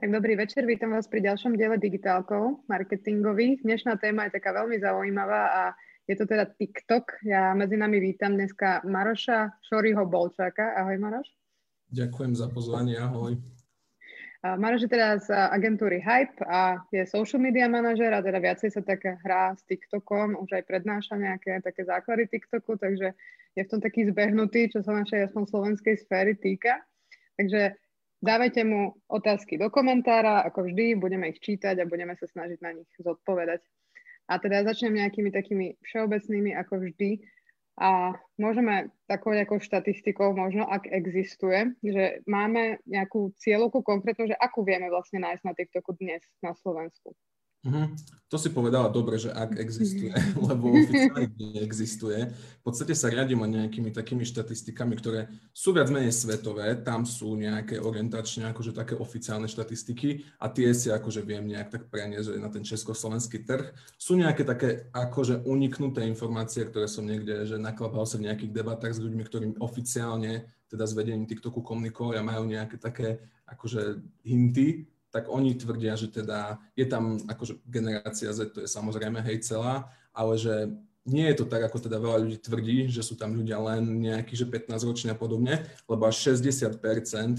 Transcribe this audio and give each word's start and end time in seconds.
Tak 0.00 0.16
dobrý 0.16 0.32
večer, 0.32 0.64
vítam 0.64 0.96
vás 0.96 1.04
pri 1.12 1.20
ďalšom 1.20 1.60
diele 1.60 1.76
digitálkov 1.76 2.64
marketingových. 2.72 3.60
Dnešná 3.60 4.00
téma 4.00 4.24
je 4.24 4.40
taká 4.40 4.56
veľmi 4.56 4.80
zaujímavá 4.80 5.42
a 5.52 5.62
je 6.08 6.16
to 6.16 6.24
teda 6.24 6.48
TikTok. 6.56 7.20
Ja 7.28 7.52
medzi 7.52 7.76
nami 7.76 8.00
vítam 8.00 8.32
dneska 8.32 8.80
Maroša 8.88 9.60
Šoriho 9.60 10.00
Bolčáka. 10.08 10.72
Ahoj 10.80 10.96
Maroš. 10.96 11.28
Ďakujem 11.92 12.32
za 12.32 12.48
pozvanie, 12.48 12.96
ahoj. 12.96 13.36
Maroš 14.40 14.88
je 14.88 14.90
teda 14.96 15.20
z 15.20 15.36
agentúry 15.36 16.00
Hype 16.00 16.48
a 16.48 16.80
je 16.88 17.04
social 17.04 17.44
media 17.44 17.68
manažer 17.68 18.08
a 18.16 18.24
teda 18.24 18.40
viacej 18.40 18.72
sa 18.72 18.80
tak 18.80 19.04
hrá 19.04 19.52
s 19.52 19.60
TikTokom, 19.68 20.32
už 20.40 20.48
aj 20.48 20.64
prednáša 20.64 21.20
nejaké 21.20 21.60
také 21.60 21.84
základy 21.84 22.24
TikToku, 22.24 22.80
takže 22.80 23.12
je 23.52 23.62
v 23.68 23.68
tom 23.68 23.84
taký 23.84 24.08
zbehnutý, 24.08 24.72
čo 24.72 24.80
sa 24.80 24.96
našej 24.96 25.28
aspoň 25.28 25.44
slovenskej 25.44 25.94
sféry 26.00 26.40
týka. 26.40 26.80
Takže 27.36 27.76
Dávajte 28.20 28.68
mu 28.68 29.00
otázky 29.08 29.56
do 29.56 29.72
komentára, 29.72 30.44
ako 30.44 30.68
vždy, 30.68 31.00
budeme 31.00 31.32
ich 31.32 31.40
čítať 31.40 31.80
a 31.80 31.88
budeme 31.88 32.12
sa 32.20 32.28
snažiť 32.28 32.60
na 32.60 32.76
nich 32.76 32.88
zodpovedať. 33.00 33.64
A 34.28 34.36
teda 34.36 34.60
začnem 34.62 35.00
nejakými 35.00 35.32
takými 35.32 35.80
všeobecnými, 35.80 36.52
ako 36.52 36.84
vždy. 36.84 37.24
A 37.80 38.12
môžeme 38.36 38.92
takou 39.08 39.32
nejakou 39.32 39.56
štatistikou, 39.56 40.36
možno 40.36 40.68
ak 40.68 40.84
existuje, 40.92 41.72
že 41.80 42.20
máme 42.28 42.84
nejakú 42.84 43.32
cieľovku 43.40 43.80
konkrétnu, 43.80 44.28
že 44.28 44.36
akú 44.36 44.68
vieme 44.68 44.92
vlastne 44.92 45.24
nájsť 45.24 45.42
na 45.48 45.56
TikToku 45.56 45.96
dnes 45.96 46.20
na 46.44 46.52
Slovensku. 46.52 47.16
Uh-huh. 47.60 47.92
To 48.30 48.38
si 48.38 48.48
povedala 48.54 48.88
dobre, 48.88 49.20
že 49.20 49.28
ak 49.28 49.58
existuje, 49.58 50.14
lebo 50.48 50.70
oficiálne 50.70 51.28
neexistuje. 51.60 52.32
V 52.32 52.62
podstate 52.64 52.96
sa 52.96 53.12
riadíme 53.12 53.44
nejakými 53.44 53.92
takými 53.92 54.24
štatistikami, 54.24 54.96
ktoré 54.96 55.28
sú 55.52 55.76
viac 55.76 55.92
menej 55.92 56.14
svetové, 56.14 56.72
tam 56.80 57.04
sú 57.04 57.36
nejaké 57.36 57.76
orientačne 57.82 58.48
akože 58.54 58.72
také 58.72 58.96
oficiálne 58.96 59.44
štatistiky 59.44 60.24
a 60.40 60.48
tie 60.48 60.72
si 60.72 60.88
akože 60.88 61.20
viem 61.20 61.44
nejak 61.52 61.68
tak 61.68 61.82
preniesť 61.92 62.40
na 62.40 62.48
ten 62.48 62.64
československý 62.64 63.44
trh. 63.44 63.76
Sú 64.00 64.16
nejaké 64.16 64.46
také 64.46 64.88
akože 64.96 65.44
uniknuté 65.44 66.06
informácie, 66.08 66.64
ktoré 66.64 66.88
som 66.88 67.04
niekde, 67.04 67.44
že 67.44 67.60
naklapal 67.60 68.08
sa 68.08 68.16
v 68.16 68.30
nejakých 68.30 68.56
debatách 68.56 68.96
s 68.96 69.02
ľuďmi, 69.04 69.22
ktorým 69.26 69.52
oficiálne 69.60 70.48
teda 70.70 70.86
s 70.86 70.94
vedením 70.94 71.26
TikToku 71.26 71.66
komunikovali 71.66 72.16
a 72.16 72.24
majú 72.24 72.46
nejaké 72.46 72.78
také 72.78 73.18
akože 73.50 73.98
hinty, 74.22 74.86
tak 75.10 75.26
oni 75.26 75.58
tvrdia, 75.58 75.98
že 75.98 76.08
teda 76.10 76.58
je 76.78 76.86
tam 76.86 77.18
akože 77.26 77.58
generácia 77.66 78.30
Z, 78.30 78.54
to 78.54 78.58
je 78.62 78.68
samozrejme 78.70 79.18
hej 79.26 79.42
celá, 79.42 79.90
ale 80.14 80.38
že 80.38 80.70
nie 81.08 81.26
je 81.32 81.42
to 81.42 81.46
tak, 81.48 81.64
ako 81.64 81.80
teda 81.80 81.96
veľa 81.96 82.18
ľudí 82.22 82.38
tvrdí, 82.38 82.78
že 82.92 83.02
sú 83.02 83.16
tam 83.16 83.32
ľudia 83.34 83.56
len 83.58 83.82
nejakí, 84.04 84.36
že 84.36 84.46
15 84.46 84.76
roční 84.84 85.08
a 85.10 85.18
podobne, 85.18 85.66
lebo 85.88 86.06
až 86.06 86.36
60% 86.36 86.78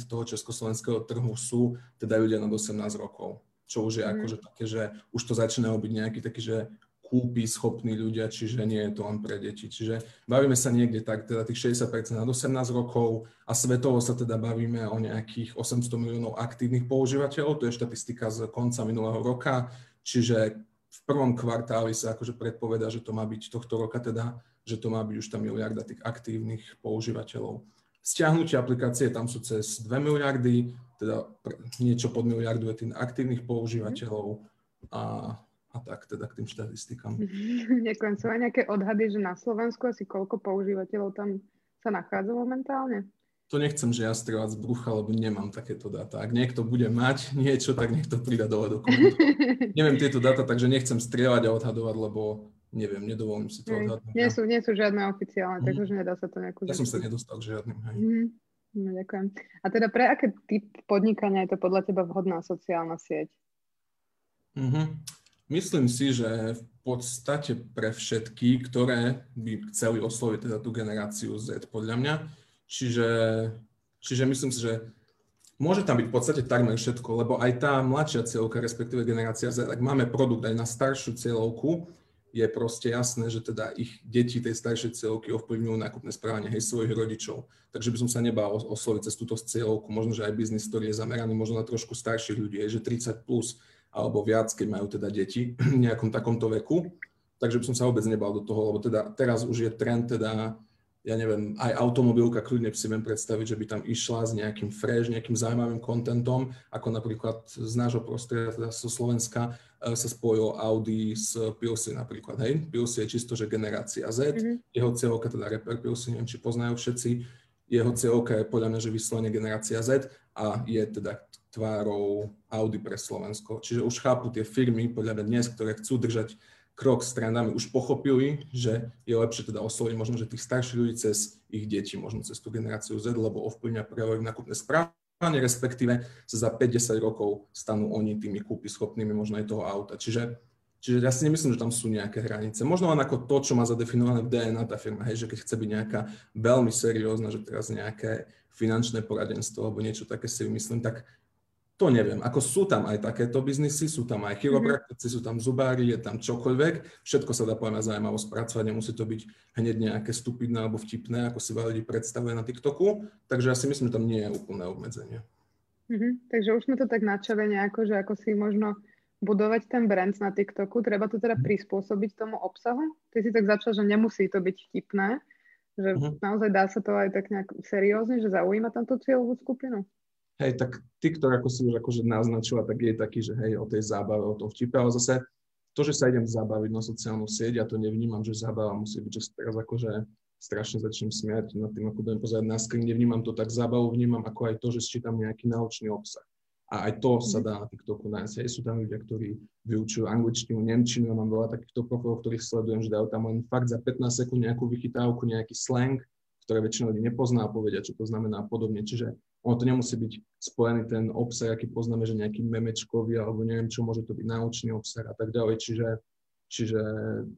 toho 0.09 0.23
československého 0.25 1.05
trhu 1.05 1.33
sú 1.37 1.77
teda 2.01 2.17
ľudia 2.17 2.41
nad 2.41 2.51
18 2.51 2.75
rokov. 2.97 3.39
Čo 3.69 3.87
už 3.87 4.01
je 4.01 4.05
mm. 4.05 4.11
akože 4.11 4.37
také, 4.41 4.63
že 4.67 4.81
už 5.13 5.21
to 5.23 5.33
začínajú 5.37 5.77
byť 5.77 5.91
nejaký 5.93 6.19
taký, 6.19 6.41
že 6.41 6.57
kúpi 7.11 7.43
schopní 7.43 7.99
ľudia, 7.99 8.31
čiže 8.31 8.63
nie 8.63 8.79
je 8.87 8.95
to 8.95 9.03
len 9.03 9.19
pre 9.19 9.35
deti. 9.35 9.67
Čiže 9.67 10.23
bavíme 10.31 10.55
sa 10.55 10.71
niekde 10.71 11.03
tak, 11.03 11.27
teda 11.27 11.43
tých 11.43 11.75
60% 11.75 12.15
na 12.15 12.23
18 12.23 12.71
rokov 12.71 13.27
a 13.43 13.51
svetovo 13.51 13.99
sa 13.99 14.15
teda 14.15 14.39
bavíme 14.39 14.87
o 14.87 14.95
nejakých 14.95 15.59
800 15.59 15.91
miliónov 15.99 16.39
aktívnych 16.39 16.87
používateľov, 16.87 17.59
to 17.59 17.67
je 17.67 17.75
štatistika 17.75 18.31
z 18.31 18.47
konca 18.47 18.87
minulého 18.87 19.19
roka, 19.19 19.67
čiže 20.07 20.63
v 20.91 20.99
prvom 21.03 21.35
kvartáli 21.35 21.91
sa 21.91 22.15
akože 22.15 22.39
predpoveda, 22.39 22.87
že 22.87 23.03
to 23.03 23.11
má 23.11 23.27
byť 23.27 23.51
tohto 23.51 23.75
roka 23.75 23.99
teda, 23.99 24.39
že 24.63 24.79
to 24.79 24.87
má 24.87 25.03
byť 25.03 25.15
už 25.19 25.27
tá 25.27 25.35
miliarda 25.35 25.83
tých 25.83 25.99
aktívnych 25.99 26.79
používateľov. 26.79 27.67
Stiahnutie 27.99 28.55
aplikácie 28.55 29.11
tam 29.11 29.27
sú 29.27 29.43
cez 29.43 29.83
2 29.83 29.99
miliardy, 29.99 30.71
teda 30.95 31.27
niečo 31.83 32.07
pod 32.07 32.23
miliardu 32.23 32.71
je 32.71 32.87
tých 32.87 32.95
aktívnych 32.95 33.43
používateľov 33.43 34.47
a 34.95 35.35
a 35.71 35.77
tak 35.79 36.07
teda 36.07 36.27
k 36.27 36.41
tým 36.41 36.47
štatistikám. 36.47 37.15
Ďakujem. 37.87 38.13
Sú 38.19 38.27
aj 38.27 38.39
nejaké 38.43 38.61
odhady, 38.67 39.15
že 39.15 39.19
na 39.19 39.39
Slovensku 39.39 39.87
asi 39.87 40.03
koľko 40.03 40.39
používateľov 40.43 41.15
tam 41.15 41.39
sa 41.81 41.89
nachádza 41.89 42.31
momentálne? 42.35 43.07
To 43.51 43.59
nechcem, 43.59 43.91
že 43.91 44.07
ja 44.07 44.15
strieľať 44.15 44.55
z 44.55 44.61
brucha, 44.63 44.95
lebo 44.95 45.11
nemám 45.11 45.51
takéto 45.51 45.91
dáta. 45.91 46.23
Ak 46.23 46.31
niekto 46.31 46.63
bude 46.63 46.87
mať 46.87 47.35
niečo, 47.35 47.75
tak 47.75 47.91
nech 47.91 48.07
to 48.07 48.15
pridá 48.15 48.47
dole 48.47 48.71
do 48.71 48.79
komentu. 48.79 49.19
Neviem 49.79 49.99
tieto 49.99 50.23
dáta, 50.23 50.47
takže 50.47 50.71
nechcem 50.71 51.03
strieľať 51.03 51.51
a 51.51 51.55
odhadovať, 51.59 51.95
lebo 51.99 52.47
neviem, 52.71 53.03
nedovolím 53.03 53.51
si 53.51 53.67
to 53.67 53.75
odhadnúť. 53.75 54.15
Nie 54.15 54.31
sú, 54.31 54.47
nie 54.47 54.63
sú 54.63 54.71
žiadne 54.71 55.03
oficiálne, 55.11 55.59
mm. 55.59 55.67
takže 55.67 55.83
nedá 55.91 56.15
sa 56.15 56.31
to 56.31 56.39
nejako... 56.39 56.63
Ja 56.63 56.79
som 56.79 56.87
sa 56.87 57.03
nedostal 57.03 57.43
k 57.43 57.51
žiadnym. 57.51 57.79
Hej. 57.91 57.95
Mm. 57.99 58.27
No, 58.71 58.89
ďakujem. 58.95 59.25
A 59.35 59.67
teda 59.67 59.87
pre 59.91 60.07
aké 60.07 60.31
typ 60.47 60.71
podnikania 60.87 61.43
je 61.43 61.51
to 61.51 61.57
podľa 61.59 61.91
teba 61.91 62.07
vhodná 62.07 62.39
sociálna 62.39 62.95
sieť? 62.95 63.27
Mm-hmm. 64.55 64.85
Myslím 65.51 65.91
si, 65.91 66.15
že 66.15 66.55
v 66.55 66.63
podstate 66.79 67.59
pre 67.59 67.91
všetky, 67.91 68.71
ktoré 68.71 69.27
by 69.35 69.67
chceli 69.75 69.99
osloviť 69.99 70.47
teda 70.47 70.57
tú 70.63 70.71
generáciu 70.71 71.35
Z, 71.35 71.67
podľa 71.67 71.99
mňa. 71.99 72.13
Čiže, 72.71 73.09
čiže 73.99 74.23
myslím 74.31 74.55
si, 74.55 74.63
že 74.63 74.79
môže 75.59 75.83
tam 75.83 75.99
byť 75.99 76.07
v 76.07 76.15
podstate 76.15 76.47
takmer 76.47 76.79
všetko, 76.79 77.09
lebo 77.19 77.33
aj 77.35 77.51
tá 77.59 77.83
mladšia 77.83 78.23
cieľovka, 78.31 78.63
respektíve 78.63 79.03
generácia 79.03 79.51
Z, 79.51 79.67
ak 79.67 79.83
máme 79.83 80.07
produkt 80.07 80.47
aj 80.47 80.55
na 80.55 80.63
staršiu 80.63 81.19
cieľovku, 81.19 81.91
je 82.31 82.47
proste 82.47 82.95
jasné, 82.95 83.27
že 83.27 83.43
teda 83.43 83.75
ich 83.75 83.99
deti 84.07 84.39
tej 84.39 84.55
staršej 84.55 84.95
cieľovky 85.03 85.35
ovplyvňujú 85.35 85.75
nákupné 85.83 86.15
správanie 86.15 86.47
hej 86.47 86.63
svojich 86.63 86.95
rodičov. 86.95 87.43
Takže 87.75 87.91
by 87.91 87.97
som 88.07 88.07
sa 88.07 88.23
nebal 88.23 88.55
osloviť 88.55 89.03
cez 89.03 89.19
túto 89.19 89.35
cieľovku, 89.35 89.91
možno, 89.91 90.15
že 90.15 90.23
aj 90.23 90.31
biznis, 90.31 90.63
ktorý 90.71 90.95
je 90.95 90.99
zameraný 91.03 91.35
možno 91.35 91.59
na 91.59 91.67
trošku 91.67 91.91
starších 91.91 92.39
ľudí, 92.39 92.63
že 92.71 92.79
30 92.79 93.27
plus, 93.27 93.59
alebo 93.91 94.23
viac, 94.23 94.49
keď 94.55 94.67
majú 94.71 94.87
teda 94.87 95.11
deti 95.11 95.53
v 95.75 95.77
nejakom 95.83 96.09
takomto 96.09 96.47
veku. 96.47 96.87
Takže 97.37 97.59
by 97.59 97.65
som 97.67 97.75
sa 97.75 97.87
vôbec 97.89 98.05
nebal 98.05 98.31
do 98.31 98.45
toho, 98.45 98.71
lebo 98.71 98.79
teda 98.79 99.11
teraz 99.17 99.41
už 99.41 99.57
je 99.65 99.71
trend 99.73 100.13
teda, 100.13 100.53
ja 101.01 101.15
neviem, 101.17 101.57
aj 101.57 101.73
automobilka, 101.73 102.45
kľudne 102.45 102.69
si 102.69 102.85
viem 102.85 103.01
predstaviť, 103.01 103.45
že 103.49 103.57
by 103.57 103.65
tam 103.65 103.81
išla 103.81 104.19
s 104.29 104.31
nejakým 104.37 104.69
fresh, 104.69 105.09
nejakým 105.09 105.33
zaujímavým 105.33 105.81
kontentom, 105.81 106.53
ako 106.69 106.87
napríklad 106.93 107.41
z 107.49 107.73
nášho 107.73 108.05
prostredia, 108.05 108.53
teda 108.53 108.69
zo 108.69 108.93
Slovenska, 108.93 109.57
e, 109.81 109.97
sa 109.97 110.05
spojil 110.05 110.53
Audi 110.61 111.17
s 111.17 111.33
Pilsy 111.57 111.97
napríklad, 111.97 112.37
hej. 112.45 112.61
Pilsy 112.69 113.09
je 113.09 113.17
čisto, 113.17 113.33
že 113.33 113.49
generácia 113.49 114.05
Z, 114.13 114.37
mm-hmm. 114.37 114.55
jeho 114.77 114.93
cieľovka, 114.93 115.33
teda 115.33 115.49
reper 115.49 115.81
Pilsy, 115.81 116.13
neviem, 116.13 116.29
či 116.29 116.37
poznajú 116.37 116.77
všetci, 116.77 117.09
jeho 117.71 117.91
cieľovka 117.95 118.37
je 118.37 118.45
podľa 118.45 118.67
mňa, 118.69 118.79
že 118.85 118.93
vyslovene 118.93 119.33
generácia 119.33 119.81
Z 119.81 120.13
a 120.37 120.61
je 120.67 120.83
teda 120.85 121.23
tvárou 121.51 122.31
Audi 122.47 122.79
pre 122.79 122.95
Slovensko. 122.95 123.59
Čiže 123.59 123.83
už 123.83 123.99
chápu 123.99 124.31
tie 124.31 124.47
firmy, 124.47 124.87
podľa 124.87 125.19
mňa 125.19 125.25
dnes, 125.27 125.45
ktoré 125.51 125.75
chcú 125.75 125.99
držať 125.99 126.39
krok 126.73 127.03
s 127.03 127.11
trendami, 127.13 127.53
už 127.53 127.69
pochopili, 127.69 128.47
že 128.49 128.89
je 129.03 129.13
lepšie 129.13 129.51
teda 129.51 129.59
osloviť 129.61 129.95
možno, 129.99 130.15
že 130.17 130.25
tých 130.25 130.41
starších 130.41 130.79
ľudí 130.79 130.95
cez 130.97 131.43
ich 131.51 131.67
deti, 131.67 131.99
možno 131.99 132.23
cez 132.23 132.39
tú 132.39 132.49
generáciu 132.49 132.97
Z, 132.97 133.13
lebo 133.13 133.43
ovplyvňa 133.51 133.83
práve 133.85 134.23
nakupné 134.23 134.55
správanie, 134.55 135.39
respektíve 135.43 136.07
sa 136.25 136.37
za 136.47 136.49
5-10 136.49 136.97
rokov 137.03 137.51
stanú 137.51 137.91
oni 137.93 138.17
tými 138.17 138.41
kúpy 138.41 138.71
schopnými 138.71 139.13
možno 139.13 139.37
aj 139.37 139.45
toho 139.45 139.67
auta. 139.67 139.99
Čiže 139.99 140.39
Čiže 140.81 140.97
ja 140.97 141.13
si 141.13 141.29
nemyslím, 141.29 141.53
že 141.53 141.61
tam 141.61 141.69
sú 141.69 141.93
nejaké 141.93 142.25
hranice. 142.25 142.65
Možno 142.65 142.89
len 142.89 142.97
ako 142.97 143.29
to, 143.29 143.45
čo 143.45 143.53
má 143.53 143.69
zadefinované 143.69 144.25
v 144.25 144.33
DNA 144.33 144.65
tá 144.65 144.81
firma, 144.81 145.05
hej, 145.05 145.23
že 145.23 145.29
keď 145.29 145.45
chce 145.45 145.55
byť 145.61 145.69
nejaká 145.77 145.99
veľmi 146.33 146.73
seriózna, 146.73 147.29
že 147.29 147.45
teraz 147.45 147.69
nejaké 147.69 148.25
finančné 148.49 149.05
poradenstvo 149.05 149.61
alebo 149.61 149.85
niečo 149.85 150.09
také 150.09 150.25
si 150.25 150.41
vymyslím, 150.41 150.81
tak 150.81 151.05
to 151.81 151.89
neviem. 151.89 152.21
Ako 152.21 152.37
sú 152.37 152.69
tam 152.69 152.85
aj 152.85 153.01
takéto 153.01 153.41
biznisy, 153.41 153.89
sú 153.89 154.05
tam 154.05 154.29
aj 154.29 154.37
chiropraktici, 154.37 155.09
sú 155.09 155.17
tam 155.17 155.41
zubári, 155.41 155.89
je 155.89 155.97
tam 155.97 156.21
čokoľvek. 156.21 157.01
Všetko 157.01 157.33
sa 157.33 157.49
dá 157.49 157.57
povedať 157.57 157.89
zaujímavo 157.89 158.21
spracovať, 158.21 158.69
nemusí 158.69 158.93
to 158.93 159.01
byť 159.01 159.21
hneď 159.57 159.75
nejaké 159.89 160.13
stupidné 160.13 160.61
alebo 160.61 160.77
vtipné, 160.77 161.33
ako 161.33 161.41
si 161.41 161.57
veľa 161.57 161.73
ľudí 161.73 161.81
predstavuje 161.81 162.37
na 162.37 162.45
TikToku. 162.45 163.09
Takže 163.25 163.49
ja 163.49 163.57
si 163.57 163.65
myslím, 163.65 163.89
že 163.89 163.97
tam 163.97 164.05
nie 164.05 164.21
je 164.21 164.29
úplné 164.29 164.69
obmedzenie. 164.69 165.25
Mm-hmm. 165.89 166.29
Takže 166.29 166.49
už 166.53 166.61
sme 166.69 166.75
to 166.77 166.85
tak 166.85 167.01
načali 167.01 167.49
nejako, 167.49 167.89
že 167.89 167.97
ako 167.97 168.13
si 168.13 168.37
možno 168.37 168.77
budovať 169.25 169.65
ten 169.65 169.89
brand 169.89 170.13
na 170.21 170.29
TikToku, 170.29 170.85
treba 170.85 171.09
to 171.09 171.17
teda 171.17 171.33
mhm. 171.33 171.45
prispôsobiť 171.45 172.11
tomu 172.13 172.37
obsahu. 172.37 172.93
Ty 173.09 173.25
si 173.25 173.33
tak 173.33 173.49
začal, 173.49 173.73
že 173.73 173.89
nemusí 173.89 174.29
to 174.29 174.37
byť 174.37 174.57
vtipné, 174.69 175.17
že 175.81 175.97
mm-hmm. 175.97 176.21
naozaj 176.21 176.49
dá 176.53 176.69
sa 176.69 176.77
to 176.77 176.93
aj 176.93 177.09
tak 177.09 177.33
nejak 177.33 177.49
seriózne, 177.65 178.21
že 178.21 178.29
zaujíma 178.29 178.69
tam 178.69 178.85
tú 178.85 179.01
cieľovú 179.01 179.33
skupinu. 179.41 179.81
Hej, 180.41 180.57
tak 180.57 180.81
TikTok, 181.05 181.37
ako 181.37 181.47
si 181.53 181.61
už 181.69 181.77
akože 181.77 182.01
naznačila, 182.01 182.65
tak 182.65 182.81
je 182.81 182.97
taký, 182.97 183.21
že 183.21 183.37
hej, 183.45 183.61
o 183.61 183.69
tej 183.69 183.85
zábave, 183.85 184.25
o 184.25 184.33
tom 184.33 184.49
vtipe, 184.49 184.73
ale 184.73 184.89
zase 184.89 185.21
to, 185.77 185.85
že 185.85 185.93
sa 185.93 186.09
idem 186.09 186.25
zabaviť 186.25 186.71
na 186.73 186.81
sociálnu 186.81 187.29
sieť, 187.29 187.61
ja 187.61 187.65
to 187.69 187.77
nevnímam, 187.77 188.25
že 188.25 188.33
zábava 188.33 188.73
musí 188.73 188.97
byť, 189.05 189.11
že 189.13 189.21
teraz 189.37 189.53
akože 189.53 190.09
strašne 190.41 190.81
začnem 190.81 191.13
smiať 191.13 191.53
nad 191.61 191.69
tým, 191.77 191.93
ako 191.93 192.01
budem 192.01 192.17
pozerať 192.17 192.45
na 192.49 192.57
screen, 192.57 192.89
nevnímam 192.89 193.21
to 193.21 193.37
tak 193.37 193.53
zábavu, 193.53 193.93
vnímam 193.93 194.25
ako 194.25 194.49
aj 194.49 194.55
to, 194.57 194.67
že 194.73 194.81
sčítam 194.81 195.21
nejaký 195.21 195.45
naučný 195.45 195.93
obsah. 195.93 196.25
A 196.73 196.89
aj 196.89 197.03
to 197.03 197.21
sa 197.21 197.37
mhm. 197.37 197.45
dá 197.45 197.53
na 197.61 197.67
TikToku 197.69 198.07
nájsť. 198.09 198.33
Hej, 198.41 198.49
sú 198.57 198.61
tam 198.65 198.81
ľudia, 198.81 198.97
ktorí 198.97 199.37
vyučujú 199.69 200.09
angličtinu, 200.09 200.57
nemčinu, 200.57 201.11
ja 201.11 201.15
mám 201.15 201.29
veľa 201.29 201.53
takýchto 201.53 201.85
profilov, 201.85 202.25
ktorých 202.25 202.41
sledujem, 202.41 202.81
že 202.81 202.89
dajú 202.89 203.05
tam 203.13 203.29
len 203.29 203.45
fakt 203.45 203.69
za 203.69 203.77
15 203.77 204.09
sekúnd 204.09 204.41
nejakú 204.41 204.65
vychytávku, 204.65 205.21
nejaký 205.29 205.53
slang, 205.53 206.01
ktoré 206.47 206.65
väčšina 206.65 206.89
ľudí 206.89 207.01
nepozná 207.05 207.45
a 207.45 207.53
povedia, 207.53 207.85
čo 207.85 207.93
to 207.93 208.07
znamená 208.07 208.41
a 208.41 208.45
podobne. 208.47 208.81
Čiže 208.81 209.13
ono 209.41 209.55
to 209.57 209.65
nemusí 209.65 209.97
byť 209.97 210.13
spojený 210.37 210.81
ten 210.85 211.09
obsah, 211.09 211.53
aký 211.53 211.65
poznáme, 211.69 212.05
že 212.05 212.17
nejaký 212.17 212.45
memečkový, 212.45 213.17
alebo 213.17 213.41
neviem 213.41 213.69
čo, 213.69 213.81
môže 213.81 214.05
to 214.05 214.13
byť 214.13 214.25
naučný 214.25 214.69
obsah 214.73 215.05
a 215.09 215.13
tak 215.17 215.33
ďalej, 215.33 215.57
čiže, 215.57 215.87
čiže 216.45 216.81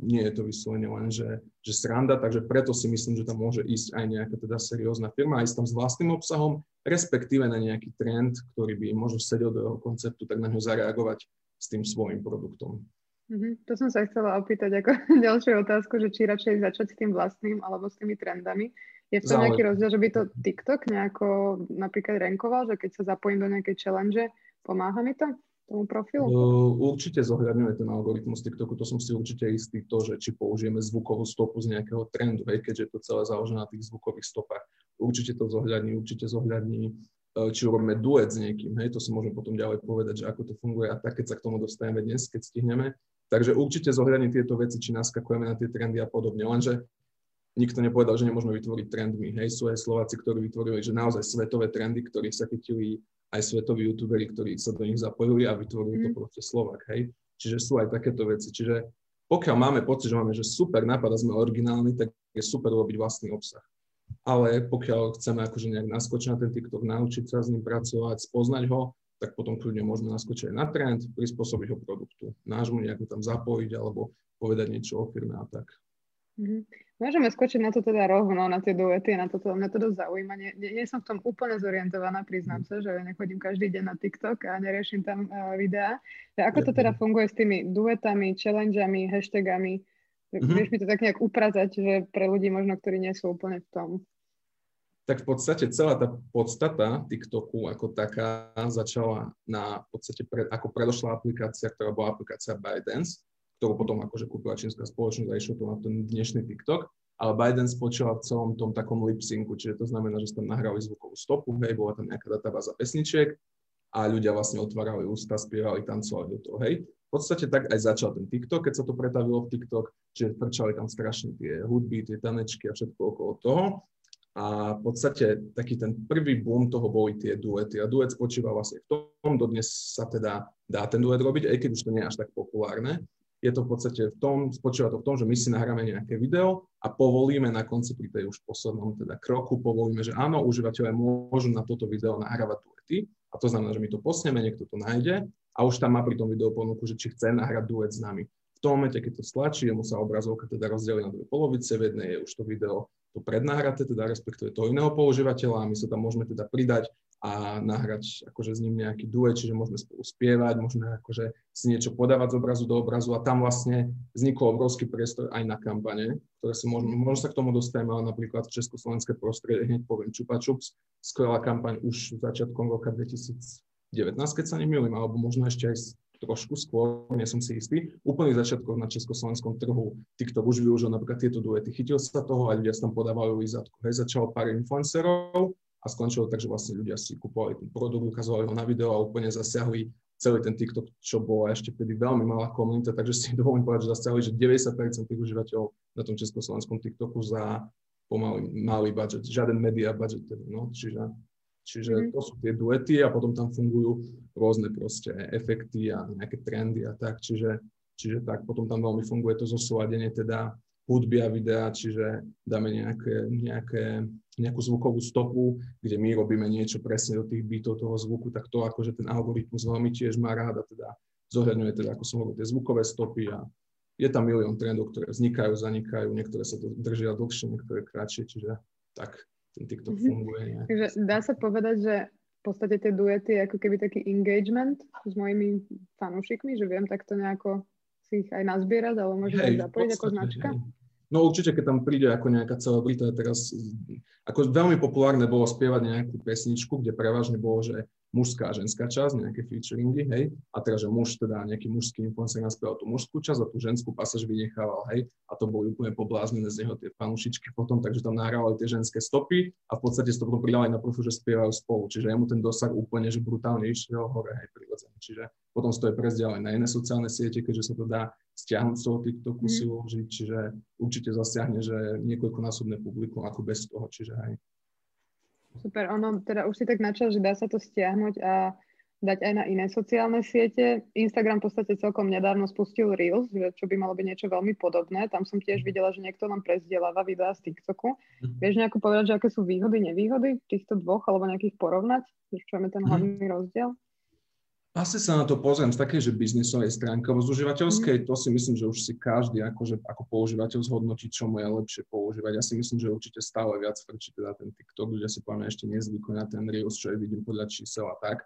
nie 0.04 0.24
je 0.28 0.32
to 0.36 0.44
vyslovene 0.44 0.88
len, 0.92 1.08
že, 1.08 1.40
že 1.64 1.72
sranda, 1.72 2.20
takže 2.20 2.44
preto 2.44 2.76
si 2.76 2.92
myslím, 2.92 3.24
že 3.24 3.28
tam 3.28 3.40
môže 3.40 3.64
ísť 3.64 3.96
aj 3.96 4.06
nejaká 4.08 4.36
teda 4.36 4.60
seriózna 4.60 5.16
firma, 5.16 5.40
s 5.44 5.56
tam 5.56 5.64
s 5.64 5.72
vlastným 5.72 6.12
obsahom, 6.12 6.60
respektíve 6.84 7.48
na 7.48 7.60
nejaký 7.60 7.96
trend, 7.96 8.36
ktorý 8.56 8.76
by 8.76 8.88
možno 8.92 9.24
sedel 9.24 9.56
do 9.56 9.64
jeho 9.64 9.78
konceptu, 9.80 10.28
tak 10.28 10.44
na 10.44 10.52
ňo 10.52 10.60
zareagovať 10.60 11.24
s 11.56 11.66
tým 11.72 11.88
svojim 11.88 12.20
produktom. 12.20 12.84
Mm-hmm. 13.32 13.54
To 13.72 13.74
som 13.80 13.88
sa 13.88 14.04
chcela 14.04 14.36
opýtať 14.36 14.84
ako 14.84 14.92
ďalšiu 15.26 15.64
otázku, 15.64 15.96
že 16.04 16.12
či 16.12 16.28
radšej 16.28 16.60
začať 16.60 16.88
s 16.92 16.98
tým 17.00 17.16
vlastným 17.16 17.64
alebo 17.64 17.88
s 17.88 17.96
tými 17.96 18.20
trendami. 18.20 18.76
Je 19.13 19.21
v 19.21 19.30
tom 19.30 19.45
nejaký 19.45 19.62
rozdiel, 19.62 19.89
že 19.94 20.01
by 20.01 20.10
to 20.10 20.21
TikTok 20.42 20.89
nejako 20.89 21.27
napríklad 21.69 22.18
renkoval, 22.18 22.65
že 22.65 22.81
keď 22.81 22.89
sa 22.98 23.13
zapojím 23.13 23.45
do 23.45 23.48
nejakej 23.54 23.77
challenge, 23.77 24.25
pomáha 24.65 25.06
mi 25.06 25.13
to? 25.13 25.30
tomu 25.74 25.88
profilu? 25.88 26.27
Uh, 26.27 26.75
určite 26.92 27.24
zohľadňuje 27.24 27.80
ten 27.80 27.88
algoritmus 27.88 28.44
TikToku, 28.44 28.75
to 28.75 28.86
som 28.86 29.00
si 29.00 29.15
určite 29.15 29.48
istý 29.48 29.81
to, 29.88 30.04
že 30.04 30.19
či 30.19 30.36
použijeme 30.36 30.83
zvukovú 30.83 31.24
stopu 31.24 31.63
z 31.63 31.74
nejakého 31.74 32.07
trendu, 32.12 32.44
hej, 32.51 32.60
keďže 32.62 32.81
je 32.83 32.92
to 32.92 33.00
celé 33.00 33.21
založené 33.24 33.63
na 33.63 33.69
tých 33.71 33.88
zvukových 33.88 34.27
stopách. 34.27 34.63
Určite 35.00 35.39
to 35.39 35.48
zohľadní, 35.50 35.95
určite 35.98 36.27
zohľadní 36.27 36.94
či 37.33 37.66
urobíme 37.66 37.98
duet 37.98 38.30
s 38.30 38.38
niekým, 38.38 38.77
hej, 38.77 38.94
to 38.94 39.01
si 39.01 39.09
môžeme 39.09 39.33
potom 39.33 39.57
ďalej 39.57 39.81
povedať, 39.81 40.21
že 40.21 40.30
ako 40.30 40.42
to 40.45 40.54
funguje 40.62 40.86
a 40.94 41.01
tak, 41.01 41.18
keď 41.18 41.33
sa 41.33 41.36
k 41.42 41.44
tomu 41.50 41.57
dostaneme 41.57 42.06
dnes, 42.06 42.30
keď 42.30 42.45
stihneme. 42.45 42.94
Takže 43.33 43.57
určite 43.57 43.89
zohľadní 43.89 44.30
tieto 44.30 44.54
veci, 44.54 44.77
či 44.77 44.94
naskakujeme 44.94 45.50
na 45.50 45.57
tie 45.57 45.66
trendy 45.66 45.98
a 45.98 46.06
podobne. 46.06 46.45
Lenže 46.45 46.86
nikto 47.58 47.80
nepovedal, 47.82 48.18
že 48.18 48.26
nemôžeme 48.26 48.58
vytvoriť 48.58 48.88
trendmi. 48.90 49.36
Hej, 49.38 49.60
sú 49.60 49.70
aj 49.70 49.78
Slováci, 49.82 50.18
ktorí 50.20 50.50
vytvorili, 50.50 50.82
že 50.82 50.96
naozaj 50.96 51.22
svetové 51.22 51.70
trendy, 51.70 52.02
ktorých 52.06 52.36
sa 52.36 52.46
chytili 52.50 53.02
aj 53.34 53.42
svetoví 53.42 53.90
youtuberi, 53.90 54.30
ktorí 54.30 54.58
sa 54.58 54.74
do 54.74 54.86
nich 54.86 55.02
zapojili 55.02 55.50
a 55.50 55.58
vytvorili 55.58 55.98
mm. 55.98 56.04
to 56.04 56.10
mhm. 56.10 56.18
proste 56.18 56.42
Slovak. 56.42 56.82
Hej. 56.90 57.10
Čiže 57.38 57.58
sú 57.60 57.82
aj 57.82 57.94
takéto 57.94 58.26
veci. 58.30 58.54
Čiže 58.54 58.88
pokiaľ 59.28 59.56
máme 59.58 59.80
pocit, 59.86 60.14
že 60.14 60.18
máme 60.18 60.34
že 60.34 60.46
super 60.46 60.86
nápad 60.86 61.10
a 61.10 61.18
sme 61.18 61.34
originálni, 61.34 61.98
tak 61.98 62.14
je 62.38 62.44
super 62.46 62.70
robiť 62.70 62.96
vlastný 62.98 63.34
obsah 63.34 63.64
ale 64.24 64.64
pokiaľ 64.70 65.18
chceme 65.20 65.42
akože 65.44 65.68
nejak 65.74 65.88
naskočiť 65.90 66.30
na 66.32 66.38
ten 66.40 66.52
TikTok, 66.54 66.84
naučiť 66.86 67.26
sa 67.28 67.44
s 67.44 67.50
ním 67.52 67.66
pracovať, 67.66 68.24
spoznať 68.24 68.64
ho, 68.72 68.94
tak 69.20 69.36
potom 69.40 69.56
kľudne 69.56 69.84
môžeme 69.88 70.12
naskočiť 70.12 70.52
aj 70.52 70.56
na 70.56 70.66
trend, 70.68 71.02
prispôsobiť 71.16 71.68
ho 71.74 71.78
produktu, 71.80 72.36
nášmu 72.44 72.84
nejako 72.84 73.08
tam 73.08 73.22
zapojiť 73.24 73.72
alebo 73.76 74.12
povedať 74.40 74.68
niečo 74.72 75.00
o 75.00 75.08
firme 75.12 75.40
a 75.40 75.46
tak. 75.48 75.68
Mm-hmm. 76.40 76.62
Môžeme 77.04 77.28
skočiť 77.28 77.60
na 77.60 77.76
to 77.76 77.84
teda 77.84 78.08
rovno, 78.08 78.48
na 78.48 78.64
tie 78.64 78.72
duety, 78.72 79.20
na 79.20 79.28
toto, 79.28 79.52
mňa 79.52 79.68
to 79.68 79.76
dosť 79.76 80.08
zaujíma. 80.08 80.34
Nie, 80.40 80.52
nie, 80.56 80.72
nie 80.72 80.88
som 80.88 81.04
v 81.04 81.08
tom 81.12 81.20
úplne 81.28 81.60
zorientovaná, 81.60 82.24
priznám 82.24 82.64
sa, 82.64 82.80
že 82.80 82.96
nechodím 83.04 83.44
každý 83.44 83.68
deň 83.76 83.84
na 83.84 83.96
TikTok 84.00 84.48
a 84.48 84.56
neriešim 84.64 85.04
tam 85.04 85.28
uh, 85.28 85.60
videá. 85.60 86.00
Ako 86.40 86.64
to 86.64 86.72
teda 86.72 86.96
funguje 86.96 87.28
s 87.28 87.36
tými 87.36 87.68
duetami, 87.76 88.40
challengeami, 88.40 89.12
hashtagami? 89.12 89.84
Mm-hmm. 90.32 90.56
Vieš 90.56 90.70
mi 90.72 90.78
to 90.80 90.88
tak 90.88 91.04
nejak 91.04 91.20
upratať, 91.20 91.70
že 91.76 91.94
pre 92.08 92.32
ľudí 92.32 92.48
možno, 92.48 92.80
ktorí 92.80 93.04
nie 93.04 93.12
sú 93.12 93.36
úplne 93.36 93.60
v 93.60 93.70
tom 93.76 93.90
tak 95.04 95.28
v 95.28 95.36
podstate 95.36 95.68
celá 95.68 96.00
tá 96.00 96.08
podstata 96.32 97.04
TikToku 97.12 97.68
ako 97.68 97.92
taká 97.92 98.56
začala 98.72 99.36
na 99.44 99.84
v 99.84 100.00
podstate 100.00 100.24
pred, 100.24 100.48
ako 100.48 100.72
predošla 100.72 101.20
aplikácia, 101.20 101.68
ktorá 101.68 101.92
bola 101.92 102.16
aplikácia 102.16 102.56
ByteDance, 102.56 103.20
ktorú 103.63 103.80
potom 103.80 104.04
akože 104.04 104.27
kúpila 104.27 104.60
čínska 104.60 104.83
spoločnosť 104.83 105.31
a 105.31 105.39
išlo 105.39 105.56
to 105.56 105.63
na 105.71 105.80
ten 105.80 106.04
dnešný 106.04 106.44
TikTok. 106.44 106.92
Ale 107.15 107.31
ByteDance 107.39 107.80
spočíva 107.80 108.19
v 108.19 108.25
celom 108.27 108.60
tom 108.60 108.75
takom 108.75 109.00
lip-syncu, 109.07 109.56
čiže 109.56 109.80
to 109.80 109.88
znamená, 109.88 110.19
že 110.19 110.36
tam 110.36 110.51
nahrali 110.51 110.83
zvukovú 110.83 111.15
stopu, 111.15 111.56
hej, 111.63 111.80
bola 111.80 111.95
tam 111.95 112.12
nejaká 112.12 112.27
databáza 112.27 112.75
pesničiek 112.75 113.39
a 113.95 114.12
ľudia 114.12 114.36
vlastne 114.36 114.60
otvárali 114.60 115.07
ústa, 115.07 115.39
spievali, 115.39 115.88
tancovali 115.88 116.36
do 116.36 116.38
toho, 116.44 116.57
hej. 116.60 116.83
V 116.83 117.10
podstate 117.13 117.48
tak 117.48 117.71
aj 117.71 117.80
začal 117.80 118.12
ten 118.19 118.27
TikTok, 118.27 118.68
keď 118.68 118.74
sa 118.75 118.83
to 118.83 118.98
pretavilo 118.98 119.48
v 119.48 119.56
TikTok, 119.56 119.95
čiže 120.12 120.36
frčali 120.36 120.75
tam 120.75 120.92
strašne 120.92 121.31
tie 121.39 121.63
hudby, 121.63 122.04
tie 122.04 122.19
tanečky 122.19 122.68
a 122.68 122.75
všetko 122.75 123.00
okolo 123.00 123.31
toho. 123.39 123.63
A 124.33 124.74
v 124.74 124.81
podstate 124.81 125.54
taký 125.54 125.77
ten 125.77 125.94
prvý 126.09 126.42
boom 126.42 126.66
toho 126.74 126.89
boli 126.89 127.21
tie 127.21 127.38
duety. 127.38 127.77
A 127.77 127.86
duet 127.86 128.09
spočíva 128.09 128.50
vlastne 128.50 128.81
v 128.89 129.06
tom, 129.21 129.38
dodnes 129.38 129.69
sa 129.94 130.09
teda 130.09 130.50
dá 130.66 130.89
ten 130.89 130.98
duet 130.98 131.21
robiť, 131.21 131.54
aj 131.54 131.57
keď 131.62 131.69
už 131.69 131.83
to 131.86 131.94
nie 131.94 132.01
je 132.01 132.09
až 132.09 132.18
tak 132.25 132.33
populárne. 132.33 133.06
Je 133.44 133.51
to 133.51 133.68
v 133.68 133.75
podstate 133.75 134.01
v 134.07 134.18
tom, 134.24 134.38
spočíva 134.56 134.88
to 134.88 135.04
v 135.04 135.06
tom, 135.06 135.19
že 135.19 135.28
my 135.28 135.36
si 135.36 135.51
nahráme 135.51 135.84
nejaké 135.84 136.16
video 136.16 136.72
a 136.80 136.88
povolíme 136.88 137.51
na 137.51 137.68
konci 137.68 137.92
pri 137.92 138.07
tej 138.07 138.31
už 138.31 138.40
poslednom 138.48 138.95
teda 138.95 139.19
kroku, 139.19 139.60
povolíme, 139.60 140.00
že 140.00 140.16
áno, 140.16 140.40
užívateľe 140.48 140.95
môžu 140.95 141.51
na 141.51 141.68
toto 141.68 141.84
video 141.84 142.16
nahrávať 142.16 142.63
duety. 142.63 142.98
A 143.34 143.36
to 143.36 143.51
znamená, 143.51 143.75
že 143.75 143.84
my 143.84 143.90
to 143.92 144.00
posneme, 144.00 144.40
niekto 144.40 144.63
to 144.63 144.80
nájde 144.80 145.28
a 145.28 145.60
už 145.68 145.84
tam 145.84 146.00
má 146.00 146.01
pri 146.07 146.16
tom 146.16 146.31
video 146.31 146.56
ponuku, 146.56 146.88
že 146.88 146.95
či 146.95 147.12
chce 147.12 147.36
nahrať 147.36 147.68
duet 147.68 147.92
s 147.92 148.00
nami. 148.00 148.24
V 148.31 148.60
tom 148.63 148.80
momente, 148.80 148.95
keď 149.04 149.19
to 149.19 149.24
stlačí, 149.28 149.68
mu 149.75 149.84
sa 149.84 150.00
obrazovka 150.00 150.48
teda 150.48 150.72
rozdelí 150.72 151.04
na 151.04 151.12
dve 151.12 151.28
polovice, 151.28 151.75
v 151.75 151.92
jednej 151.92 152.07
je 152.16 152.18
už 152.24 152.31
to 152.31 152.44
video 152.48 152.88
to 153.13 153.22
prednahraté, 153.22 153.86
teda 153.86 154.10
respektíve 154.10 154.56
toho 154.56 154.74
iného 154.74 154.90
používateľa 154.90 155.57
a 155.62 155.69
my 155.69 155.75
sa 155.78 155.86
tam 155.86 156.01
môžeme 156.01 156.25
teda 156.25 156.50
pridať 156.50 156.90
a 157.24 157.64
nahrať 157.64 158.28
akože 158.28 158.52
s 158.52 158.60
ním 158.60 158.84
nejaký 158.84 159.08
duet, 159.08 159.40
čiže 159.40 159.56
môžeme 159.56 159.80
spolu 159.80 160.04
spievať, 160.04 160.60
môžeme 160.60 160.92
akože 161.00 161.31
si 161.56 161.66
niečo 161.72 161.96
podávať 161.96 162.36
z 162.36 162.38
obrazu 162.44 162.64
do 162.68 162.75
obrazu 162.75 163.16
a 163.16 163.24
tam 163.24 163.48
vlastne 163.48 163.96
vznikol 164.12 164.60
obrovský 164.60 164.92
priestor 164.92 165.31
aj 165.31 165.48
na 165.48 165.56
kampane, 165.56 166.20
ktoré 166.44 166.52
si 166.52 166.68
môžeme, 166.68 167.00
možno 167.00 167.24
sa 167.24 167.31
k 167.31 167.40
tomu 167.40 167.56
dostaneme, 167.56 167.96
ale 167.96 168.12
napríklad 168.12 168.44
v 168.44 168.60
československé 168.60 169.16
prostredie, 169.16 169.72
hneď 169.72 169.88
poviem 169.88 170.12
Čupa 170.12 170.36
Čups, 170.36 170.75
skvelá 171.00 171.40
kampaň 171.40 171.80
už 171.80 172.20
začiatkom 172.20 172.68
roka 172.68 172.92
2019, 172.92 173.64
keď 174.19 174.46
sa 174.46 174.60
nemýlim, 174.60 174.92
alebo 174.92 175.16
možno 175.16 175.48
ešte 175.48 175.72
aj 175.72 175.96
trošku 176.19 176.60
skôr, 176.60 177.08
nie 177.16 177.28
som 177.28 177.40
si 177.40 177.56
istý, 177.56 177.92
úplných 178.04 178.40
začiatkov 178.40 178.80
na 178.80 178.88
československom 178.88 179.60
trhu 179.60 179.96
TikTok 180.19 180.44
už 180.44 180.64
využil 180.64 180.88
napríklad 180.92 181.19
tieto 181.19 181.44
duety. 181.44 181.72
Chytil 181.76 182.00
sa 182.00 182.24
toho 182.24 182.48
a 182.48 182.56
ľudia 182.56 182.72
sa 182.72 182.88
tam 182.88 182.96
podávali 182.96 183.44
lízatku. 183.44 183.76
Hej, 183.84 184.08
začalo 184.08 184.31
pár 184.31 184.52
influencerov 184.56 185.52
a 185.83 185.85
skončilo 185.91 186.31
tak, 186.31 186.39
že 186.39 186.47
vlastne 186.47 186.80
ľudia 186.80 186.95
si 186.95 187.19
kupovali 187.19 187.59
ten 187.59 187.68
produkt, 187.68 188.07
ukazovali 188.07 188.47
ho 188.47 188.56
na 188.56 188.63
video 188.63 188.95
a 188.95 189.03
úplne 189.03 189.27
zasiahli 189.27 189.91
celý 190.15 190.39
ten 190.39 190.56
TikTok, 190.56 190.88
čo 191.03 191.19
bola 191.19 191.51
ešte 191.51 191.75
vtedy 191.75 192.00
veľmi 192.00 192.24
malá 192.24 192.47
komunita, 192.56 192.95
takže 192.95 193.13
si 193.13 193.27
dovolím 193.39 193.68
povedať, 193.68 193.91
že 193.91 193.94
zasiahli, 194.00 194.21
že 194.24 194.31
90% 194.31 195.12
tých 195.12 195.19
užívateľov 195.19 195.68
na 196.00 196.03
tom 196.07 196.15
československom 196.15 196.80
TikToku 196.80 197.19
za 197.19 197.68
pomaly 198.07 198.47
malý 198.56 198.95
budget, 198.95 199.27
žiaden 199.27 199.59
media 199.59 199.91
budget, 199.91 200.24
teda, 200.27 200.45
no, 200.47 200.71
čiže 200.71 201.12
Čiže 201.63 201.94
mm. 201.95 202.12
to 202.12 202.19
sú 202.19 202.33
tie 202.44 202.51
duety 202.51 203.00
a 203.00 203.07
potom 203.07 203.31
tam 203.31 203.47
fungujú 203.47 204.03
rôzne 204.35 204.68
proste 204.75 205.15
efekty 205.31 205.95
a 205.95 206.03
nejaké 206.12 206.44
trendy 206.44 206.83
a 206.83 206.91
tak. 206.91 207.23
Čiže, 207.23 207.63
čiže 207.95 208.19
tak, 208.28 208.44
potom 208.44 208.68
tam 208.68 208.83
veľmi 208.83 209.07
funguje 209.07 209.40
to 209.40 209.47
zosúladenie 209.47 210.11
teda 210.11 210.52
hudby 210.92 211.23
a 211.23 211.31
videa, 211.31 211.71
čiže 211.71 212.28
dáme 212.44 212.68
nejaké, 212.68 213.31
nejaké, 213.31 213.83
nejakú 214.40 214.61
zvukovú 214.61 214.97
stopu, 214.97 215.61
kde 215.83 215.97
my 216.02 216.18
robíme 216.18 216.47
niečo 216.49 216.81
presne 216.81 217.21
do 217.21 217.25
tých 217.30 217.45
bytov 217.45 217.78
toho 217.78 217.95
zvuku, 217.97 218.33
tak 218.33 218.49
to 218.49 218.66
akože 218.66 218.97
ten 218.97 219.06
algoritmus 219.06 219.66
veľmi 219.68 219.94
tiež 219.94 220.18
má 220.18 220.33
rád 220.33 220.61
a 220.61 220.63
teda 220.66 220.90
zohľadňuje 221.33 221.73
teda, 221.73 221.90
ako 221.94 222.04
som 222.06 222.18
hovoril, 222.21 222.37
tie 222.37 222.49
zvukové 222.49 222.81
stopy 222.85 223.30
a 223.30 223.45
je 223.97 224.09
tam 224.09 224.25
milión 224.25 224.57
trendov, 224.57 224.90
ktoré 224.90 225.13
vznikajú, 225.13 225.54
zanikajú, 225.54 226.09
niektoré 226.18 226.42
sa 226.42 226.57
to 226.57 226.73
držia 226.73 227.13
dlhšie, 227.13 227.54
niektoré 227.54 227.85
kratšie, 227.85 228.25
čiže 228.25 228.57
tak 228.97 229.13
ten 229.54 229.69
TikTok 229.69 229.97
mm-hmm. 229.97 230.09
funguje. 230.09 230.42
Nejak. 230.49 230.66
Takže 230.66 230.87
dá 231.06 231.18
sa 231.21 231.33
povedať, 231.37 231.75
že 231.81 231.95
v 232.09 232.42
podstate 232.42 232.75
tie 232.81 232.92
duety 232.92 233.37
ako 233.40 233.56
keby 233.61 233.78
taký 233.78 234.02
engagement 234.04 234.81
s 235.06 235.13
mojimi 235.13 235.61
fanúšikmi, 236.02 236.57
že 236.57 236.66
viem 236.66 236.90
takto 236.90 237.16
nejako 237.16 237.63
si 238.09 238.25
ich 238.25 238.30
aj 238.33 238.44
nazbierať, 238.44 238.97
alebo 238.97 239.16
môžem 239.16 239.40
hey, 239.40 239.49
aj 239.56 239.69
zapojiť 239.69 239.90
ako 239.95 240.07
značka? 240.09 240.47
Hej. 240.52 240.82
No 241.14 241.30
určite, 241.30 241.54
keď 241.54 241.64
tam 241.70 241.80
príde 241.86 242.10
ako 242.10 242.28
nejaká 242.34 242.58
celebrita, 242.58 243.14
teraz 243.14 243.54
ako 244.26 244.50
veľmi 244.50 244.82
populárne 244.82 245.30
bolo 245.30 245.46
spievať 245.46 245.82
nejakú 245.86 246.18
pesničku, 246.26 246.82
kde 246.82 246.98
prevažne 246.98 247.38
bolo, 247.38 247.62
že 247.62 247.86
mužská 248.14 248.54
a 248.54 248.56
ženská 248.56 248.86
časť, 248.86 249.18
nejaké 249.18 249.42
featuringy, 249.50 250.06
hej, 250.06 250.24
a 250.54 250.58
teraz, 250.62 250.86
že 250.86 250.90
muž, 250.90 251.18
teda 251.18 251.42
nejaký 251.50 251.66
mužský 251.68 252.06
influencer 252.06 252.46
naspieval 252.46 252.78
tú 252.78 252.86
mužskú 252.86 253.18
časť 253.18 253.42
a 253.42 253.50
tú 253.50 253.58
ženskú 253.58 253.90
pasáž 253.92 254.30
vynechával, 254.30 254.86
hej, 254.94 255.10
a 255.26 255.34
to 255.34 255.50
boli 255.50 255.74
úplne 255.74 255.98
pobláznené 255.98 256.46
z 256.54 256.64
neho 256.64 256.78
tie 256.78 256.94
panušičky 256.94 257.58
potom, 257.58 257.82
takže 257.82 258.06
tam 258.06 258.14
nahrávali 258.14 258.62
tie 258.62 258.70
ženské 258.70 259.02
stopy 259.02 259.50
a 259.68 259.74
v 259.76 259.82
podstate 259.82 260.14
to 260.14 260.30
potom 260.30 260.46
pridali 260.46 260.70
na 260.70 260.78
profil, 260.78 261.10
že 261.10 261.18
spievajú 261.18 261.52
spolu, 261.52 261.90
čiže 261.90 262.14
jemu 262.14 262.26
ten 262.30 262.40
dosah 262.40 262.70
úplne, 262.70 263.10
že 263.10 263.18
brutálne 263.18 263.66
išiel 263.66 264.06
hore, 264.06 264.32
hej, 264.38 264.48
prirodzene, 264.54 264.98
čiže 265.02 265.24
potom 265.54 265.74
to 265.74 265.90
je 265.90 265.98
prezdialené 265.98 266.42
na 266.44 266.52
iné 266.54 266.68
sociálne 266.70 267.10
siete, 267.10 267.42
keďže 267.42 267.72
sa 267.72 267.74
to 267.74 267.86
dá 267.90 268.14
stiahnuť 268.34 268.76
z 268.78 268.84
toho 268.84 268.98
TikToku 269.06 269.46
mm. 269.46 269.54
si 269.54 269.64
uložiť, 269.70 270.06
čiže 270.10 270.38
určite 270.82 271.10
zasiahne, 271.14 271.62
že 271.62 272.02
niekoľkonásobné 272.02 272.82
publikum 272.82 273.26
ako 273.26 273.42
bez 273.46 273.70
toho, 273.70 273.86
čiže 273.90 274.14
hej. 274.26 274.34
Super, 275.62 275.92
ono, 275.94 276.24
teda 276.26 276.50
už 276.50 276.56
si 276.57 276.66
tak 276.66 276.81
načal, 276.81 277.14
že 277.14 277.22
dá 277.22 277.38
sa 277.38 277.45
to 277.45 277.62
stiahnuť 277.62 278.16
a 278.24 278.57
dať 279.04 279.19
aj 279.19 279.33
na 279.36 279.44
iné 279.45 279.66
sociálne 279.68 280.24
siete. 280.24 280.88
Instagram 280.95 281.44
v 281.44 281.52
podstate 281.52 281.76
celkom 281.76 282.07
nedávno 282.07 282.48
spustil 282.48 282.95
Reels, 282.95 283.28
že 283.36 283.52
čo 283.60 283.68
by 283.68 283.76
malo 283.76 283.94
byť 283.94 284.06
niečo 284.07 284.28
veľmi 284.31 284.56
podobné. 284.56 285.12
Tam 285.12 285.28
som 285.28 285.44
tiež 285.44 285.62
videla, 285.68 285.92
že 285.92 286.00
niekto 286.00 286.24
len 286.31 286.40
prezdieláva 286.40 287.04
videá 287.04 287.36
z 287.36 287.52
TikToku. 287.52 288.00
Mm-hmm. 288.00 288.40
Vieš 288.40 288.56
nejako 288.64 288.78
povedať, 288.80 289.04
že 289.12 289.16
aké 289.19 289.28
sú 289.28 289.44
výhody, 289.44 289.83
nevýhody 289.83 290.40
týchto 290.48 290.80
dvoch, 290.80 291.04
alebo 291.12 291.28
nejakých 291.28 291.60
porovnať? 291.60 292.07
Čo 292.33 292.57
je 292.57 292.72
ten 292.72 292.81
mhm. 292.81 292.90
hlavný 292.90 293.26
rozdiel? 293.30 293.69
Asi 294.73 294.97
sa 294.97 295.21
na 295.21 295.25
to 295.30 295.37
pozriem 295.37 295.69
z 295.69 295.77
takej, 295.77 296.09
že 296.09 296.18
biznisovej 296.18 296.73
stránky, 296.73 297.06
alebo 297.06 297.21
z 297.21 297.37
užívateľskej, 297.37 297.95
mm. 298.01 298.06
to 298.09 298.13
si 298.18 298.33
myslím, 298.33 298.56
že 298.57 298.65
už 298.65 298.77
si 298.81 298.94
každý 298.97 299.45
akože, 299.45 299.77
ako 299.85 300.01
používateľ 300.09 300.65
zhodnotí, 300.65 301.13
čo 301.13 301.30
mu 301.30 301.37
je 301.37 301.45
lepšie 301.45 301.83
používať. 301.94 302.42
Ja 302.42 302.44
si 302.44 302.57
myslím, 302.57 302.81
že 302.81 302.89
určite 302.89 303.21
stále 303.21 303.53
viac 303.61 303.77
frčí 303.85 304.09
teda 304.18 304.33
ten 304.33 304.49
TikTok, 304.49 304.97
ľudia 304.97 305.06
si 305.06 305.21
poviem 305.21 305.45
ešte 305.45 305.69
nezvykli 305.69 306.18
na 306.18 306.25
ten 306.25 306.42
Reels, 306.49 306.81
čo 306.81 306.89
aj 306.89 306.97
vidím 306.97 307.21
podľa 307.21 307.53
čísel 307.53 307.85
a 307.85 307.94
tak. 308.01 308.25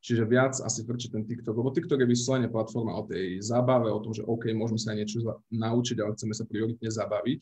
Čiže 0.00 0.24
viac 0.24 0.56
asi 0.64 0.80
frčí 0.80 1.12
ten 1.12 1.28
TikTok, 1.28 1.52
lebo 1.60 1.68
TikTok 1.76 2.00
je 2.00 2.08
vyslovene 2.08 2.48
platforma 2.48 2.96
o 2.96 3.04
tej 3.04 3.44
zábave, 3.44 3.92
o 3.92 4.00
tom, 4.00 4.16
že 4.16 4.24
OK, 4.24 4.48
môžeme 4.56 4.80
sa 4.80 4.96
niečo 4.96 5.20
naučiť, 5.52 5.96
ale 6.00 6.16
chceme 6.16 6.32
sa 6.32 6.48
prioritne 6.48 6.88
zabaviť. 6.88 7.40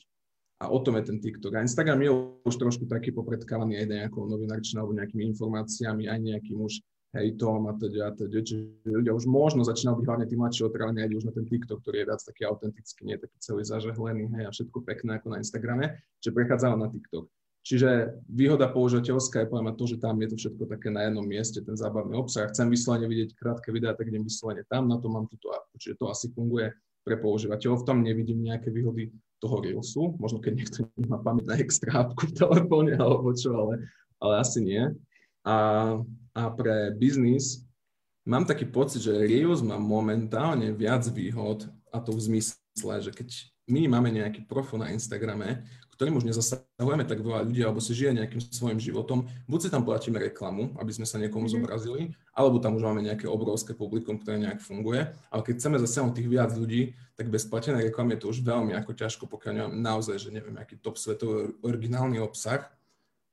A 0.61 0.69
o 0.69 0.77
tom 0.83 0.99
je 0.99 1.07
ten 1.07 1.23
TikTok. 1.23 1.57
A 1.57 1.65
Instagram 1.65 2.03
je 2.05 2.11
už 2.45 2.55
trošku 2.61 2.85
taký 2.85 3.17
popredkávaný 3.17 3.81
aj 3.81 3.87
nejakou 3.89 4.29
novinárčinou 4.29 4.85
alebo 4.85 4.99
nejakými 4.99 5.25
informáciami, 5.33 6.05
aj 6.05 6.19
nejakým 6.21 6.61
už 6.61 6.85
hejtom 7.11 7.67
a 7.67 7.73
teda, 7.75 8.01
a 8.07 8.11
teda, 8.15 8.39
čiže 8.39 8.87
ľudia 8.87 9.11
už 9.11 9.27
možno 9.27 9.67
začínajú 9.67 9.99
byť 9.99 10.07
hlavne 10.07 10.27
tí 10.31 10.39
mladší 10.39 10.63
otrávne 10.63 11.11
už 11.11 11.27
na 11.27 11.35
ten 11.35 11.43
TikTok, 11.43 11.83
ktorý 11.83 11.97
je 12.03 12.07
viac 12.07 12.21
taký 12.23 12.43
autentický, 12.47 13.01
nie 13.03 13.19
taký 13.19 13.37
celý 13.43 13.67
zažehlený, 13.67 14.31
hej, 14.39 14.45
a 14.47 14.51
všetko 14.55 14.79
pekné 14.87 15.19
ako 15.19 15.35
na 15.35 15.41
Instagrame, 15.43 15.99
že 16.23 16.31
prechádzajú 16.31 16.75
na 16.79 16.87
TikTok. 16.87 17.27
Čiže 17.61 18.17
výhoda 18.25 18.73
používateľská 18.73 19.45
je 19.45 19.51
poviem 19.53 19.77
to, 19.77 19.85
že 19.85 20.01
tam 20.01 20.17
je 20.17 20.33
to 20.33 20.37
všetko 20.41 20.65
také 20.65 20.89
na 20.89 21.11
jednom 21.11 21.27
mieste, 21.27 21.61
ten 21.61 21.77
zábavný 21.77 22.17
obsah. 22.17 22.49
Chcem 22.49 22.73
vyslovene 22.73 23.05
vidieť 23.05 23.37
krátke 23.37 23.69
videá, 23.69 23.93
tak 23.93 24.09
idem 24.09 24.25
vyslovene 24.25 24.65
tam, 24.65 24.89
na 24.89 24.97
to 24.97 25.13
mám 25.13 25.29
túto 25.29 25.53
app. 25.53 25.69
Čiže 25.77 26.01
to 26.01 26.09
asi 26.09 26.33
funguje 26.33 26.73
pre 27.05 27.21
používateľov. 27.21 27.85
V 27.85 27.89
tom 27.89 27.99
nevidím 28.01 28.41
nejaké 28.41 28.73
výhody 28.73 29.13
toho 29.45 29.61
Reelsu. 29.61 30.17
Možno 30.17 30.41
keď 30.41 30.53
niekto 30.57 30.79
nemá 30.97 31.21
pamäť 31.21 31.45
na 31.53 31.57
extra 31.61 32.01
appku 32.01 32.33
v 32.33 32.37
telefóne 32.37 32.97
alebo 32.97 33.29
čo, 33.37 33.53
ale, 33.53 33.85
ale 34.25 34.41
asi 34.41 34.65
nie. 34.65 34.97
A, 35.45 35.57
a 36.37 36.43
pre 36.53 36.93
biznis 36.95 37.65
mám 38.29 38.45
taký 38.45 38.69
pocit, 38.69 39.03
že 39.05 39.13
Reels 39.13 39.65
má 39.65 39.81
momentálne 39.81 40.73
viac 40.77 41.07
výhod 41.09 41.69
a 41.91 41.99
to 41.99 42.13
v 42.13 42.21
zmysle, 42.21 42.95
že 43.01 43.11
keď 43.11 43.29
my 43.71 43.87
máme 43.87 44.11
nejaký 44.11 44.45
profil 44.51 44.83
na 44.83 44.91
Instagrame, 44.91 45.63
ktorým 46.01 46.17
už 46.17 46.33
nezasahujeme 46.33 47.05
tak 47.05 47.21
veľa 47.21 47.45
ľudí, 47.45 47.61
alebo 47.61 47.77
si 47.77 47.93
žije 47.93 48.17
nejakým 48.17 48.41
svojim 48.41 48.81
životom, 48.81 49.29
buď 49.45 49.59
si 49.61 49.69
tam 49.69 49.85
platíme 49.85 50.17
reklamu, 50.17 50.73
aby 50.81 50.97
sme 50.97 51.05
sa 51.05 51.21
niekomu 51.21 51.45
mm-hmm. 51.45 51.61
zobrazili, 51.61 52.17
alebo 52.33 52.57
tam 52.57 52.81
už 52.81 52.89
máme 52.89 53.05
nejaké 53.05 53.29
obrovské 53.29 53.77
publikum, 53.77 54.17
ktoré 54.17 54.41
nejak 54.41 54.65
funguje. 54.65 55.13
Ale 55.29 55.45
keď 55.45 55.61
chceme 55.61 55.77
zasiahnuť 55.77 56.17
tých 56.17 56.33
viac 56.33 56.57
ľudí, 56.57 56.97
tak 57.21 57.29
bez 57.29 57.45
platenej 57.45 57.93
reklamy 57.93 58.17
je 58.17 58.25
to 58.25 58.33
už 58.33 58.41
veľmi 58.41 58.73
ako 58.81 58.97
ťažko, 58.97 59.29
pokiaľ 59.29 59.53
nemám 59.53 59.75
naozaj, 59.77 60.17
že 60.17 60.33
neviem, 60.33 60.57
aký 60.57 60.81
top 60.81 60.97
svetový 60.97 61.53
originálny 61.61 62.17
obsah, 62.17 62.65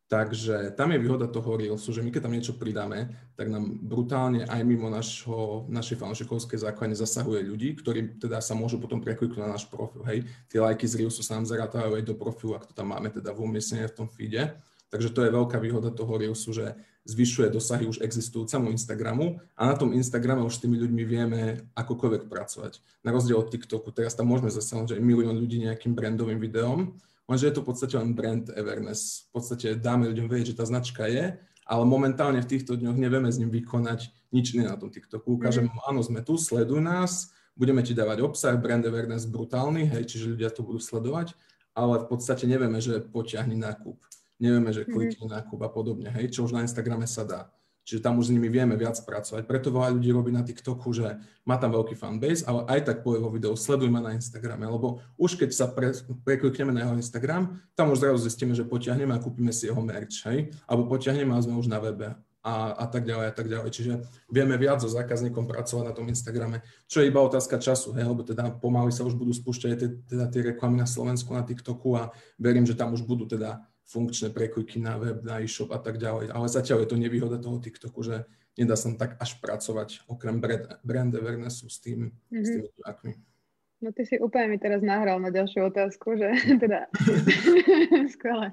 Takže 0.07 0.71
tam 0.79 0.95
je 0.95 1.03
výhoda 1.03 1.27
toho 1.27 1.59
Reelsu, 1.59 1.91
že 1.91 1.99
my 1.99 2.15
keď 2.15 2.21
tam 2.23 2.31
niečo 2.31 2.55
pridáme, 2.55 3.11
tak 3.35 3.51
nám 3.51 3.75
brutálne 3.83 4.47
aj 4.47 4.63
mimo 4.63 4.87
našho, 4.87 5.67
našej 5.67 5.99
fanšikovskej 5.99 6.63
základne 6.63 6.95
zasahuje 6.95 7.43
ľudí, 7.43 7.75
ktorí 7.75 8.15
teda 8.15 8.39
sa 8.39 8.55
môžu 8.55 8.79
potom 8.79 9.03
prekliknúť 9.03 9.43
na 9.43 9.51
náš 9.51 9.67
profil. 9.67 10.07
Hej, 10.07 10.23
tie 10.47 10.63
lajky 10.63 10.87
z 10.87 11.03
Reelsu 11.03 11.19
sa 11.27 11.35
nám 11.35 11.51
zarátajú 11.51 11.99
aj 11.99 12.07
do 12.07 12.15
profilu, 12.15 12.55
ak 12.55 12.71
to 12.71 12.73
tam 12.73 12.95
máme 12.95 13.11
teda 13.11 13.35
v 13.35 13.51
umiestnení 13.51 13.83
v 13.91 13.97
tom 13.99 14.07
feede. 14.07 14.55
Takže 14.87 15.11
to 15.11 15.27
je 15.27 15.35
veľká 15.35 15.59
výhoda 15.59 15.91
toho 15.91 16.15
Reelsu, 16.15 16.55
že 16.55 16.71
zvyšuje 17.03 17.51
dosahy 17.51 17.83
už 17.91 17.99
existujúcemu 17.99 18.71
Instagramu 18.71 19.43
a 19.59 19.67
na 19.67 19.75
tom 19.75 19.91
Instagrame 19.91 20.39
už 20.39 20.55
s 20.55 20.63
tými 20.63 20.79
ľuďmi 20.79 21.03
vieme 21.03 21.67
akokoľvek 21.75 22.31
pracovať. 22.31 22.79
Na 23.03 23.11
rozdiel 23.11 23.35
od 23.35 23.51
TikToku, 23.51 23.91
teraz 23.91 24.15
tam 24.15 24.31
môžeme 24.31 24.47
zasiahnuť 24.47 24.95
aj 24.95 25.03
milión 25.03 25.35
ľudí 25.35 25.67
nejakým 25.67 25.91
brandovým 25.91 26.39
videom, 26.39 26.95
Lenže 27.27 27.51
je 27.51 27.55
to 27.59 27.61
v 27.63 27.67
podstate 27.67 27.95
len 27.99 28.15
brand 28.15 28.47
awareness. 28.55 29.27
V 29.29 29.39
podstate 29.43 29.75
dáme 29.75 30.07
ľuďom 30.07 30.31
vedieť, 30.31 30.55
že 30.55 30.57
tá 30.63 30.65
značka 30.65 31.11
je, 31.11 31.35
ale 31.67 31.83
momentálne 31.83 32.39
v 32.39 32.47
týchto 32.47 32.79
dňoch 32.79 32.95
nevieme 32.95 33.27
s 33.27 33.35
ním 33.35 33.51
vykonať 33.51 34.31
nič 34.31 34.55
iné 34.55 34.71
na 34.71 34.79
tom 34.79 34.87
TikToku. 34.87 35.35
Ukážem, 35.35 35.67
mm. 35.67 35.91
áno, 35.91 35.99
sme 35.99 36.23
tu, 36.23 36.39
sleduj 36.39 36.79
nás, 36.79 37.35
budeme 37.59 37.83
ti 37.83 37.91
dávať 37.91 38.23
obsah, 38.23 38.55
brand 38.55 38.87
awareness 38.87 39.27
brutálny, 39.27 39.91
hej, 39.91 40.07
čiže 40.07 40.39
ľudia 40.39 40.49
to 40.55 40.63
budú 40.63 40.79
sledovať, 40.79 41.35
ale 41.75 41.99
v 41.99 42.07
podstate 42.07 42.47
nevieme, 42.47 42.79
že 42.79 43.03
potiahni 43.03 43.59
nákup. 43.59 43.99
Nevieme, 44.39 44.71
že 44.71 44.87
klikni 44.87 45.27
mm. 45.27 45.33
nákup 45.35 45.59
a 45.67 45.69
podobne, 45.69 46.07
hej, 46.15 46.31
čo 46.31 46.47
už 46.47 46.55
na 46.55 46.63
Instagrame 46.63 47.09
sa 47.09 47.27
dá. 47.27 47.41
Čiže 47.87 48.03
tam 48.03 48.19
už 48.19 48.27
s 48.27 48.33
nimi 48.35 48.51
vieme 48.51 48.75
viac 48.75 48.99
pracovať. 48.99 49.47
Preto 49.47 49.71
veľa 49.71 49.95
ľudí 49.95 50.11
robí 50.11 50.27
na 50.27 50.43
TikToku, 50.43 50.91
že 50.91 51.23
má 51.47 51.55
tam 51.55 51.71
veľký 51.71 51.95
fanbase, 51.95 52.43
ale 52.43 52.67
aj 52.67 52.83
tak 52.83 52.97
povie 52.99 53.23
vo 53.23 53.31
videu, 53.31 53.55
sleduj 53.55 53.87
ma 53.87 54.03
na 54.03 54.11
Instagrame, 54.11 54.67
lebo 54.67 54.99
už 55.15 55.39
keď 55.39 55.55
sa 55.55 55.71
pre, 55.71 55.95
preklikneme 56.27 56.75
na 56.75 56.83
jeho 56.83 56.99
Instagram, 56.99 57.55
tam 57.79 57.95
už 57.95 58.03
zrazu 58.03 58.27
zistíme, 58.27 58.51
že 58.51 58.67
potiahneme 58.67 59.15
a 59.15 59.23
kúpime 59.23 59.55
si 59.55 59.71
jeho 59.71 59.79
merch, 59.79 60.19
hej? 60.27 60.51
Alebo 60.67 60.91
potiahneme 60.91 61.31
a 61.31 61.39
sme 61.39 61.55
už 61.55 61.71
na 61.71 61.79
webe 61.79 62.11
a, 62.43 62.75
a 62.75 62.85
tak 62.91 63.07
ďalej 63.07 63.27
a 63.31 63.33
tak 63.35 63.47
ďalej. 63.47 63.69
Čiže 63.71 63.91
vieme 64.27 64.59
viac 64.59 64.83
so 64.83 64.91
zákazníkom 64.91 65.47
pracovať 65.47 65.87
na 65.87 65.95
tom 65.95 66.11
Instagrame, 66.11 66.67
čo 66.91 66.99
je 66.99 67.07
iba 67.07 67.23
otázka 67.23 67.55
času, 67.55 67.95
hej? 67.95 68.03
lebo 68.03 68.19
teda 68.27 68.51
pomaly 68.59 68.91
sa 68.91 69.07
už 69.07 69.15
budú 69.15 69.31
spúšťať 69.31 70.07
teda 70.11 70.25
tie 70.27 70.41
reklamy 70.51 70.75
na 70.75 70.87
Slovensku, 70.87 71.31
na 71.31 71.47
TikToku 71.47 71.95
a 71.95 72.11
verím, 72.35 72.67
že 72.67 72.75
tam 72.75 72.91
už 72.91 73.07
budú 73.07 73.23
teda 73.23 73.63
funkčné 73.87 74.35
prekliky 74.35 74.83
na 74.83 74.99
web, 74.99 75.23
na 75.23 75.39
e-shop 75.39 75.71
a 75.71 75.79
tak 75.79 75.95
ďalej. 75.97 76.35
Ale 76.35 76.47
zatiaľ 76.51 76.83
je 76.83 76.89
to 76.91 76.99
nevýhoda 76.99 77.39
toho 77.39 77.57
TikToku, 77.63 78.03
že 78.03 78.27
nedá 78.59 78.75
sa 78.75 78.91
tak 78.99 79.15
až 79.17 79.39
pracovať 79.39 80.03
okrem 80.11 80.43
brand, 80.43 80.67
brand 80.83 81.11
awarenessu 81.15 81.71
s, 81.71 81.79
tým, 81.79 82.11
mm-hmm. 82.11 82.43
s 82.43 82.47
tými 82.51 82.69
divákmi. 82.75 83.13
No 83.77 83.93
ty 83.93 84.09
si 84.09 84.17
úplne 84.17 84.49
mi 84.49 84.57
teraz 84.57 84.81
nahral 84.81 85.21
na 85.21 85.29
ďalšiu 85.29 85.69
otázku, 85.69 86.17
že 86.17 86.33
teda 86.63 86.89
skvelé. 88.13 88.51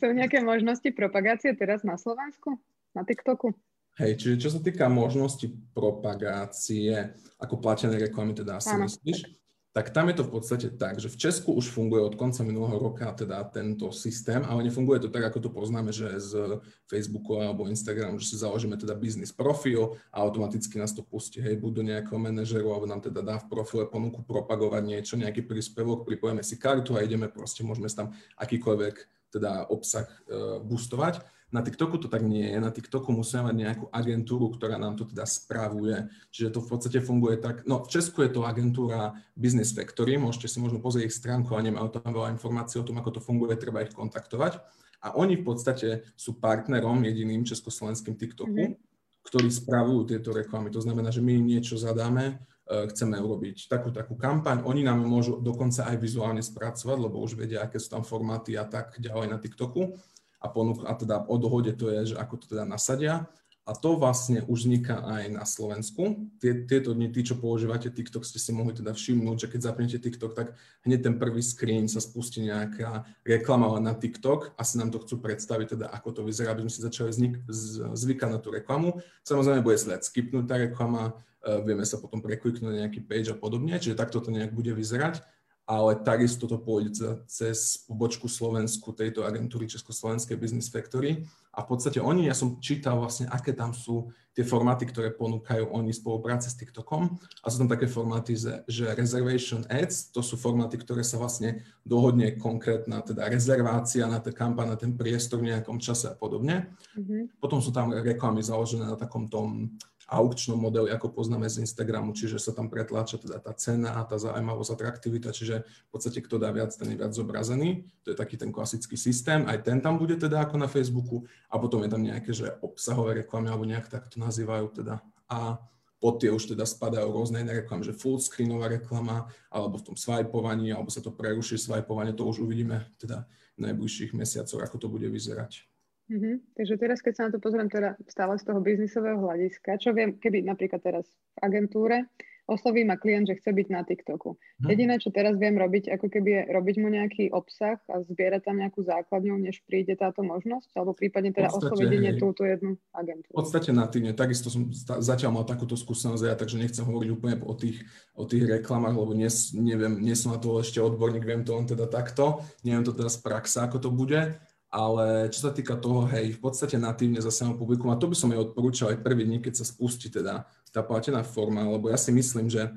Sú 0.00 0.08
nejaké 0.14 0.40
možnosti 0.40 0.86
propagácie 0.96 1.52
teraz 1.58 1.84
na 1.84 2.00
Slovensku, 2.00 2.56
na 2.96 3.02
TikToku? 3.04 3.52
Hej, 3.98 4.16
čiže 4.16 4.48
čo 4.48 4.50
sa 4.56 4.60
týka 4.62 4.88
možnosti 4.88 5.44
propagácie, 5.76 7.12
ako 7.36 7.60
platené 7.60 8.00
reklamy, 8.00 8.32
teda 8.32 8.56
asi 8.56 8.72
Áno, 8.72 8.88
myslíš? 8.88 9.18
Tak 9.28 9.39
tak 9.70 9.94
tam 9.94 10.10
je 10.10 10.18
to 10.18 10.26
v 10.26 10.34
podstate 10.34 10.68
tak, 10.74 10.98
že 10.98 11.06
v 11.06 11.14
Česku 11.14 11.54
už 11.54 11.70
funguje 11.70 12.02
od 12.02 12.18
konca 12.18 12.42
minulého 12.42 12.74
roka 12.74 13.06
teda 13.14 13.38
tento 13.54 13.94
systém, 13.94 14.42
ale 14.42 14.66
nefunguje 14.66 15.06
to 15.06 15.08
tak, 15.14 15.30
ako 15.30 15.46
to 15.46 15.50
poznáme, 15.54 15.94
že 15.94 16.10
z 16.18 16.58
Facebooku 16.90 17.38
alebo 17.38 17.70
Instagramu, 17.70 18.18
že 18.18 18.34
si 18.34 18.36
založíme 18.42 18.74
teda 18.74 18.98
biznis 18.98 19.30
profil 19.30 19.94
a 20.10 20.26
automaticky 20.26 20.74
nás 20.74 20.90
to 20.90 21.06
pustí, 21.06 21.38
hej, 21.38 21.54
buď 21.54 21.72
do 21.72 21.82
nejakého 21.86 22.18
manažeru, 22.18 22.74
alebo 22.74 22.90
nám 22.90 22.98
teda 22.98 23.22
dá 23.22 23.38
v 23.38 23.46
profile 23.46 23.86
ponuku 23.86 24.26
propagovať 24.26 24.82
niečo, 24.82 25.14
nejaký 25.14 25.46
príspevok, 25.46 26.02
pripojeme 26.02 26.42
si 26.42 26.58
kartu 26.58 26.98
a 26.98 27.06
ideme 27.06 27.30
proste, 27.30 27.62
môžeme 27.62 27.86
tam 27.86 28.10
akýkoľvek 28.42 28.94
teda 29.30 29.70
obsah 29.70 30.10
uh, 30.26 30.58
boostovať. 30.58 31.22
Na 31.50 31.66
TikToku 31.66 31.98
to 31.98 32.06
tak 32.06 32.22
nie 32.22 32.46
je. 32.46 32.62
Na 32.62 32.70
TikToku 32.70 33.10
musíme 33.10 33.50
mať 33.50 33.56
nejakú 33.58 33.84
agentúru, 33.90 34.54
ktorá 34.54 34.78
nám 34.78 34.94
to 34.94 35.02
teda 35.02 35.26
spravuje. 35.26 36.06
Čiže 36.30 36.54
to 36.54 36.58
v 36.62 36.68
podstate 36.70 36.98
funguje 37.02 37.42
tak. 37.42 37.66
No 37.66 37.82
v 37.82 37.90
Česku 37.90 38.22
je 38.22 38.30
to 38.30 38.46
agentúra 38.46 39.18
Business 39.34 39.74
Factory, 39.74 40.14
môžete 40.14 40.46
si 40.46 40.62
možno 40.62 40.78
pozrieť 40.78 41.10
ich 41.10 41.18
stránku 41.18 41.58
a 41.58 41.60
nemajú 41.66 41.90
tam 41.90 42.14
veľa 42.14 42.30
informácií 42.38 42.78
o 42.78 42.86
tom, 42.86 43.02
ako 43.02 43.18
to 43.18 43.20
funguje, 43.20 43.58
treba 43.58 43.82
ich 43.82 43.90
kontaktovať. 43.90 44.62
A 45.02 45.18
oni 45.18 45.42
v 45.42 45.44
podstate 45.44 46.06
sú 46.14 46.38
partnerom 46.38 47.02
jediným 47.02 47.42
československým 47.42 48.14
TikToku, 48.14 48.54
mm-hmm. 48.70 49.26
ktorí 49.26 49.50
spravujú 49.50 50.06
tieto 50.06 50.30
reklamy. 50.30 50.70
To 50.70 50.78
znamená, 50.78 51.10
že 51.10 51.18
my 51.18 51.34
im 51.34 51.50
niečo 51.50 51.74
zadáme, 51.80 52.38
e, 52.68 52.86
chceme 52.94 53.18
urobiť 53.18 53.66
takú 53.66 53.90
takú 53.90 54.14
kampaň. 54.14 54.62
Oni 54.68 54.86
nám 54.86 55.02
môžu 55.02 55.42
dokonca 55.42 55.88
aj 55.88 55.96
vizuálne 55.98 56.44
spracovať, 56.44 56.98
lebo 57.00 57.18
už 57.18 57.34
vedia, 57.34 57.64
aké 57.64 57.82
sú 57.82 57.96
tam 57.96 58.04
formáty 58.06 58.54
a 58.54 58.68
tak 58.68 59.00
ďalej 59.02 59.26
na 59.34 59.40
TikToku 59.40 59.98
a, 60.40 60.46
ponúk, 60.48 60.88
a 60.88 60.96
teda 60.96 61.28
o 61.28 61.36
dohode 61.36 61.76
to 61.76 61.92
je, 61.92 62.12
že 62.12 62.16
ako 62.16 62.34
to 62.40 62.46
teda 62.56 62.64
nasadia. 62.64 63.28
A 63.68 63.76
to 63.76 63.94
vlastne 63.94 64.42
už 64.50 64.66
vzniká 64.66 64.98
aj 65.04 65.30
na 65.30 65.44
Slovensku. 65.46 66.26
Tie, 66.42 66.64
tieto 66.66 66.90
dni, 66.90 67.12
tí, 67.12 67.22
čo 67.22 67.38
používate 67.38 67.92
TikTok, 67.92 68.26
ste 68.26 68.40
si 68.40 68.50
mohli 68.50 68.74
teda 68.74 68.96
všimnúť, 68.96 69.46
že 69.46 69.50
keď 69.52 69.60
zapnete 69.62 70.00
TikTok, 70.00 70.32
tak 70.34 70.58
hneď 70.82 71.06
ten 71.06 71.14
prvý 71.20 71.38
screen 71.38 71.86
sa 71.86 72.02
spustí 72.02 72.42
nejaká 72.42 73.06
reklama 73.22 73.78
na 73.78 73.94
TikTok. 73.94 74.56
Asi 74.58 74.80
nám 74.80 74.90
to 74.90 74.98
chcú 75.04 75.22
predstaviť, 75.22 75.76
teda 75.78 75.86
ako 75.92 76.08
to 76.18 76.20
vyzerá, 76.26 76.56
aby 76.56 76.66
sme 76.66 76.72
si 76.72 76.80
začali 76.82 77.10
znik, 77.14 77.34
z, 77.46 77.94
zvykať 77.94 78.28
na 78.32 78.38
tú 78.42 78.50
reklamu. 78.50 79.04
Samozrejme, 79.22 79.62
bude 79.62 79.78
sa 79.78 80.02
skipnúť 80.02 80.44
tá 80.50 80.56
reklama, 80.58 81.14
uh, 81.14 81.60
vieme 81.62 81.86
sa 81.86 82.00
potom 82.00 82.24
prekliknúť 82.24 82.64
na 82.64 82.88
nejaký 82.88 83.06
page 83.06 83.30
a 83.30 83.36
podobne, 83.38 83.76
čiže 83.78 83.94
takto 83.94 84.18
to 84.18 84.34
nejak 84.34 84.50
bude 84.50 84.72
vyzerať 84.72 85.22
ale 85.70 86.02
takisto 86.02 86.50
to 86.50 86.58
pôjde 86.58 86.98
cez 87.30 87.86
pobočku 87.86 88.26
Slovensku 88.26 88.90
tejto 88.90 89.22
agentúry 89.22 89.70
Československej 89.70 90.34
Business 90.34 90.66
Factory. 90.66 91.22
A 91.54 91.62
v 91.62 91.66
podstate 91.70 92.02
oni, 92.02 92.26
ja 92.26 92.34
som 92.34 92.58
čítal 92.58 92.98
vlastne, 92.98 93.30
aké 93.30 93.54
tam 93.54 93.70
sú 93.70 94.10
tie 94.34 94.42
formáty, 94.42 94.86
ktoré 94.86 95.14
ponúkajú 95.14 95.70
oni 95.70 95.94
spolupráce 95.94 96.50
s 96.50 96.58
TikTokom. 96.58 97.18
A 97.42 97.46
sú 97.50 97.62
tam 97.62 97.70
také 97.70 97.86
formáty, 97.86 98.34
že 98.66 98.84
reservation 98.98 99.62
ads, 99.70 100.10
to 100.10 100.22
sú 100.22 100.34
formáty, 100.34 100.74
ktoré 100.78 101.06
sa 101.06 101.22
vlastne 101.22 101.62
dohodne 101.86 102.34
konkrétna 102.34 103.02
teda 103.06 103.30
rezervácia 103.30 104.10
na 104.10 104.18
ten 104.18 104.34
kampaň, 104.34 104.74
na 104.74 104.78
ten 104.78 104.94
priestor 104.94 105.42
v 105.42 105.54
nejakom 105.54 105.78
čase 105.78 106.10
a 106.10 106.14
podobne. 106.18 106.70
Mm-hmm. 106.98 107.42
Potom 107.42 107.62
sú 107.62 107.70
tam 107.70 107.94
reklamy 107.94 108.42
založené 108.42 108.86
na 108.86 108.98
takom 108.98 109.26
tom 109.30 109.74
aukčnom 110.10 110.58
modeli, 110.58 110.90
ako 110.90 111.14
poznáme 111.14 111.46
z 111.46 111.62
Instagramu, 111.62 112.10
čiže 112.10 112.42
sa 112.42 112.50
tam 112.50 112.66
pretláča 112.66 113.22
teda 113.22 113.38
tá 113.38 113.54
cena, 113.54 113.94
tá 114.02 114.18
zaujímavosť, 114.18 114.74
atraktivita, 114.74 115.30
čiže 115.30 115.62
v 115.62 115.90
podstate 115.94 116.18
kto 116.18 116.42
dá 116.42 116.50
viac, 116.50 116.74
ten 116.74 116.90
je 116.90 116.98
viac 116.98 117.14
zobrazený. 117.14 117.86
To 118.02 118.10
je 118.10 118.16
taký 118.18 118.34
ten 118.34 118.50
klasický 118.50 118.98
systém, 118.98 119.46
aj 119.46 119.62
ten 119.62 119.78
tam 119.78 120.02
bude 120.02 120.18
teda 120.18 120.42
ako 120.42 120.58
na 120.58 120.66
Facebooku 120.66 121.22
a 121.46 121.62
potom 121.62 121.86
je 121.86 121.90
tam 121.94 122.02
nejaké, 122.02 122.34
že 122.34 122.58
obsahové 122.58 123.22
reklamy 123.22 123.54
alebo 123.54 123.62
nejak 123.62 123.86
tak 123.86 124.10
to 124.10 124.18
nazývajú 124.18 124.82
teda. 124.82 124.98
A 125.30 125.62
pod 126.02 126.18
tie 126.18 126.32
už 126.32 126.56
teda 126.56 126.66
spadajú 126.66 127.12
rôzne 127.12 127.44
iné 127.44 127.62
reklamy, 127.62 127.86
že 127.86 127.94
full 127.94 128.18
screenová 128.18 128.72
reklama, 128.72 129.30
alebo 129.46 129.78
v 129.78 129.92
tom 129.92 129.96
swipovaní, 129.96 130.72
alebo 130.74 130.90
sa 130.90 131.04
to 131.04 131.14
preruší 131.14 131.60
swipovanie, 131.60 132.16
to 132.16 132.24
už 132.26 132.42
uvidíme 132.42 132.88
teda 132.98 133.28
v 133.60 133.68
najbližších 133.68 134.16
mesiacoch, 134.16 134.64
ako 134.64 134.76
to 134.80 134.88
bude 134.88 135.06
vyzerať. 135.06 135.69
Mm-hmm. 136.10 136.34
Takže 136.58 136.74
teraz, 136.74 136.98
keď 136.98 137.12
sa 137.14 137.22
na 137.28 137.30
to 137.30 137.38
pozriem 137.38 137.70
teda 137.70 137.94
stále 138.10 138.34
z 138.34 138.42
toho 138.42 138.58
biznisového 138.58 139.22
hľadiska, 139.22 139.78
čo 139.78 139.94
viem, 139.94 140.18
keby 140.18 140.42
napríklad 140.42 140.82
teraz 140.82 141.06
v 141.06 141.38
agentúre 141.46 142.10
osloví 142.50 142.82
ma 142.82 142.98
klient, 142.98 143.30
že 143.30 143.38
chce 143.38 143.54
byť 143.54 143.66
na 143.70 143.86
TikToku. 143.86 144.34
Hm. 144.34 144.68
Jediné, 144.74 144.94
čo 144.98 145.14
teraz 145.14 145.38
viem 145.38 145.54
robiť, 145.54 145.94
ako 145.94 146.06
keby 146.10 146.30
je 146.34 146.42
robiť 146.50 146.76
mu 146.82 146.88
nejaký 146.90 147.24
obsah 147.30 147.78
a 147.86 148.02
zbierať 148.02 148.50
tam 148.50 148.58
nejakú 148.58 148.82
základňu, 148.82 149.38
než 149.38 149.62
príde 149.62 149.94
táto 149.94 150.26
možnosť, 150.26 150.74
alebo 150.74 150.98
prípadne 150.98 151.30
teda 151.30 151.54
osloviť 151.54 151.86
jedine 151.86 152.18
túto 152.18 152.42
jednu 152.42 152.74
agentúru. 152.90 153.38
V 153.38 153.40
podstate 153.46 153.70
natívne. 153.70 154.10
Takisto 154.18 154.50
som 154.50 154.66
zatiaľ 154.74 155.30
mal 155.30 155.46
takúto 155.46 155.78
skúsenosť 155.78 156.26
ja, 156.26 156.34
takže 156.34 156.58
nechcem 156.58 156.82
hovoriť 156.82 157.08
úplne 157.14 157.38
o 157.46 157.54
tých, 157.54 157.86
o 158.18 158.26
tých 158.26 158.50
reklamách, 158.50 158.98
lebo 158.98 159.14
nie, 159.14 159.30
neviem, 159.54 160.02
nie 160.02 160.18
som 160.18 160.34
na 160.34 160.42
to 160.42 160.58
ešte 160.58 160.82
odborník, 160.82 161.22
viem 161.22 161.46
to 161.46 161.54
len 161.54 161.70
teda 161.70 161.86
takto, 161.86 162.42
neviem 162.66 162.82
to 162.82 162.90
teda 162.90 163.08
z 163.08 163.18
praxe, 163.22 163.62
ako 163.62 163.78
to 163.78 163.90
bude, 163.94 164.34
ale 164.70 165.26
čo 165.34 165.42
sa 165.42 165.50
týka 165.50 165.74
toho, 165.74 166.06
hej, 166.06 166.38
v 166.38 166.40
podstate 166.40 166.78
natívne 166.78 167.18
zase 167.18 167.42
mám 167.42 167.58
publikum 167.58 167.90
a 167.90 167.98
to 167.98 168.06
by 168.06 168.14
som 168.14 168.30
aj 168.30 168.54
odporúčal 168.54 168.94
aj 168.94 169.02
prvý 169.02 169.26
dní, 169.26 169.42
keď 169.42 169.58
sa 169.58 169.66
spustí 169.66 170.06
teda 170.06 170.46
tá 170.70 170.80
platená 170.86 171.26
forma, 171.26 171.66
lebo 171.66 171.90
ja 171.90 171.98
si 171.98 172.14
myslím, 172.14 172.46
že 172.46 172.70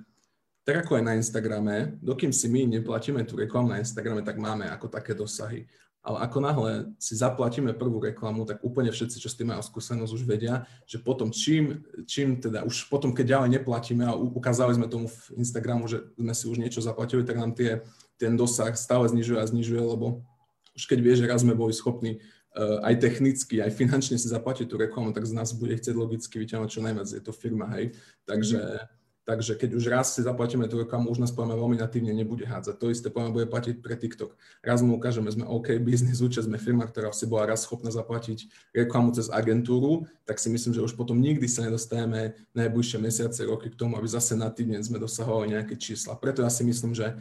tak 0.66 0.88
ako 0.88 0.98
aj 0.98 1.04
na 1.06 1.14
Instagrame, 1.14 2.02
dokým 2.02 2.34
si 2.34 2.50
my 2.50 2.66
neplatíme 2.66 3.22
tú 3.30 3.38
reklamu 3.38 3.70
na 3.70 3.84
Instagrame, 3.84 4.26
tak 4.26 4.42
máme 4.42 4.66
ako 4.74 4.90
také 4.90 5.14
dosahy. 5.14 5.70
Ale 6.04 6.20
ako 6.20 6.38
náhle 6.44 6.72
si 7.00 7.16
zaplatíme 7.16 7.72
prvú 7.72 8.04
reklamu, 8.04 8.44
tak 8.44 8.60
úplne 8.60 8.92
všetci, 8.92 9.24
čo 9.24 9.32
s 9.32 9.40
tým 9.40 9.56
majú 9.56 9.64
skúsenosť, 9.64 10.12
už 10.12 10.24
vedia, 10.28 10.68
že 10.84 11.00
potom 11.00 11.32
čím, 11.32 11.80
čím 12.04 12.44
teda, 12.44 12.68
už 12.68 12.92
potom, 12.92 13.16
keď 13.16 13.40
ďalej 13.40 13.50
neplatíme 13.60 14.04
a 14.04 14.18
ukázali 14.18 14.76
sme 14.76 14.92
tomu 14.92 15.08
v 15.08 15.40
Instagramu, 15.40 15.88
že 15.88 16.04
sme 16.20 16.34
si 16.36 16.46
už 16.52 16.60
niečo 16.60 16.84
zaplatili, 16.84 17.24
tak 17.24 17.40
nám 17.40 17.56
tie, 17.56 17.80
ten 18.20 18.36
dosah 18.36 18.76
stále 18.76 19.08
znižuje 19.08 19.40
a 19.40 19.48
znižuje, 19.48 19.80
lebo 19.80 20.28
už 20.74 20.84
keď 20.90 21.00
vie, 21.00 21.14
že 21.14 21.30
raz 21.30 21.46
sme 21.46 21.54
boli 21.54 21.74
schopní 21.74 22.18
uh, 22.18 22.82
aj 22.86 22.98
technicky, 23.02 23.62
aj 23.62 23.74
finančne 23.74 24.18
si 24.18 24.28
zaplatiť 24.30 24.66
tú 24.70 24.76
reklamu, 24.78 25.14
tak 25.14 25.26
z 25.26 25.34
nás 25.34 25.54
bude 25.54 25.78
chcieť 25.78 25.94
logicky 25.94 26.42
vyťahovať 26.42 26.70
čo 26.70 26.82
najviac. 26.82 27.08
Je 27.10 27.22
to 27.22 27.34
firma, 27.34 27.70
hej. 27.78 27.94
Takže, 28.26 28.58
mm. 28.58 28.86
takže 29.26 29.54
keď 29.54 29.70
už 29.78 29.84
raz 29.94 30.18
si 30.18 30.26
zaplatíme 30.26 30.66
tú 30.66 30.82
reklamu, 30.82 31.14
už 31.14 31.22
nás 31.22 31.30
poviem 31.30 31.54
veľmi 31.58 31.78
natívne 31.78 32.10
nebude 32.10 32.46
hádzať. 32.46 32.76
To 32.82 32.90
isté 32.90 33.08
poviem 33.14 33.34
bude 33.34 33.46
platiť 33.46 33.86
pre 33.86 33.94
TikTok. 33.94 34.34
Raz 34.66 34.82
mu 34.82 34.98
ukážeme, 34.98 35.30
sme 35.30 35.46
OK, 35.46 35.78
biznis 35.78 36.22
účasť, 36.26 36.50
sme 36.50 36.58
firma, 36.58 36.90
ktorá 36.90 37.14
si 37.14 37.30
bola 37.30 37.54
raz 37.54 37.70
schopná 37.70 37.94
zaplatiť 37.94 38.50
reklamu 38.74 39.14
cez 39.14 39.30
agentúru, 39.30 40.10
tak 40.26 40.42
si 40.42 40.50
myslím, 40.50 40.74
že 40.74 40.82
už 40.82 40.98
potom 40.98 41.22
nikdy 41.22 41.46
sa 41.46 41.66
nedostaneme 41.66 42.34
najbližšie 42.58 42.98
mesiace, 42.98 43.46
roky 43.46 43.70
k 43.70 43.78
tomu, 43.78 43.94
aby 43.98 44.10
zase 44.10 44.34
natívne 44.34 44.82
sme 44.82 44.98
dosahovali 44.98 45.54
nejaké 45.54 45.78
čísla. 45.78 46.18
Preto 46.18 46.42
ja 46.42 46.50
si 46.50 46.66
myslím, 46.66 46.98
že 46.98 47.14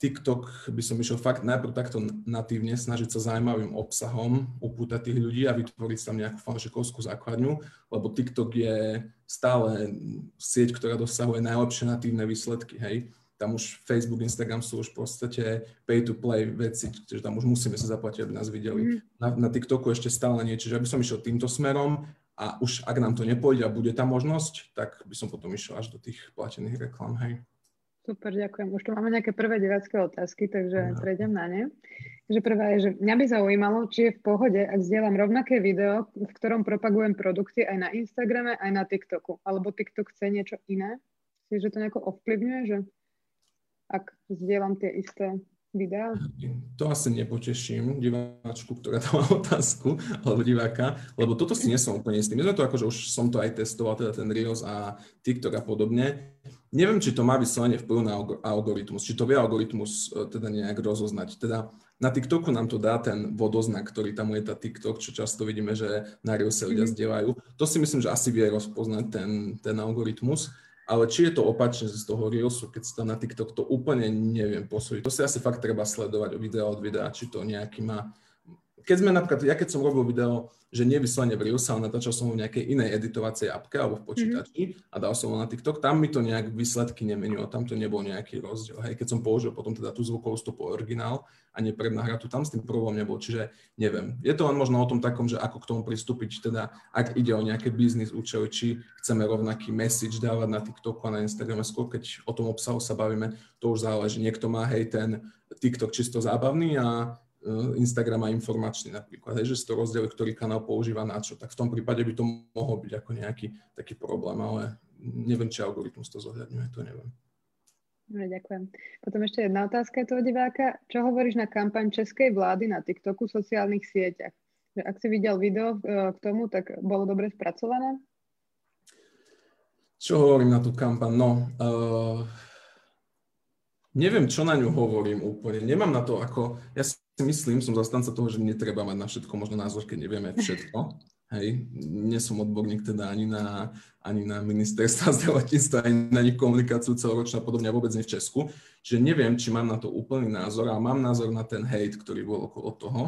TikTok 0.00 0.72
by 0.72 0.80
som 0.80 0.96
išiel 0.96 1.20
fakt 1.20 1.44
najprv 1.44 1.76
takto 1.76 2.00
natívne, 2.24 2.72
snažiť 2.72 3.12
sa 3.12 3.20
zaujímavým 3.20 3.76
obsahom 3.76 4.48
upútať 4.64 5.12
tých 5.12 5.18
ľudí 5.20 5.44
a 5.44 5.52
vytvoriť 5.52 5.98
tam 6.00 6.16
nejakú 6.16 6.40
fanšikovskú 6.40 7.04
základňu, 7.04 7.60
lebo 7.92 8.06
TikTok 8.08 8.48
je 8.56 9.04
stále 9.28 9.92
sieť, 10.40 10.72
ktorá 10.72 10.96
dosahuje 10.96 11.44
najlepšie 11.44 11.84
natívne 11.84 12.24
výsledky, 12.24 12.80
hej. 12.80 13.12
Tam 13.36 13.56
už 13.56 13.84
Facebook, 13.84 14.24
Instagram 14.24 14.64
sú 14.64 14.80
už 14.80 14.92
v 14.92 15.04
podstate 15.04 15.44
pay-to-play 15.84 16.48
veci, 16.48 16.92
čiže 16.92 17.24
tam 17.24 17.36
už 17.36 17.44
musíme 17.44 17.76
sa 17.76 17.88
zaplatiť, 17.88 18.24
aby 18.24 18.32
nás 18.36 18.48
videli. 18.52 18.80
Mm. 18.80 18.98
Na, 19.20 19.28
na 19.36 19.48
TikToku 19.52 19.92
ešte 19.92 20.12
stále 20.12 20.44
nie, 20.44 20.60
čiže 20.60 20.76
aby 20.76 20.88
som 20.88 21.00
išiel 21.00 21.20
týmto 21.20 21.48
smerom 21.48 22.08
a 22.40 22.56
už 22.64 22.88
ak 22.88 22.96
nám 23.00 23.16
to 23.16 23.24
nepôjde 23.28 23.64
a 23.64 23.72
bude 23.72 23.92
tá 23.92 24.08
možnosť, 24.08 24.72
tak 24.72 25.00
by 25.04 25.12
som 25.12 25.28
potom 25.28 25.52
išiel 25.52 25.76
až 25.76 25.92
do 25.92 26.00
tých 26.00 26.20
platených 26.32 26.88
reklam, 26.88 27.16
hej. 27.20 27.44
Super, 28.00 28.32
ďakujem. 28.32 28.72
Už 28.72 28.82
tu 28.82 28.90
máme 28.96 29.12
nejaké 29.12 29.36
prvé 29.36 29.60
divácké 29.60 30.00
otázky, 30.00 30.48
takže 30.48 30.96
no. 30.96 31.00
prejdem 31.04 31.36
na 31.36 31.44
ne. 31.52 31.62
Takže 32.26 32.40
prvá 32.40 32.66
je, 32.72 32.78
že 32.80 32.90
mňa 32.96 33.14
by 33.20 33.24
zaujímalo, 33.28 33.78
či 33.92 34.08
je 34.08 34.16
v 34.16 34.22
pohode, 34.24 34.62
ak 34.62 34.80
zdieľam 34.80 35.20
rovnaké 35.20 35.60
video, 35.60 36.08
v 36.16 36.32
ktorom 36.32 36.64
propagujem 36.64 37.12
produkty 37.12 37.60
aj 37.66 37.76
na 37.76 37.88
Instagrame, 37.92 38.56
aj 38.56 38.70
na 38.72 38.88
TikToku. 38.88 39.44
Alebo 39.44 39.68
TikTok 39.68 40.16
chce 40.16 40.32
niečo 40.32 40.56
iné? 40.64 40.96
Si, 41.52 41.60
že 41.60 41.68
to 41.68 41.82
nejako 41.82 42.00
ovplyvňuje, 42.16 42.60
že 42.70 42.76
ak 43.90 44.14
zdieľam 44.32 44.80
tie 44.80 44.90
isté 44.96 45.36
videá? 45.70 46.14
To 46.76 46.90
asi 46.90 47.14
nepoteším 47.14 48.02
diváčku, 48.02 48.74
ktorá 48.78 48.98
tam 48.98 49.22
má 49.22 49.26
otázku, 49.38 49.96
alebo 50.26 50.42
diváka, 50.42 50.98
lebo 51.14 51.38
toto 51.38 51.54
si 51.54 51.70
nie 51.70 51.78
som 51.78 51.98
úplne 51.98 52.18
istý. 52.18 52.34
My 52.34 52.46
sme 52.46 52.56
to 52.56 52.66
akože 52.66 52.84
už 52.86 52.96
som 53.10 53.30
to 53.30 53.38
aj 53.38 53.54
testoval, 53.58 53.94
teda 53.94 54.10
ten 54.14 54.28
Reels 54.30 54.66
a 54.66 54.98
TikTok 55.22 55.54
a 55.58 55.62
podobne. 55.62 56.34
Neviem, 56.70 57.02
či 57.02 57.10
to 57.10 57.26
má 57.26 57.34
vyslovene 57.34 57.82
vplyv 57.82 58.00
na 58.06 58.14
algoritmus, 58.46 59.02
či 59.02 59.18
to 59.18 59.26
vie 59.26 59.34
algoritmus 59.34 60.14
e, 60.14 60.30
teda 60.30 60.46
nejak 60.54 60.78
rozoznať. 60.78 61.42
Teda 61.42 61.74
na 61.98 62.08
TikToku 62.14 62.48
nám 62.54 62.70
to 62.70 62.78
dá 62.78 62.96
ten 63.02 63.34
vodoznak, 63.34 63.90
ktorý 63.90 64.14
tam 64.14 64.30
je 64.38 64.42
tá 64.46 64.54
TikTok, 64.54 65.02
čo 65.02 65.10
často 65.10 65.42
vidíme, 65.42 65.74
že 65.74 66.16
na 66.22 66.38
sa 66.48 66.70
ľudia 66.70 66.86
mhm. 66.86 66.92
zdieľajú. 66.94 67.30
To 67.58 67.64
si 67.66 67.76
myslím, 67.82 68.00
že 68.00 68.08
asi 68.14 68.30
vie 68.30 68.46
rozpoznať 68.48 69.04
ten, 69.10 69.30
ten 69.60 69.76
algoritmus. 69.76 70.54
Ale 70.90 71.06
či 71.06 71.30
je 71.30 71.38
to 71.38 71.46
opačne 71.46 71.86
z 71.86 72.02
toho 72.02 72.26
Reelsu, 72.26 72.66
keď 72.66 72.82
si 72.82 72.92
tam 72.98 73.06
na 73.06 73.14
TikTok, 73.14 73.54
to 73.54 73.62
úplne 73.62 74.10
neviem 74.10 74.66
posúdiť. 74.66 75.06
To 75.06 75.12
si 75.14 75.22
asi 75.22 75.38
fakt 75.38 75.62
treba 75.62 75.86
sledovať 75.86 76.34
video 76.34 76.66
od 76.66 76.82
videa, 76.82 77.06
či 77.14 77.30
to 77.30 77.46
nejaký 77.46 77.86
má 77.86 78.10
keď 78.84 78.96
sme 78.96 79.10
napríklad, 79.12 79.40
ja 79.44 79.54
keď 79.54 79.68
som 79.70 79.84
robil 79.84 80.02
video, 80.08 80.50
že 80.70 80.86
nie 80.86 81.02
vyslovene 81.02 81.34
v 81.34 81.50
Reels, 81.50 81.66
ale 81.66 81.90
natáčal 81.90 82.14
som 82.14 82.30
ho 82.30 82.38
v 82.38 82.46
nejakej 82.46 82.62
inej 82.70 82.94
editovacej 82.94 83.50
apke 83.50 83.74
alebo 83.74 83.98
v 83.98 84.06
počítači 84.06 84.60
mm-hmm. 84.70 84.94
a 84.94 84.96
dal 85.02 85.18
som 85.18 85.34
ho 85.34 85.36
na 85.42 85.50
TikTok, 85.50 85.82
tam 85.82 85.98
mi 85.98 86.06
to 86.06 86.22
nejak 86.22 86.54
výsledky 86.54 87.02
nemenilo, 87.02 87.50
tam 87.50 87.66
to 87.66 87.74
nebol 87.74 87.98
nejaký 88.06 88.38
rozdiel. 88.38 88.78
Hej, 88.86 88.94
keď 88.94 89.06
som 89.10 89.18
použil 89.18 89.50
potom 89.50 89.74
teda 89.74 89.90
tú 89.90 90.06
zvukovú 90.06 90.38
stopu 90.38 90.70
originál 90.70 91.26
a 91.50 91.58
nie 91.58 91.74
prednahratu, 91.74 92.30
tam 92.30 92.46
s 92.46 92.54
tým 92.54 92.62
problém 92.62 93.02
nebol, 93.02 93.18
čiže 93.18 93.50
neviem. 93.74 94.14
Je 94.22 94.30
to 94.30 94.46
len 94.46 94.54
možno 94.54 94.78
o 94.78 94.86
tom 94.86 95.02
takom, 95.02 95.26
že 95.26 95.42
ako 95.42 95.58
k 95.58 95.68
tomu 95.74 95.82
pristúpiť, 95.82 96.38
teda 96.38 96.70
ak 96.94 97.18
ide 97.18 97.34
o 97.34 97.42
nejaké 97.42 97.74
biznis 97.74 98.14
účely, 98.14 98.46
či 98.46 98.78
chceme 99.02 99.26
rovnaký 99.26 99.74
message 99.74 100.22
dávať 100.22 100.48
na 100.54 100.62
TikToku 100.62 101.02
a 101.10 101.18
na 101.18 101.26
Instagrame, 101.26 101.66
skôr 101.66 101.90
keď 101.90 102.22
o 102.30 102.32
tom 102.32 102.46
obsahu 102.46 102.78
sa 102.78 102.94
bavíme, 102.94 103.34
to 103.58 103.74
už 103.74 103.82
záleží. 103.82 104.22
Niekto 104.22 104.46
má 104.46 104.70
hej 104.70 104.86
ten 104.86 105.26
TikTok 105.58 105.90
čisto 105.90 106.22
zábavný 106.22 106.78
a 106.78 107.18
Instagram 107.80 108.28
a 108.28 108.32
informačný 108.34 108.92
napríklad, 108.92 109.40
hej, 109.40 109.56
že 109.56 109.56
si 109.56 109.64
to 109.64 109.72
rozdeli, 109.72 110.04
ktorý 110.04 110.36
kanál 110.36 110.60
používa 110.60 111.08
na 111.08 111.16
čo, 111.24 111.40
tak 111.40 111.56
v 111.56 111.58
tom 111.58 111.68
prípade 111.72 112.04
by 112.04 112.12
to 112.12 112.24
mohol 112.52 112.76
byť 112.76 112.92
ako 113.00 113.10
nejaký 113.16 113.56
taký 113.72 113.96
problém, 113.96 114.36
ale 114.44 114.76
neviem, 115.00 115.48
či 115.48 115.64
algoritmus 115.64 116.12
to 116.12 116.20
zohľadňuje, 116.20 116.66
to 116.68 116.80
neviem. 116.84 117.08
No, 118.10 118.26
ďakujem. 118.26 118.68
Potom 119.06 119.20
ešte 119.22 119.46
jedna 119.46 119.70
otázka 119.70 120.02
toho 120.02 120.18
diváka. 120.18 120.82
Čo 120.90 121.06
hovoríš 121.06 121.38
na 121.38 121.46
kampaň 121.46 121.94
českej 121.94 122.34
vlády 122.34 122.66
na 122.66 122.82
TikToku, 122.82 123.30
sociálnych 123.30 123.86
sieťach? 123.86 124.34
Že 124.74 124.82
ak 124.82 124.96
si 124.98 125.06
videl 125.06 125.38
video 125.38 125.78
eh, 125.78 126.10
k 126.10 126.18
tomu, 126.18 126.50
tak 126.50 126.74
bolo 126.82 127.06
dobre 127.06 127.30
spracované? 127.30 128.02
Čo 130.00 130.18
hovorím 130.26 130.50
na 130.50 130.60
tú 130.64 130.72
kampaň? 130.72 131.12
No, 131.12 131.30
uh, 131.60 132.24
neviem, 133.92 134.32
čo 134.32 134.48
na 134.48 134.56
ňu 134.56 134.72
hovorím 134.72 135.20
úplne. 135.20 135.60
Nemám 135.60 135.92
na 135.92 136.00
to 136.00 136.24
ako... 136.24 136.56
Ja 136.72 136.80
si 136.80 136.96
myslím, 137.24 137.58
som 137.64 137.76
zastanca 137.76 138.10
toho, 138.12 138.28
že 138.28 138.42
netreba 138.42 138.84
mať 138.84 138.96
na 138.96 139.06
všetko 139.06 139.32
možno 139.36 139.56
názor, 139.56 139.88
keď 139.88 139.98
nevieme 140.06 140.30
všetko. 140.36 140.98
Hej, 141.30 141.62
nie 141.78 142.18
som 142.18 142.42
odborník 142.42 142.82
teda 142.82 143.06
ani 143.06 143.22
na, 143.22 143.70
ani 144.02 144.26
na 144.26 144.42
ministerstva 144.42 145.14
zdravotníctva, 145.16 145.86
ani 145.86 146.10
na 146.10 146.26
nich 146.26 146.34
komunikáciu 146.34 146.98
celoročná 146.98 147.38
a 147.38 147.46
podobne, 147.46 147.70
vôbec 147.70 147.94
nie 147.94 148.02
v 148.02 148.18
Česku. 148.18 148.50
Čiže 148.82 148.98
neviem, 148.98 149.38
či 149.38 149.54
mám 149.54 149.70
na 149.70 149.78
to 149.78 149.94
úplný 149.94 150.26
názor, 150.26 150.66
ale 150.66 150.82
mám 150.82 150.98
názor 150.98 151.30
na 151.30 151.46
ten 151.46 151.62
hate, 151.62 151.94
ktorý 151.94 152.26
bol 152.26 152.50
okolo 152.50 152.68
toho, 152.74 153.02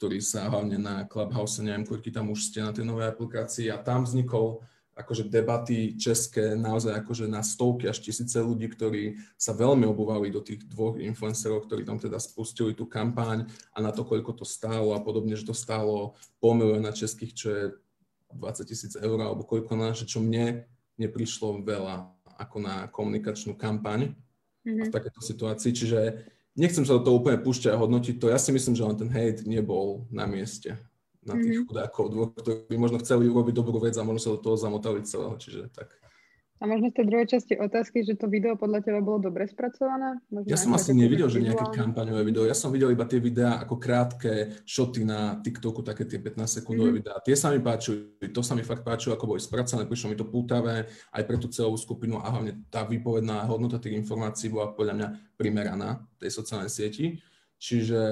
ktorý 0.00 0.24
sa 0.24 0.48
hlavne 0.48 0.80
na 0.80 1.04
Clubhouse, 1.04 1.60
neviem, 1.60 1.84
koľky 1.84 2.08
tam 2.08 2.32
už 2.32 2.48
ste 2.50 2.64
na 2.64 2.72
tej 2.72 2.88
novej 2.88 3.12
aplikácii 3.12 3.68
a 3.68 3.76
tam 3.76 4.08
vznikol 4.08 4.64
akože 4.92 5.32
debaty 5.32 5.96
české 5.96 6.52
naozaj 6.52 6.92
akože 7.00 7.24
na 7.24 7.40
stovky 7.40 7.88
až 7.88 8.04
tisíce 8.04 8.36
ľudí, 8.36 8.68
ktorí 8.68 9.16
sa 9.40 9.56
veľmi 9.56 9.88
obúvali 9.88 10.28
do 10.28 10.44
tých 10.44 10.68
dvoch 10.68 11.00
influencerov, 11.00 11.64
ktorí 11.64 11.88
tam 11.88 11.96
teda 11.96 12.20
spustili 12.20 12.76
tú 12.76 12.84
kampaň 12.84 13.48
a 13.72 13.78
na 13.80 13.88
to, 13.88 14.04
koľko 14.04 14.36
to 14.36 14.44
stálo 14.44 14.92
a 14.92 15.00
podobne, 15.00 15.32
že 15.32 15.48
to 15.48 15.56
stálo 15.56 16.12
pol 16.40 16.60
na 16.60 16.92
českých, 16.92 17.32
čo 17.32 17.48
je 17.48 17.64
20 18.36 18.68
tisíc 18.68 18.92
eur 18.96 19.16
alebo 19.16 19.48
koľko 19.48 19.72
na 19.76 19.96
čo 19.96 20.20
mne 20.20 20.68
neprišlo 21.00 21.64
veľa 21.64 22.12
ako 22.36 22.56
na 22.60 22.88
komunikačnú 22.92 23.56
kampaň 23.56 24.12
mm-hmm. 24.12 24.88
v 24.88 24.92
takéto 24.92 25.20
situácii, 25.24 25.72
čiže 25.72 26.28
nechcem 26.52 26.84
sa 26.84 27.00
do 27.00 27.04
toho 27.04 27.16
úplne 27.16 27.40
púšťať 27.40 27.72
a 27.72 27.80
hodnotiť 27.80 28.20
to. 28.20 28.28
Ja 28.28 28.36
si 28.36 28.52
myslím, 28.52 28.76
že 28.76 28.84
len 28.84 28.96
ten 28.96 29.08
hate 29.08 29.48
nebol 29.48 30.04
na 30.12 30.28
mieste 30.28 30.76
na 31.22 31.38
tých 31.38 31.62
mm-hmm. 31.62 31.68
chudákov 31.70 32.04
dvoch, 32.10 32.30
ktorí 32.34 32.74
možno 32.78 32.98
chceli 33.02 33.30
urobiť 33.30 33.54
dobrú 33.54 33.78
vec 33.78 33.94
a 33.94 34.06
možno 34.06 34.20
sa 34.20 34.30
do 34.34 34.40
toho 34.42 34.58
zamotali 34.58 35.06
celého, 35.06 35.34
čiže 35.38 35.70
tak. 35.70 35.94
A 36.62 36.70
možno 36.70 36.94
z 36.94 37.02
tej 37.02 37.06
druhej 37.10 37.26
časti 37.26 37.58
otázky, 37.58 38.06
že 38.06 38.14
to 38.14 38.30
video 38.30 38.54
podľa 38.54 38.86
teba 38.86 39.02
bolo 39.02 39.18
dobre 39.18 39.50
spracované? 39.50 40.22
Možno 40.30 40.46
ja 40.46 40.54
som 40.54 40.70
asi 40.78 40.94
nevidel, 40.94 41.26
že 41.26 41.42
nejaké 41.42 41.74
kampaňové 41.74 42.22
video. 42.22 42.46
Ja 42.46 42.54
som 42.54 42.70
videl 42.70 42.94
iba 42.94 43.02
tie 43.02 43.18
videá 43.18 43.58
ako 43.58 43.82
krátke 43.82 44.62
šoty 44.62 45.02
na 45.02 45.42
TikToku, 45.42 45.82
také 45.82 46.06
tie 46.06 46.22
15 46.22 46.62
sekundové 46.62 46.94
mm-hmm. 46.94 46.98
videá. 47.02 47.18
Tie 47.26 47.34
sa 47.34 47.50
mi 47.50 47.58
páčili, 47.58 48.14
to 48.30 48.46
sa 48.46 48.54
mi 48.54 48.62
fakt 48.62 48.86
páčilo, 48.86 49.18
ako 49.18 49.34
boli 49.34 49.42
spracované, 49.42 49.90
prišlo 49.90 50.14
mi 50.14 50.16
to 50.18 50.22
pútavé 50.22 50.86
aj 51.10 51.22
pre 51.26 51.34
tú 51.42 51.50
celú 51.50 51.74
skupinu 51.74 52.22
a 52.22 52.30
hlavne 52.30 52.62
tá 52.70 52.86
výpovedná 52.86 53.42
hodnota 53.50 53.82
tých 53.82 53.98
informácií 53.98 54.46
bola 54.46 54.70
podľa 54.70 54.94
mňa 54.94 55.08
primeraná 55.34 55.98
tej 56.22 56.30
sociálnej 56.30 56.70
sieti. 56.70 57.18
Čiže, 57.62 58.02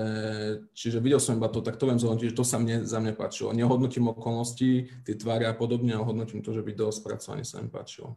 čiže 0.71 1.03
videl 1.03 1.19
som 1.19 1.35
iba 1.35 1.51
to, 1.51 1.59
tak 1.59 1.75
to 1.75 1.91
viem 1.91 1.99
zhodnotiť, 1.99 2.31
že 2.31 2.39
to 2.39 2.47
sa 2.47 2.63
mne, 2.63 2.87
za 2.87 3.03
mňa 3.03 3.19
páčilo. 3.19 3.51
Nehodnotím 3.51 4.07
okolnosti, 4.07 4.87
tie 5.03 5.15
tváre 5.19 5.51
a 5.51 5.59
podobne, 5.59 5.91
ale 5.91 6.07
hodnotím 6.07 6.39
to, 6.39 6.55
že 6.55 6.63
video 6.63 6.95
spracovanie 6.95 7.43
sa 7.43 7.59
mi 7.59 7.67
páčilo. 7.67 8.15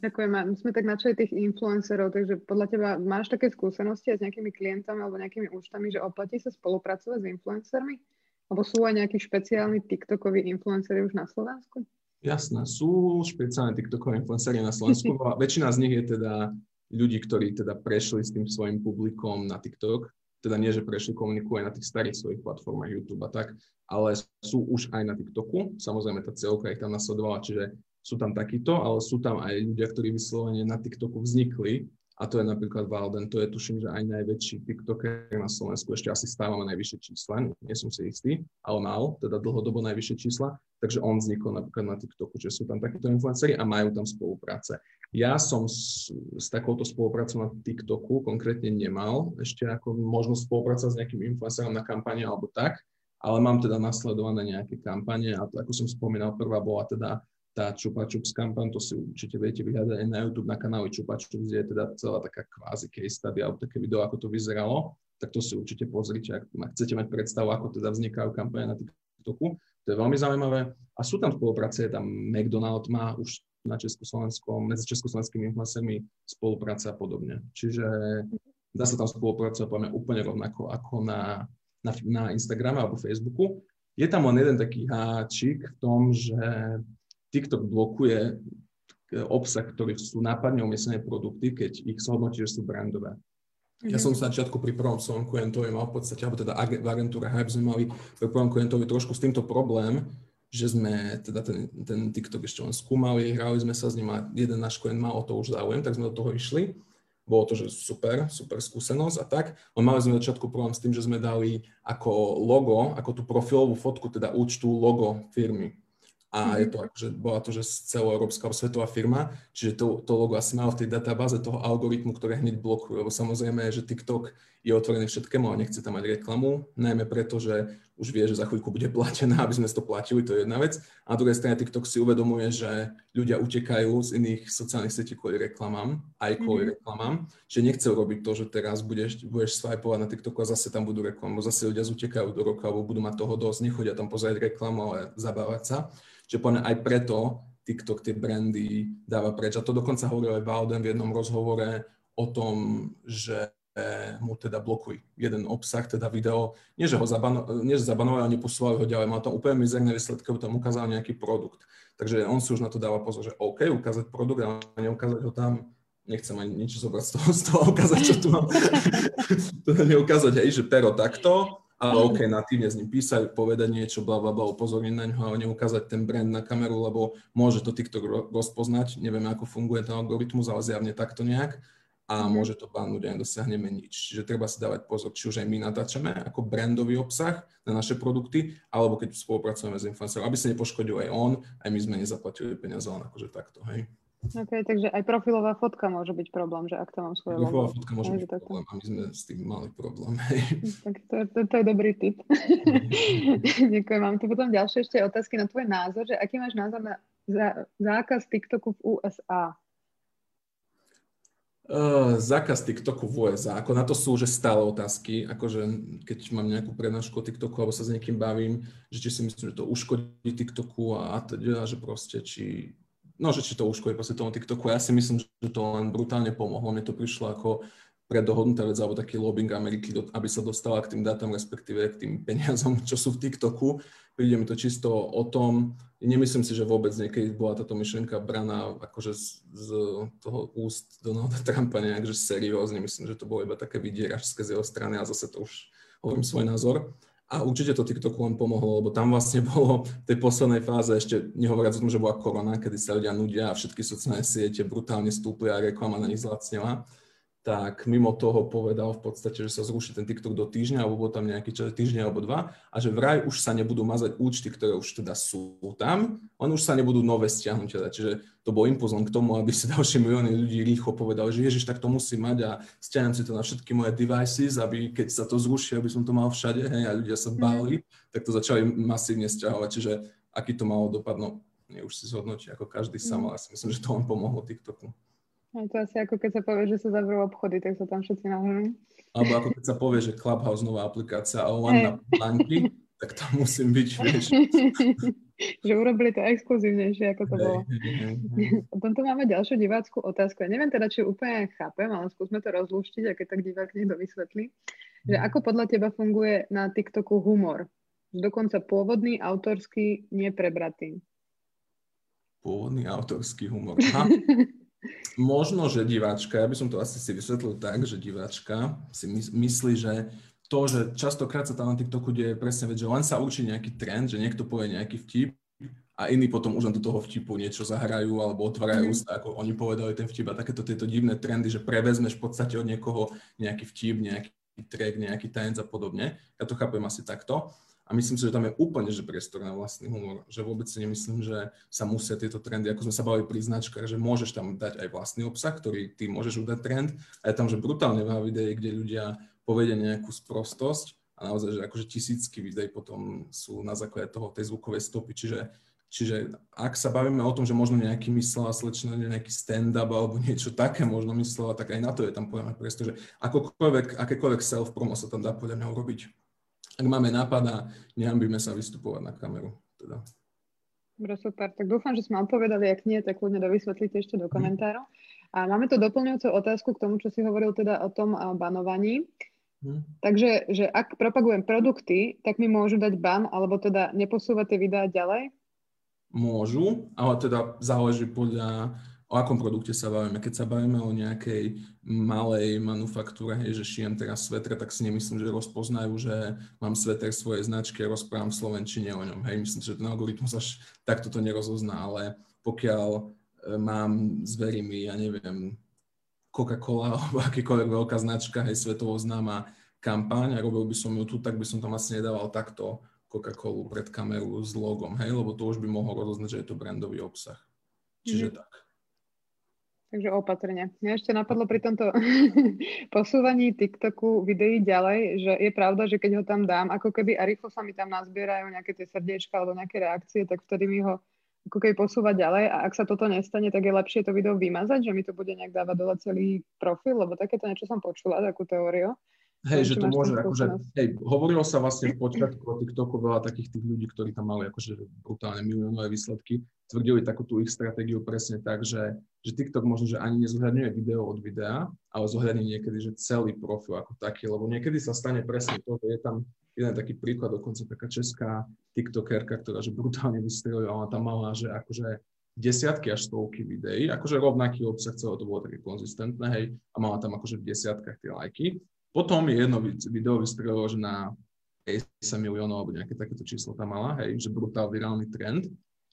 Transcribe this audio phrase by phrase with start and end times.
[0.00, 0.32] Ďakujem.
[0.32, 5.04] My sme tak načali tých influencerov, takže podľa teba máš také skúsenosti s nejakými klientami
[5.04, 8.00] alebo nejakými účtami, že oplatí sa spolupracovať s influencermi?
[8.48, 11.84] Alebo sú aj nejakí špeciálni TikTokoví influenceri už na Slovensku?
[12.24, 16.56] Jasné, sú špeciálne TikTokoví influenceri na Slovensku a väčšina z nich je teda
[16.88, 20.08] ľudí, ktorí teda prešli s tým svojim publikom na TikTok,
[20.48, 23.52] teda nie, že prešli komunikujú aj na tých starých svojich platformách YouTube a tak,
[23.84, 25.76] ale sú už aj na TikToku.
[25.76, 29.92] Samozrejme, tá celka ich tam nasledovala, čiže sú tam takíto, ale sú tam aj ľudia,
[29.92, 34.02] ktorí vyslovene na TikToku vznikli a to je napríklad Valden, to je tuším, že aj
[34.02, 39.14] najväčší TikToker na Slovensku, ešte asi stávame najvyššie čísla, nie som si istý, ale mal,
[39.22, 43.54] teda dlhodobo najvyššie čísla, takže on vznikol napríklad na TikToku, že sú tam takíto influenceri
[43.54, 44.82] a majú tam spolupráce.
[45.08, 50.98] Ja som s, s takouto spoluprácou na TikToku konkrétne nemal ešte ako možnosť spolupracovať s
[51.00, 52.76] nejakým influencerom na kampane alebo tak,
[53.24, 57.24] ale mám teda nasledované nejaké kampane a to, ako som spomínal, prvá bola teda
[57.56, 61.50] tá Chupa Chups kampaň, to si určite viete vyhľadať na YouTube, na kanáli Chupa Chups,
[61.50, 65.34] kde je teda celá taká kvázi case study alebo také video, ako to vyzeralo, tak
[65.34, 69.58] to si určite pozrite, ak chcete mať predstavu, ako teda vznikajú kampane na TikToku.
[69.58, 70.70] To je veľmi zaujímavé.
[70.94, 76.98] A sú tam spolupráce, tam McDonald má už na Československom, medzi československými influencermi spolupráca a
[76.98, 77.42] podobne.
[77.56, 77.84] Čiže
[78.74, 81.46] dá sa tam spolupracovať podľa úplne rovnako ako na,
[81.82, 83.62] na, na Instagrame alebo Facebooku.
[83.98, 86.38] Je tam len jeden taký háčik v tom, že
[87.34, 88.38] TikTok blokuje
[89.26, 93.16] obsah, ktorý sú nápadne umiestnené produkty, keď ich zhodnotí, že sú brandové.
[93.86, 97.30] Ja som sa začiatku pri prvom svojom klientovi mal v podstate, alebo teda v agentúre
[97.30, 97.84] Hype sme mali
[98.18, 100.02] pri prvom klientovi trošku s týmto problém,
[100.48, 104.24] že sme teda ten, ten TikTok ešte len skúmali, hrali sme sa s ním a
[104.32, 106.76] jeden náš klient mal o to už záujem, tak sme do toho išli.
[107.28, 109.46] Bolo to, že super, super skúsenosť a tak.
[109.76, 113.76] On mali sme začiatku problém s tým, že sme dali ako logo, ako tú profilovú
[113.76, 115.76] fotku, teda účtu logo firmy
[116.28, 116.72] a je mhm.
[116.72, 120.84] to akože, bola to, že celoeurópska svetová firma, čiže to, to logo asi malo v
[120.84, 125.56] tej databáze toho algoritmu, ktoré hneď blokuje, lebo samozrejme, že TikTok je otvorený všetkému a
[125.56, 129.58] nechce tam mať reklamu, najmä preto, že už vie, že za chvíľku bude platená, aby
[129.58, 130.78] sme to platili, to je jedna vec.
[131.04, 135.36] A na druhej strane TikTok si uvedomuje, že ľudia utekajú z iných sociálnych sietí kvôli
[135.36, 136.74] reklamám, aj kvôli mm-hmm.
[136.78, 137.14] reklamám,
[137.50, 141.02] že nechcel robiť to, že teraz budeš, budeš swipovať na TikToku a zase tam budú
[141.02, 144.78] reklamu, zase ľudia zutekajú do roka, alebo budú mať toho dosť, nechodia tam pozrieť reklamu,
[144.94, 145.76] ale zabávať sa.
[146.30, 149.60] Čiže podľa aj preto TikTok tie brandy dáva preč.
[149.60, 151.84] A to dokonca hovoril aj Bowden v jednom rozhovore
[152.16, 152.56] o tom,
[153.04, 153.52] že
[154.18, 158.34] mu teda blokuj jeden obsah, teda video, nie že ho zabano, nie, že zabanovali, ale
[158.36, 161.62] neposúvali ho ďalej, mal tam úplne mizerné výsledky, tam ukázal nejaký produkt.
[161.98, 165.32] Takže on si už na to dáva pozor, že OK, ukázať produkt, ale neukázať ho
[165.34, 165.74] tam,
[166.06, 168.46] nechcem ani nič zobrať z toho, z toho ukázať, čo tu mám.
[169.66, 174.18] to neukázať, hej, že pero takto, ale OK, natívne s ním písať, povedať niečo, bla,
[174.18, 178.34] bla, bla, upozorniť na ňo, ale neukázať ten brand na kameru, lebo môže to TikTok
[178.34, 181.62] rozpoznať, neviem, ako funguje ten algoritmus, ale zjavne takto nejak
[182.08, 182.32] a mm.
[182.32, 183.92] môže to bánuť a nedosiahneme nič.
[183.92, 188.00] Čiže treba si dávať pozor, či už aj my natáčame ako brandový obsah na naše
[188.00, 192.56] produkty, alebo keď spolupracujeme s influencerom, aby sa nepoškodil aj on, aj my sme nezaplatili
[192.56, 193.84] peniaze len akože takto, hej.
[194.18, 197.92] OK, takže aj profilová fotka môže byť problém, že ak to mám svoje Profilová fotka
[197.94, 198.50] môže byť takto.
[198.50, 200.14] problém a my sme s tým mali problém.
[200.26, 200.40] Hej.
[200.82, 202.18] Tak to, to, to je dobrý tip.
[203.78, 204.00] Ďakujem.
[204.02, 206.98] Mám tu potom ďalšie ešte otázky na tvoj názor, že aký máš názor na
[207.30, 209.54] zá, zákaz TikToku v USA?
[211.68, 215.68] Uh, zákaz TikToku v USA, ako na to sú že stále otázky, akože
[216.00, 219.52] keď mám nejakú prednášku o TikToku alebo sa s niekým bavím, že či si myslím,
[219.52, 222.72] že to uškodí TikToku a teda, že proste či
[223.20, 224.72] no, že či to uškodí proste tomu TikToku.
[224.72, 226.72] Ja si myslím, že to len brutálne pomohlo.
[226.72, 227.68] Mne to prišlo ako
[228.08, 232.12] predohodnutá vec alebo taký lobbying Ameriky, aby sa dostala k tým dátam, respektíve k tým
[232.26, 233.84] peniazom, čo sú v TikToku.
[234.18, 238.74] Príde mi to čisto o tom, nemyslím si, že vôbec niekedy bola táto myšlienka braná
[238.82, 239.68] akože z, z
[240.18, 242.82] toho úst Donalda Trumpa nejak, že seriózne.
[242.82, 245.70] Myslím, že to bolo iba také vydieračské z jeho strany a zase to už
[246.02, 246.76] hovorím svoj názor.
[247.28, 251.28] A určite to TikToku len pomohlo, lebo tam vlastne bolo v tej poslednej fáze, ešte
[251.36, 255.12] nehovoriac o tom, že bola korona, kedy sa ľudia nudia a všetky sociálne siete brutálne
[255.12, 256.88] stúpli a reklama na nich zlacnila,
[257.46, 261.10] tak mimo toho povedal v podstate, že sa zruší ten TikTok do týždňa, alebo bol
[261.10, 264.76] tam nejaký čas, týždeň alebo dva, a že vraj už sa nebudú mazať účty, ktoré
[264.76, 267.68] už teda sú tam, len už sa nebudú nové stiahnuť.
[267.72, 267.88] Teda.
[267.88, 268.10] Čiže
[268.44, 271.80] to bol impuls k tomu, aby si ďalšie milióny ľudí rýchlo povedali, že ježiš, tak
[271.80, 272.50] to musí mať a
[272.82, 276.12] stiahnem si to na všetky moje devices, aby keď sa to zruší, aby som to
[276.12, 277.38] mal všade, hej, a ľudia sa mhm.
[277.38, 277.74] báli,
[278.12, 279.68] tak to začali masívne stiahovať.
[279.72, 279.92] Čiže
[280.36, 283.26] aký to malo dopad, no už si zhodnotí ako každý sám, mm.
[283.28, 284.88] ale ja si myslím, že to len pomohlo TikToku.
[285.56, 288.26] A to asi ako keď sa povie, že sa zavrú obchody, tak sa tam všetci
[288.28, 288.76] nahrnú.
[289.16, 292.68] Alebo ako keď sa povie, že Clubhouse nová aplikácia a len na planky,
[293.00, 294.26] tak tam musím byť, vieš.
[295.66, 297.60] že urobili to exkluzívnejšie, ako to hey, bolo.
[297.64, 298.48] Hey, hey.
[298.74, 300.42] Potom tu máme ďalšiu diváckú otázku.
[300.42, 303.94] Ja neviem teda, či úplne chápem, ale skúsme to rozlúštiť, a keď tak divák niekto
[303.94, 304.44] vysvetlí.
[305.06, 305.24] Že mhm.
[305.30, 307.70] ako podľa teba funguje na TikToku humor?
[308.10, 310.98] Dokonca pôvodný, autorský, neprebratý.
[312.42, 313.78] Pôvodný autorský humor.
[315.18, 319.74] Možno, že diváčka, ja by som to asi si vysvetlil tak, že diváčka si myslí,
[319.74, 320.14] že
[320.46, 323.74] to, že častokrát sa tam na TikToku deje presne vec, že len sa učí nejaký
[323.76, 325.28] trend, že niekto povie nejaký vtip
[325.98, 328.92] a iní potom už len do toho vtipu niečo zahrajú alebo otvárajú mm.
[328.94, 332.54] ústa, ako oni povedali ten vtip a takéto tieto divné trendy, že prevezmeš v podstate
[332.54, 333.10] od niekoho
[333.42, 334.30] nejaký vtip, nejaký
[334.70, 336.14] track, nejaký tanec a podobne.
[336.38, 337.50] Ja to chápem asi takto.
[337.88, 340.28] A myslím si, že tam je úplne že priestor na vlastný humor.
[340.28, 343.88] Že vôbec si nemyslím, že sa musia tieto trendy, ako sme sa bavili pri značkách,
[343.88, 346.88] že môžeš tam dať aj vlastný obsah, ktorý ty môžeš udať trend.
[347.24, 349.04] A je tam, že brutálne veľa videí, kde ľudia
[349.48, 354.52] povedia nejakú sprostosť a naozaj, že akože tisícky videí potom sú na základe toho tej
[354.52, 355.16] zvukovej stopy.
[355.16, 355.48] Čiže
[355.88, 360.52] Čiže ak sa bavíme o tom, že možno nejaký myslela slečna, nejaký stand-up alebo niečo
[360.52, 364.42] také možno myslela, tak aj na to je tam podľa mňa priestor, že akokoľvek, akékoľvek
[364.44, 366.00] self-promo sa tam dá podľa mňa urobiť
[366.78, 367.56] ak máme nápad a
[367.98, 369.50] nehambíme sa vystupovať na kameru.
[369.74, 369.98] Teda.
[370.94, 371.50] Dobre, super.
[371.50, 374.34] Tak dúfam, že sme odpovedali, ak nie, tak kľudne dovysvetlíte ešte do mhm.
[374.34, 374.84] komentárov.
[375.34, 379.04] A máme tu doplňujúcu otázku k tomu, čo si hovoril teda o tom banovaní.
[379.58, 379.82] Hmm.
[380.00, 384.86] Takže, že ak propagujem produkty, tak mi môžu dať ban, alebo teda neposúvať tie videá
[384.86, 385.34] ďalej?
[386.14, 390.20] Môžu, ale teda záleží podľa o akom produkte sa bavíme.
[390.20, 395.24] Keď sa bavíme o nejakej malej manufaktúre, hej, že šijem teraz svetre, tak si nemyslím,
[395.24, 399.24] že rozpoznajú, že mám sveter svojej značky a rozprávam v Slovenčine o ňom.
[399.24, 403.02] Hej, myslím, že ten algoritmus až takto to nerozozná, ale pokiaľ e,
[403.56, 405.56] mám, zverí mi, ja neviem,
[406.28, 409.48] Coca-Cola alebo akýkoľvek veľká značka, hej, svetovo známa
[409.80, 413.72] kampaň a robil by som ju tu, tak by som tam asi nedával takto Coca-Colu
[413.72, 417.00] pred kameru s logom, hej, lebo to už by mohol rozoznať, že je to brandový
[417.00, 417.40] obsah.
[418.04, 418.40] Čiže mm-hmm.
[418.44, 418.67] tak.
[419.88, 420.68] Takže opatrne.
[420.84, 421.88] Mňa ešte napadlo pri tomto
[422.94, 427.24] posúvaní TikToku videí ďalej, že je pravda, že keď ho tam dám, ako keby a
[427.24, 431.00] rýchlo sa mi tam nazbierajú nejaké tie srdiečka alebo nejaké reakcie, tak vtedy mi ho
[431.48, 434.84] ako keby posúvať ďalej a ak sa toto nestane, tak je lepšie to video vymazať,
[434.84, 436.26] že mi to bude nejak dávať dole celý
[436.60, 438.92] profil, lebo takéto niečo som počula, takú teóriu.
[439.48, 440.44] Hej, že to môže, akože,
[440.76, 444.50] hej, hovorilo sa vlastne v počiatku o TikToku veľa takých tých ľudí, ktorí tam mali
[444.50, 448.98] akože brutálne miliónové výsledky, tvrdili takú tú ich stratégiu presne tak, že,
[449.28, 453.76] že TikTok možno, že ani nezohľadňuje video od videa, ale zohľadní niekedy, že celý profil
[453.76, 456.24] ako taký, lebo niekedy sa stane presne to, že je tam
[456.56, 461.52] jeden taký príklad, dokonca taká česká TikTokerka, ktorá že brutálne vystrelila, ona tam mala, že
[461.52, 462.00] akože
[462.38, 466.98] desiatky až stovky videí, akože rovnaký obsah celého to bolo také konzistentné, hej, a mala
[466.98, 468.46] tam akože v desiatkách tie lajky
[468.98, 471.12] potom jedno video vystrelilo, že na
[471.68, 475.46] 50 miliónov alebo nejaké takéto číslo tam mala, hej, že brutál virálny trend.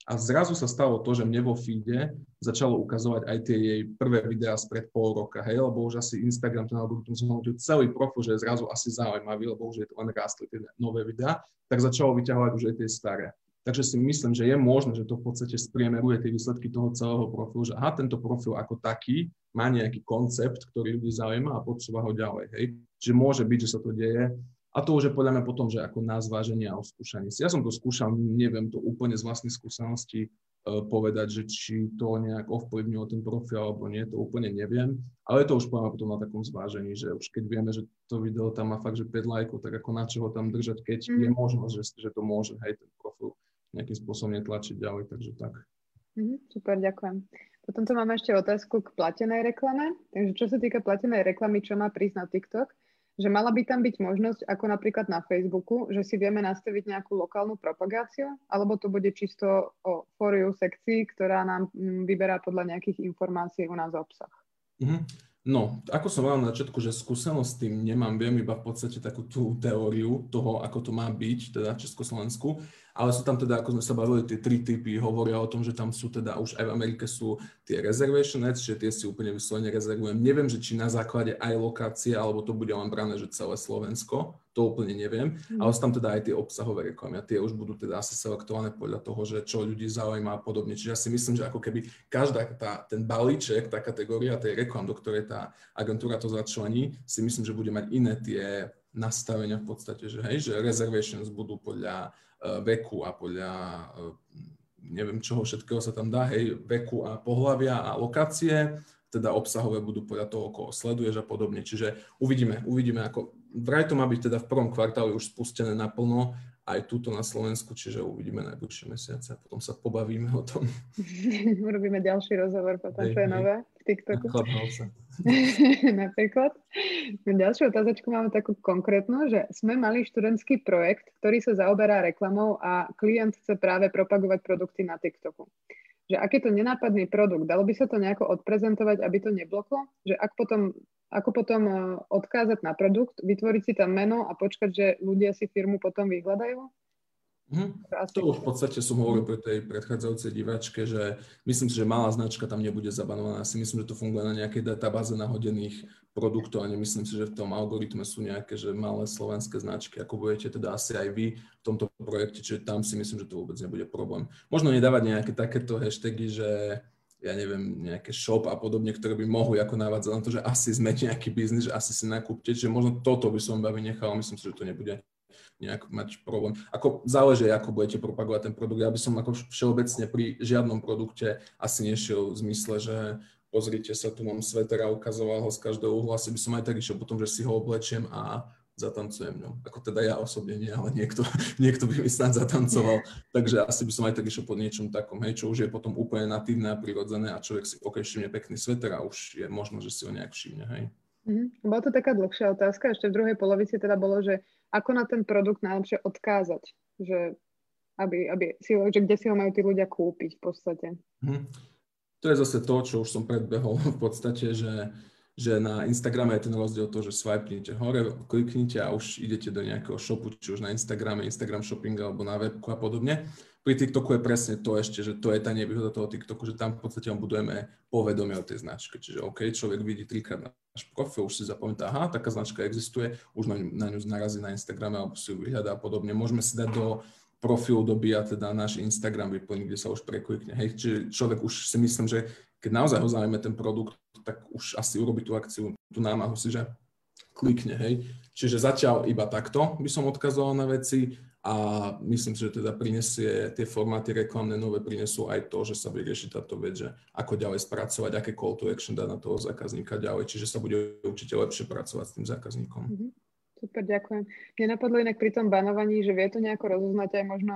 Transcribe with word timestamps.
A 0.06 0.14
zrazu 0.14 0.54
sa 0.54 0.70
stalo 0.70 1.02
to, 1.02 1.18
že 1.18 1.26
mne 1.26 1.42
vo 1.42 1.58
feede 1.58 2.14
začalo 2.38 2.78
ukazovať 2.78 3.26
aj 3.26 3.38
tie 3.42 3.58
jej 3.58 3.80
prvé 3.98 4.22
videá 4.22 4.54
spred 4.54 4.86
pol 4.94 5.18
roka, 5.18 5.42
hej, 5.42 5.58
lebo 5.58 5.82
už 5.82 5.98
asi 5.98 6.22
Instagram 6.22 6.70
ten 6.70 6.78
algoritmus 6.78 7.26
zhodnotil 7.26 7.58
celý 7.58 7.90
profil, 7.90 8.22
že 8.22 8.38
je 8.38 8.42
zrazu 8.46 8.70
asi 8.70 8.94
zaujímavý, 8.94 9.50
lebo 9.50 9.66
už 9.66 9.82
je 9.82 9.86
to 9.90 9.98
len 9.98 10.14
rástli 10.14 10.46
tie 10.46 10.62
nové 10.78 11.02
videá, 11.02 11.42
tak 11.66 11.82
začalo 11.82 12.14
vyťahovať 12.14 12.50
už 12.54 12.64
aj 12.70 12.74
tie 12.78 12.88
staré. 12.88 13.28
Takže 13.66 13.82
si 13.82 13.96
myslím, 13.98 14.30
že 14.30 14.46
je 14.46 14.54
možné, 14.54 14.94
že 14.94 15.02
to 15.02 15.18
v 15.18 15.26
podstate 15.26 15.58
spriemeruje 15.58 16.22
tie 16.22 16.30
výsledky 16.30 16.70
toho 16.70 16.94
celého 16.94 17.26
profilu, 17.26 17.66
že 17.66 17.74
aha, 17.74 17.98
tento 17.98 18.14
profil 18.22 18.54
ako 18.54 18.78
taký 18.78 19.26
má 19.50 19.66
nejaký 19.66 20.06
koncept, 20.06 20.70
ktorý 20.70 21.02
ľudí 21.02 21.10
zaujíma 21.10 21.50
a 21.50 21.64
podsúva 21.66 21.98
ho 22.06 22.14
ďalej. 22.14 22.46
Hej. 22.54 22.64
Čiže 23.02 23.14
môže 23.18 23.42
byť, 23.42 23.58
že 23.58 23.72
sa 23.74 23.82
to 23.82 23.90
deje. 23.90 24.38
A 24.76 24.84
to 24.84 24.92
už 24.92 25.08
je 25.08 25.16
podľa 25.16 25.40
mňa 25.40 25.42
potom, 25.48 25.72
že 25.72 25.80
ako 25.80 26.04
na 26.04 26.20
zváženie 26.20 26.68
a 26.68 26.76
oskúšanie 26.76 27.32
si. 27.32 27.40
Ja 27.40 27.48
som 27.48 27.64
to 27.64 27.72
skúšal, 27.72 28.12
neviem 28.12 28.68
to 28.68 28.76
úplne 28.76 29.16
z 29.16 29.24
vlastnej 29.24 29.48
skúsenosti 29.48 30.28
uh, 30.28 30.84
povedať, 30.84 31.32
že 31.32 31.42
či 31.48 31.88
to 31.96 32.20
nejak 32.20 32.44
ovplyvnilo 32.44 33.08
ten 33.08 33.24
profil 33.24 33.72
alebo 33.72 33.88
nie, 33.88 34.04
to 34.04 34.20
úplne 34.20 34.52
neviem. 34.52 35.00
Ale 35.24 35.48
to 35.48 35.56
už 35.56 35.72
poviem 35.72 35.96
potom 35.96 36.12
na 36.12 36.20
takom 36.20 36.44
zvážení, 36.44 36.92
že 36.92 37.08
už 37.08 37.24
keď 37.32 37.44
vieme, 37.48 37.72
že 37.72 37.88
to 38.04 38.20
video 38.20 38.52
tam 38.52 38.76
má 38.76 38.78
fakt, 38.84 39.00
že 39.00 39.08
5 39.08 39.24
lajkov, 39.24 39.64
tak 39.64 39.80
ako 39.80 39.90
na 39.96 40.04
čo 40.04 40.20
ho 40.20 40.28
tam 40.28 40.52
držať, 40.52 40.84
keď 40.84 41.08
mm. 41.08 41.24
je 41.24 41.28
možnosť, 41.32 41.72
že, 41.72 41.82
že 41.96 42.08
to 42.12 42.20
môže, 42.20 42.60
hej, 42.68 42.76
ten 42.76 42.90
profil 43.00 43.32
nejakým 43.72 43.96
spôsobom 43.96 44.36
netlačiť 44.36 44.76
ďalej, 44.76 45.08
takže 45.08 45.30
tak. 45.40 45.56
Mm, 46.20 46.36
super, 46.52 46.76
ďakujem. 46.76 47.24
Potom 47.64 47.82
tu 47.88 47.92
máme 47.96 48.12
ešte 48.16 48.30
otázku 48.36 48.84
k 48.84 48.92
platenej 48.92 49.40
reklame. 49.40 49.96
Takže 50.12 50.32
čo 50.36 50.46
sa 50.52 50.60
týka 50.60 50.84
platenej 50.84 51.24
reklamy, 51.24 51.64
čo 51.64 51.74
má 51.74 51.88
prísť 51.88 52.16
na 52.20 52.24
TikTok, 52.28 52.68
že 53.16 53.32
mala 53.32 53.48
by 53.48 53.64
tam 53.64 53.80
byť 53.80 53.96
možnosť, 53.96 54.40
ako 54.44 54.64
napríklad 54.68 55.08
na 55.08 55.24
Facebooku, 55.24 55.88
že 55.88 56.04
si 56.04 56.20
vieme 56.20 56.44
nastaviť 56.44 56.84
nejakú 56.84 57.16
lokálnu 57.16 57.56
propagáciu, 57.56 58.36
alebo 58.52 58.76
to 58.76 58.92
bude 58.92 59.08
čisto 59.16 59.72
o 59.80 60.04
for 60.20 60.36
you 60.36 60.52
sekcii, 60.52 61.08
ktorá 61.16 61.44
nám 61.48 61.72
mm, 61.72 62.04
vyberá 62.04 62.44
podľa 62.44 62.76
nejakých 62.76 63.00
informácií 63.08 63.64
u 63.68 63.76
nás 63.76 63.96
obsah. 63.96 64.30
Mm-hmm. 64.84 65.00
No, 65.46 65.78
ako 65.94 66.10
som 66.10 66.26
povedal 66.26 66.42
na 66.42 66.50
začiatku, 66.50 66.78
že 66.82 66.90
skúsenosť 66.90 67.50
s 67.54 67.60
tým 67.62 67.86
nemám, 67.86 68.18
viem 68.18 68.42
iba 68.42 68.58
v 68.58 68.66
podstate 68.66 68.98
takú 68.98 69.30
tú 69.30 69.54
teóriu 69.62 70.26
toho, 70.26 70.58
ako 70.58 70.90
to 70.90 70.90
má 70.90 71.06
byť, 71.06 71.54
teda 71.54 71.78
Československu. 71.78 72.58
Ale 72.96 73.12
sú 73.12 73.22
tam 73.22 73.36
teda, 73.36 73.60
ako 73.60 73.76
sme 73.76 73.84
sa 73.84 73.92
bavili, 73.92 74.24
tie 74.24 74.40
tri 74.40 74.64
typy, 74.64 74.96
hovoria 74.96 75.36
o 75.36 75.44
tom, 75.44 75.60
že 75.60 75.76
tam 75.76 75.92
sú 75.92 76.08
teda, 76.08 76.40
už 76.40 76.56
aj 76.56 76.64
v 76.64 76.72
Amerike 76.72 77.04
sú 77.04 77.36
tie 77.68 77.84
reservation 77.84 78.40
ads, 78.48 78.64
čiže 78.64 78.80
tie 78.80 78.90
si 78.90 79.04
úplne 79.04 79.36
vyslovene 79.36 79.68
rezervujem. 79.68 80.16
Neviem, 80.16 80.48
že 80.48 80.56
či 80.56 80.80
na 80.80 80.88
základe 80.88 81.36
aj 81.36 81.54
lokácie, 81.60 82.16
alebo 82.16 82.40
to 82.40 82.56
bude 82.56 82.72
len 82.72 82.88
brané, 82.88 83.20
že 83.20 83.28
celé 83.28 83.60
Slovensko, 83.60 84.40
to 84.56 84.72
úplne 84.72 84.96
neviem, 84.96 85.36
mm. 85.36 85.60
ale 85.60 85.70
sú 85.76 85.84
tam 85.84 85.92
teda 85.92 86.16
aj 86.16 86.32
tie 86.32 86.34
obsahové 86.34 86.96
reklamy 86.96 87.20
a 87.20 87.26
tie 87.28 87.36
už 87.36 87.52
budú 87.52 87.76
teda 87.76 88.00
asi 88.00 88.16
selektované 88.16 88.72
podľa 88.72 89.04
toho, 89.04 89.20
že 89.28 89.44
čo 89.44 89.60
ľudí 89.60 89.84
zaujíma 89.84 90.32
a 90.32 90.40
podobne. 90.40 90.72
Čiže 90.72 90.90
ja 90.90 90.96
si 90.96 91.12
myslím, 91.12 91.36
že 91.36 91.44
ako 91.44 91.60
keby 91.60 91.84
každá 92.08 92.48
tá, 92.56 92.80
ten 92.88 93.04
balíček, 93.04 93.68
tá 93.68 93.84
kategória 93.84 94.40
tej 94.40 94.56
reklam, 94.56 94.88
do 94.88 94.96
ktorej 94.96 95.28
tá 95.28 95.52
agentúra 95.76 96.16
to 96.16 96.32
začlení, 96.32 96.96
si 97.04 97.20
myslím, 97.20 97.44
že 97.44 97.52
bude 97.52 97.68
mať 97.68 97.84
iné 97.92 98.16
tie 98.16 98.72
nastavenia 98.96 99.60
v 99.60 99.68
podstate, 99.68 100.08
že 100.08 100.24
hej, 100.24 100.48
že 100.48 100.64
reservations 100.64 101.28
budú 101.28 101.60
podľa 101.60 102.16
veku 102.62 103.02
a 103.06 103.10
podľa 103.16 103.52
uh, 103.96 104.14
neviem 104.90 105.18
čoho 105.18 105.42
všetkého 105.42 105.82
sa 105.82 105.90
tam 105.90 106.10
dá, 106.10 106.30
hej, 106.30 106.62
veku 106.62 107.06
a 107.06 107.18
pohlavia 107.18 107.82
a 107.82 107.98
lokácie, 107.98 108.78
teda 109.10 109.32
obsahové 109.34 109.82
budú 109.82 110.04
podľa 110.06 110.26
toho, 110.30 110.46
koho 110.50 110.70
sleduješ 110.70 111.22
a 111.22 111.24
podobne. 111.26 111.62
Čiže 111.62 112.18
uvidíme, 112.20 112.62
uvidíme, 112.66 113.02
ako 113.06 113.34
vraj 113.54 113.88
to 113.88 113.94
má 113.96 114.04
byť 114.04 114.30
teda 114.30 114.38
v 114.42 114.50
prvom 114.50 114.68
kvartále 114.70 115.14
už 115.14 115.32
spustené 115.32 115.72
naplno, 115.72 116.36
aj 116.66 116.90
túto 116.90 117.14
na 117.14 117.22
Slovensku, 117.22 117.78
čiže 117.78 118.02
uvidíme 118.02 118.42
najbližšie 118.42 118.90
mesiace 118.90 119.38
a 119.38 119.40
potom 119.40 119.62
sa 119.62 119.70
pobavíme 119.78 120.34
o 120.34 120.42
tom. 120.42 120.66
Urobíme 121.66 122.02
ďalší 122.02 122.34
rozhovor 122.42 122.82
potom, 122.82 123.06
čo 123.06 123.18
je 123.22 123.28
nové 123.30 123.62
v 123.62 123.82
TikToku. 123.86 124.26
Napríklad. 126.02 126.52
Ďalšiu 127.22 127.70
otázočku 127.70 128.10
máme 128.10 128.34
takú 128.34 128.58
konkrétnu, 128.58 129.30
že 129.30 129.46
sme 129.54 129.78
mali 129.78 130.02
študentský 130.02 130.66
projekt, 130.66 131.14
ktorý 131.22 131.38
sa 131.38 131.54
zaoberá 131.54 132.02
reklamou 132.02 132.58
a 132.58 132.90
klient 132.98 133.38
chce 133.38 133.54
práve 133.56 133.86
propagovať 133.94 134.42
produkty 134.42 134.82
na 134.82 134.98
TikToku 134.98 135.46
že 136.06 136.16
ak 136.16 136.30
je 136.38 136.42
to 136.46 136.54
nenápadný 136.54 137.10
produkt, 137.10 137.50
dalo 137.50 137.66
by 137.66 137.74
sa 137.74 137.90
to 137.90 137.98
nejako 137.98 138.30
odprezentovať, 138.30 139.02
aby 139.02 139.18
to 139.18 139.30
nebloklo? 139.34 139.90
Že 140.06 140.14
ak 140.14 140.30
potom, 140.38 140.70
ako 141.10 141.30
potom 141.30 141.62
e, 141.66 141.72
odkázať 142.10 142.66
na 142.66 142.74
produkt, 142.74 143.22
vytvoriť 143.22 143.62
si 143.62 143.72
tam 143.78 143.94
meno 143.94 144.26
a 144.26 144.34
počkať, 144.34 144.70
že 144.70 144.86
ľudia 144.98 145.30
si 145.32 145.46
firmu 145.46 145.78
potom 145.78 146.10
vyhľadajú? 146.10 146.66
Mm, 147.46 147.78
to 148.10 148.26
už 148.26 148.42
v 148.42 148.46
podstate 148.50 148.82
som 148.82 148.98
hovoril 148.98 149.22
pri 149.22 149.38
tej 149.38 149.58
predchádzajúcej 149.70 150.34
diváčke, 150.34 150.82
že 150.82 151.14
myslím 151.46 151.70
si, 151.70 151.78
že 151.78 151.86
malá 151.86 152.10
značka 152.10 152.50
tam 152.50 152.58
nebude 152.58 152.90
zabanovaná. 152.90 153.38
Ja 153.38 153.46
si 153.46 153.62
myslím, 153.62 153.86
že 153.86 153.94
to 153.94 153.94
funguje 153.94 154.26
na 154.26 154.34
nejakej 154.34 154.66
databáze 154.66 155.14
nahodených 155.14 155.86
produktov 156.10 156.66
a 156.66 156.70
nemyslím 156.72 157.06
si, 157.06 157.14
že 157.14 157.30
v 157.30 157.38
tom 157.38 157.54
algoritme 157.54 158.02
sú 158.02 158.26
nejaké 158.26 158.58
že 158.58 158.74
malé 158.74 159.06
slovenské 159.06 159.62
značky, 159.62 160.02
ako 160.02 160.26
budete 160.26 160.58
teda 160.58 160.74
asi 160.74 160.98
aj 160.98 161.08
vy 161.14 161.38
v 161.38 161.62
tomto 161.62 161.86
projekte, 162.02 162.42
čiže 162.42 162.66
tam 162.66 162.82
si 162.82 162.98
myslím, 162.98 163.22
že 163.22 163.30
to 163.30 163.38
vôbec 163.38 163.54
nebude 163.62 163.86
problém. 163.86 164.26
Možno 164.50 164.74
nedávať 164.74 165.06
nejaké 165.06 165.30
takéto 165.30 165.78
hashtagy, 165.78 166.26
že 166.26 166.82
ja 167.24 167.32
neviem, 167.32 167.80
nejaké 167.80 168.12
shop 168.12 168.46
a 168.46 168.54
podobne, 168.54 168.92
ktoré 168.92 169.16
by 169.16 169.24
mohli 169.24 169.56
ako 169.58 169.74
navádzať 169.74 170.12
na 170.12 170.20
to, 170.22 170.30
že 170.36 170.40
asi 170.44 170.70
sme 170.76 170.92
nejaký 170.92 171.32
biznis, 171.32 171.66
asi 171.66 171.96
si 171.96 172.04
nakúpte, 172.04 172.52
že 172.52 172.68
možno 172.68 173.00
toto 173.00 173.32
by 173.32 173.40
som 173.40 173.64
bavi 173.64 173.80
nechal, 173.80 174.12
myslím 174.14 174.36
si, 174.36 174.46
že 174.46 174.56
to 174.56 174.68
nebude 174.68 175.00
nejak 175.56 175.88
mať 175.88 176.20
problém. 176.28 176.52
Ako 176.68 177.00
záleží, 177.08 177.48
ako 177.48 177.72
budete 177.72 177.96
propagovať 177.96 178.50
ten 178.50 178.54
produkt. 178.54 178.84
Ja 178.84 178.92
by 178.92 179.00
som 179.00 179.16
ako 179.16 179.32
všeobecne 179.48 180.04
pri 180.04 180.36
žiadnom 180.36 180.84
produkte 180.84 181.40
asi 181.56 181.88
nešiel 181.88 182.36
v 182.36 182.40
zmysle, 182.44 182.76
že 182.76 182.96
pozrite 183.48 183.96
sa, 183.96 184.12
tu 184.12 184.20
mám 184.20 184.44
sveter 184.44 184.84
a 184.84 184.92
ukazoval 184.92 185.40
ho 185.40 185.48
z 185.48 185.62
každého 185.64 185.96
uhla, 185.96 186.20
asi 186.20 186.28
by 186.28 186.40
som 186.40 186.52
aj 186.60 186.64
tak 186.68 186.76
išiel 186.76 187.00
potom, 187.00 187.16
že 187.16 187.30
si 187.30 187.40
ho 187.40 187.56
oblečiem 187.56 188.04
a 188.12 188.44
zatancujem 188.76 189.40
ňom. 189.40 189.64
Ako 189.64 189.80
teda 189.80 190.04
ja 190.04 190.14
osobne 190.20 190.60
nie, 190.60 190.68
ale 190.68 190.92
niekto, 190.92 191.24
niekto 191.62 191.88
by 191.88 192.04
mi 192.04 192.10
snad 192.12 192.36
zatancoval. 192.36 193.00
Takže 193.32 193.64
asi 193.64 193.82
by 193.88 193.92
som 193.92 194.04
aj 194.04 194.20
tak 194.20 194.28
išiel 194.28 194.44
pod 194.44 194.60
niečom 194.60 194.92
takom, 194.92 195.24
hej, 195.24 195.40
čo 195.42 195.48
už 195.48 195.64
je 195.64 195.68
potom 195.72 195.96
úplne 195.96 196.28
natívne 196.28 196.68
a 196.70 196.76
prirodzené 196.76 197.32
a 197.32 197.40
človek 197.40 197.64
si 197.64 197.80
ok, 197.80 198.04
všimne 198.04 198.28
pekný 198.28 198.60
sveter 198.60 198.92
a 198.92 199.00
už 199.00 199.40
je 199.40 199.46
možno, 199.48 199.80
že 199.80 199.88
si 199.88 200.04
ho 200.04 200.12
nejak 200.12 200.30
všimne, 200.30 200.64
hej. 200.76 200.84
Mm-hmm. 201.26 201.66
Bola 201.66 201.82
to 201.82 201.90
taká 201.90 202.14
dlhšia 202.14 202.54
otázka. 202.54 202.94
Ešte 202.94 203.10
v 203.10 203.16
druhej 203.18 203.36
polovici 203.40 203.74
teda 203.82 203.98
bolo, 203.98 204.22
že 204.22 204.46
ako 204.70 204.90
na 204.94 205.04
ten 205.08 205.26
produkt 205.26 205.58
najlepšie 205.64 205.98
odkázať, 206.06 206.62
že, 207.02 207.34
aby, 207.98 208.30
aby 208.30 208.46
si, 208.62 208.78
že 208.78 209.00
kde 209.02 209.16
si 209.18 209.26
ho 209.26 209.34
majú 209.34 209.50
tí 209.50 209.64
ľudia 209.64 209.90
kúpiť 209.90 210.38
v 210.38 210.40
podstate. 210.40 210.88
Mm-hmm. 211.24 211.74
To 212.22 212.26
je 212.30 212.36
zase 212.38 212.58
to, 212.62 212.74
čo 212.84 212.94
už 213.02 213.08
som 213.10 213.24
predbehol 213.26 213.80
v 213.96 213.98
podstate, 213.98 214.54
že, 214.54 214.92
že 215.36 215.60
na 215.60 215.84
Instagrame 215.84 216.32
je 216.40 216.48
ten 216.48 216.56
rozdiel 216.56 216.88
to, 216.88 217.04
že 217.04 217.12
swipenite 217.12 217.76
hore, 217.76 218.08
kliknite 218.24 218.80
a 218.80 218.90
už 218.90 219.20
idete 219.20 219.52
do 219.52 219.60
nejakého 219.60 220.00
shopu, 220.00 220.32
či 220.32 220.56
už 220.56 220.64
na 220.64 220.72
Instagrame, 220.72 221.28
Instagram 221.28 221.60
shopping 221.60 222.00
alebo 222.00 222.24
na 222.24 222.40
webku 222.40 222.72
a 222.72 222.76
podobne 222.80 223.28
pri 223.66 223.74
TikToku 223.74 224.14
je 224.14 224.22
presne 224.22 224.54
to 224.62 224.78
ešte, 224.78 225.02
že 225.02 225.18
to 225.18 225.34
je 225.34 225.42
tá 225.42 225.50
nevýhoda 225.50 225.90
toho 225.90 226.06
TikToku, 226.06 226.46
že 226.46 226.54
tam 226.54 226.78
v 226.78 226.86
podstate 226.86 227.10
budujeme 227.10 227.66
povedomie 227.90 228.38
o 228.38 228.46
tej 228.46 228.62
značke. 228.62 229.02
Čiže 229.02 229.26
OK, 229.26 229.50
človek 229.50 229.82
vidí 229.82 230.06
trikrát 230.06 230.38
náš 230.38 230.86
profil, 230.94 231.26
už 231.26 231.34
si 231.34 231.42
zapamätá, 231.42 231.90
aha, 231.90 232.06
taká 232.06 232.30
značka 232.30 232.62
existuje, 232.62 233.18
už 233.34 233.50
na 233.50 233.58
ňu, 233.58 233.74
na 233.74 233.86
ňu 233.90 233.98
narazí 234.06 234.38
na 234.38 234.54
Instagrame 234.54 235.02
alebo 235.02 235.18
si 235.18 235.34
ju 235.34 235.42
vyhľadá 235.42 235.74
a 235.74 235.82
podobne. 235.82 236.14
Môžeme 236.14 236.46
si 236.46 236.54
dať 236.54 236.78
do 236.78 237.02
profilu 237.42 237.82
dobíja 237.82 238.22
teda 238.22 238.54
náš 238.54 238.78
Instagram 238.78 239.34
vyplniť, 239.34 239.66
kde 239.66 239.78
sa 239.82 239.90
už 239.90 240.06
preklikne. 240.06 240.54
Hej, 240.54 240.78
čiže 240.78 240.96
človek 241.10 241.42
už 241.42 241.66
si 241.66 241.76
myslím, 241.82 242.06
že 242.06 242.30
keď 242.66 242.74
naozaj 242.74 242.98
ho 242.98 243.06
zaujíma 243.06 243.38
ten 243.38 243.54
produkt, 243.54 243.94
tak 244.26 244.42
už 244.50 244.74
asi 244.74 244.98
urobí 244.98 245.22
tú 245.22 245.38
akciu, 245.38 245.78
tú 245.94 246.02
námahu 246.02 246.34
si, 246.34 246.50
že 246.50 246.66
klikne, 247.30 247.78
hej. 247.78 248.02
Čiže 248.34 248.58
zatiaľ 248.58 249.06
iba 249.06 249.22
takto 249.30 249.78
by 249.78 249.86
som 249.86 250.10
odkazoval 250.10 250.58
na 250.58 250.66
veci 250.66 251.14
a 251.46 251.54
myslím 252.02 252.34
si, 252.34 252.42
že 252.42 252.58
teda 252.58 252.74
prinesie 252.74 253.54
tie 253.54 253.62
formáty 253.62 254.10
reklamné 254.10 254.58
nové 254.58 254.82
prinesú 254.82 255.30
aj 255.30 255.46
to, 255.46 255.62
že 255.62 255.78
sa 255.78 255.94
bude 255.94 256.10
riešiť 256.10 256.34
táto 256.34 256.58
vec, 256.58 256.74
že 256.74 256.90
ako 257.14 257.38
ďalej 257.38 257.62
spracovať, 257.62 258.12
aké 258.18 258.34
call 258.34 258.58
to 258.58 258.66
action 258.66 258.98
dá 258.98 259.06
na 259.06 259.14
toho 259.14 259.38
zákazníka 259.38 259.94
ďalej, 259.94 260.26
čiže 260.26 260.50
sa 260.50 260.58
bude 260.58 260.98
určite 261.06 261.38
lepšie 261.38 261.70
pracovať 261.70 262.06
s 262.10 262.14
tým 262.18 262.26
zákazníkom. 262.26 262.82
Mm-hmm. 262.82 263.10
Super, 263.56 263.82
ďakujem. 263.88 264.22
Mne 264.58 264.66
napadlo 264.68 265.00
inak 265.00 265.16
pri 265.16 265.32
tom 265.32 265.48
banovaní, 265.48 266.04
že 266.04 266.12
vie 266.12 266.28
to 266.28 266.44
nejako 266.44 266.76
rozoznať 266.76 267.10
aj 267.14 267.24
možno 267.24 267.54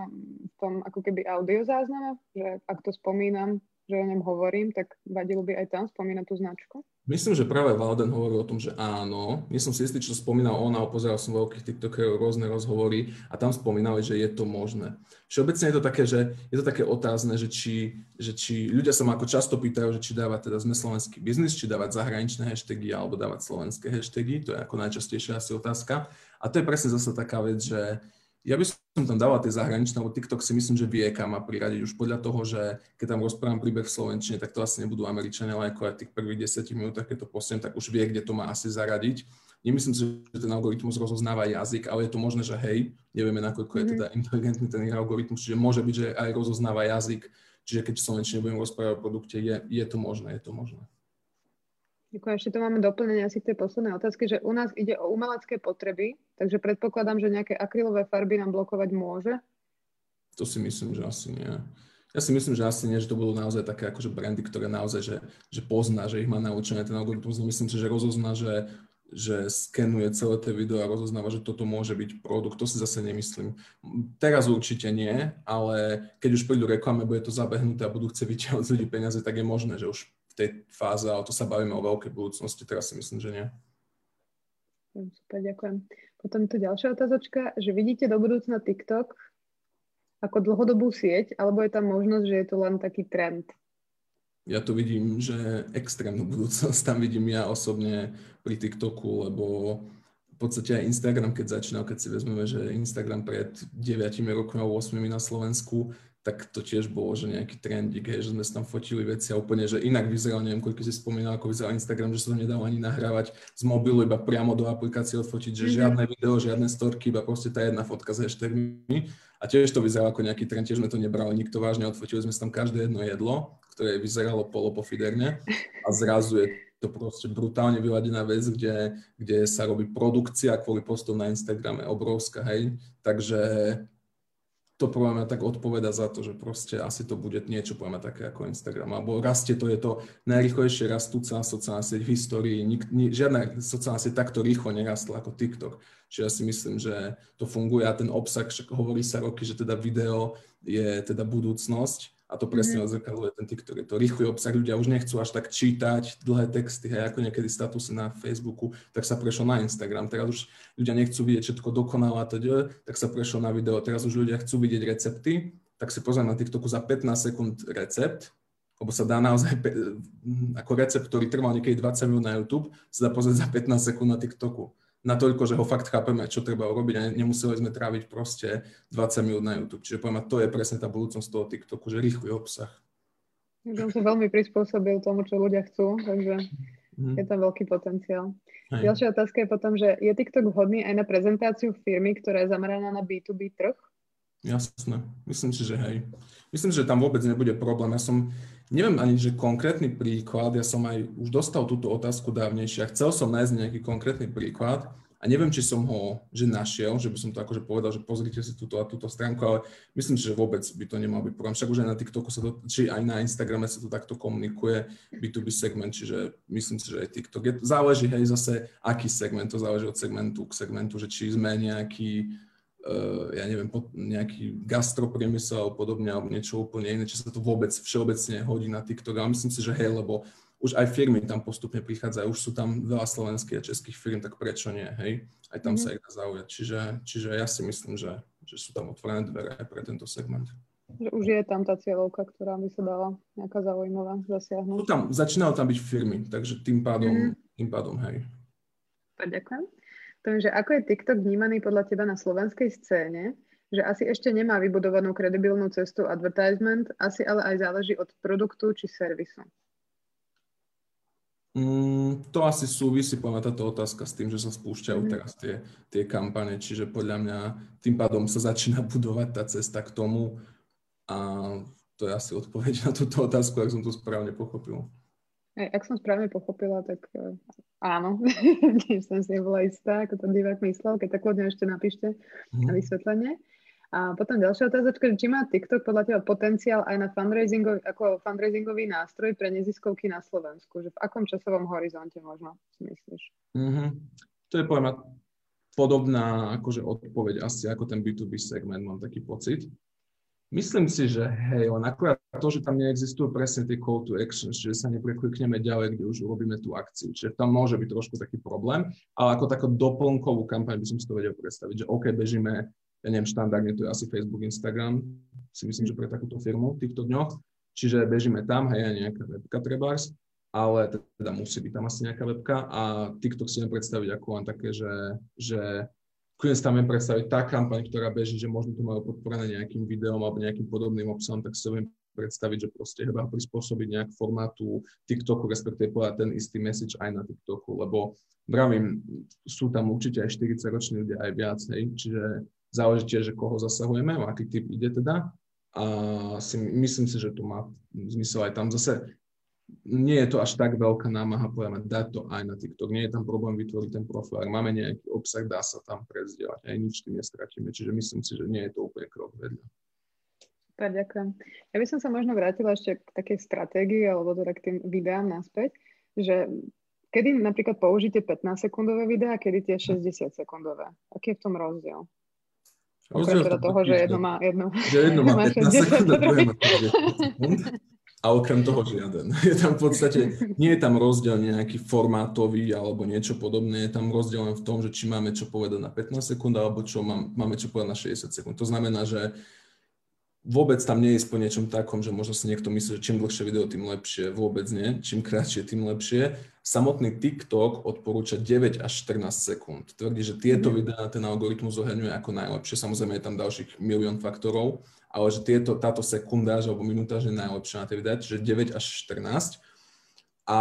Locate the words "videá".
369.04-369.36, 400.76-401.04, 407.98-408.14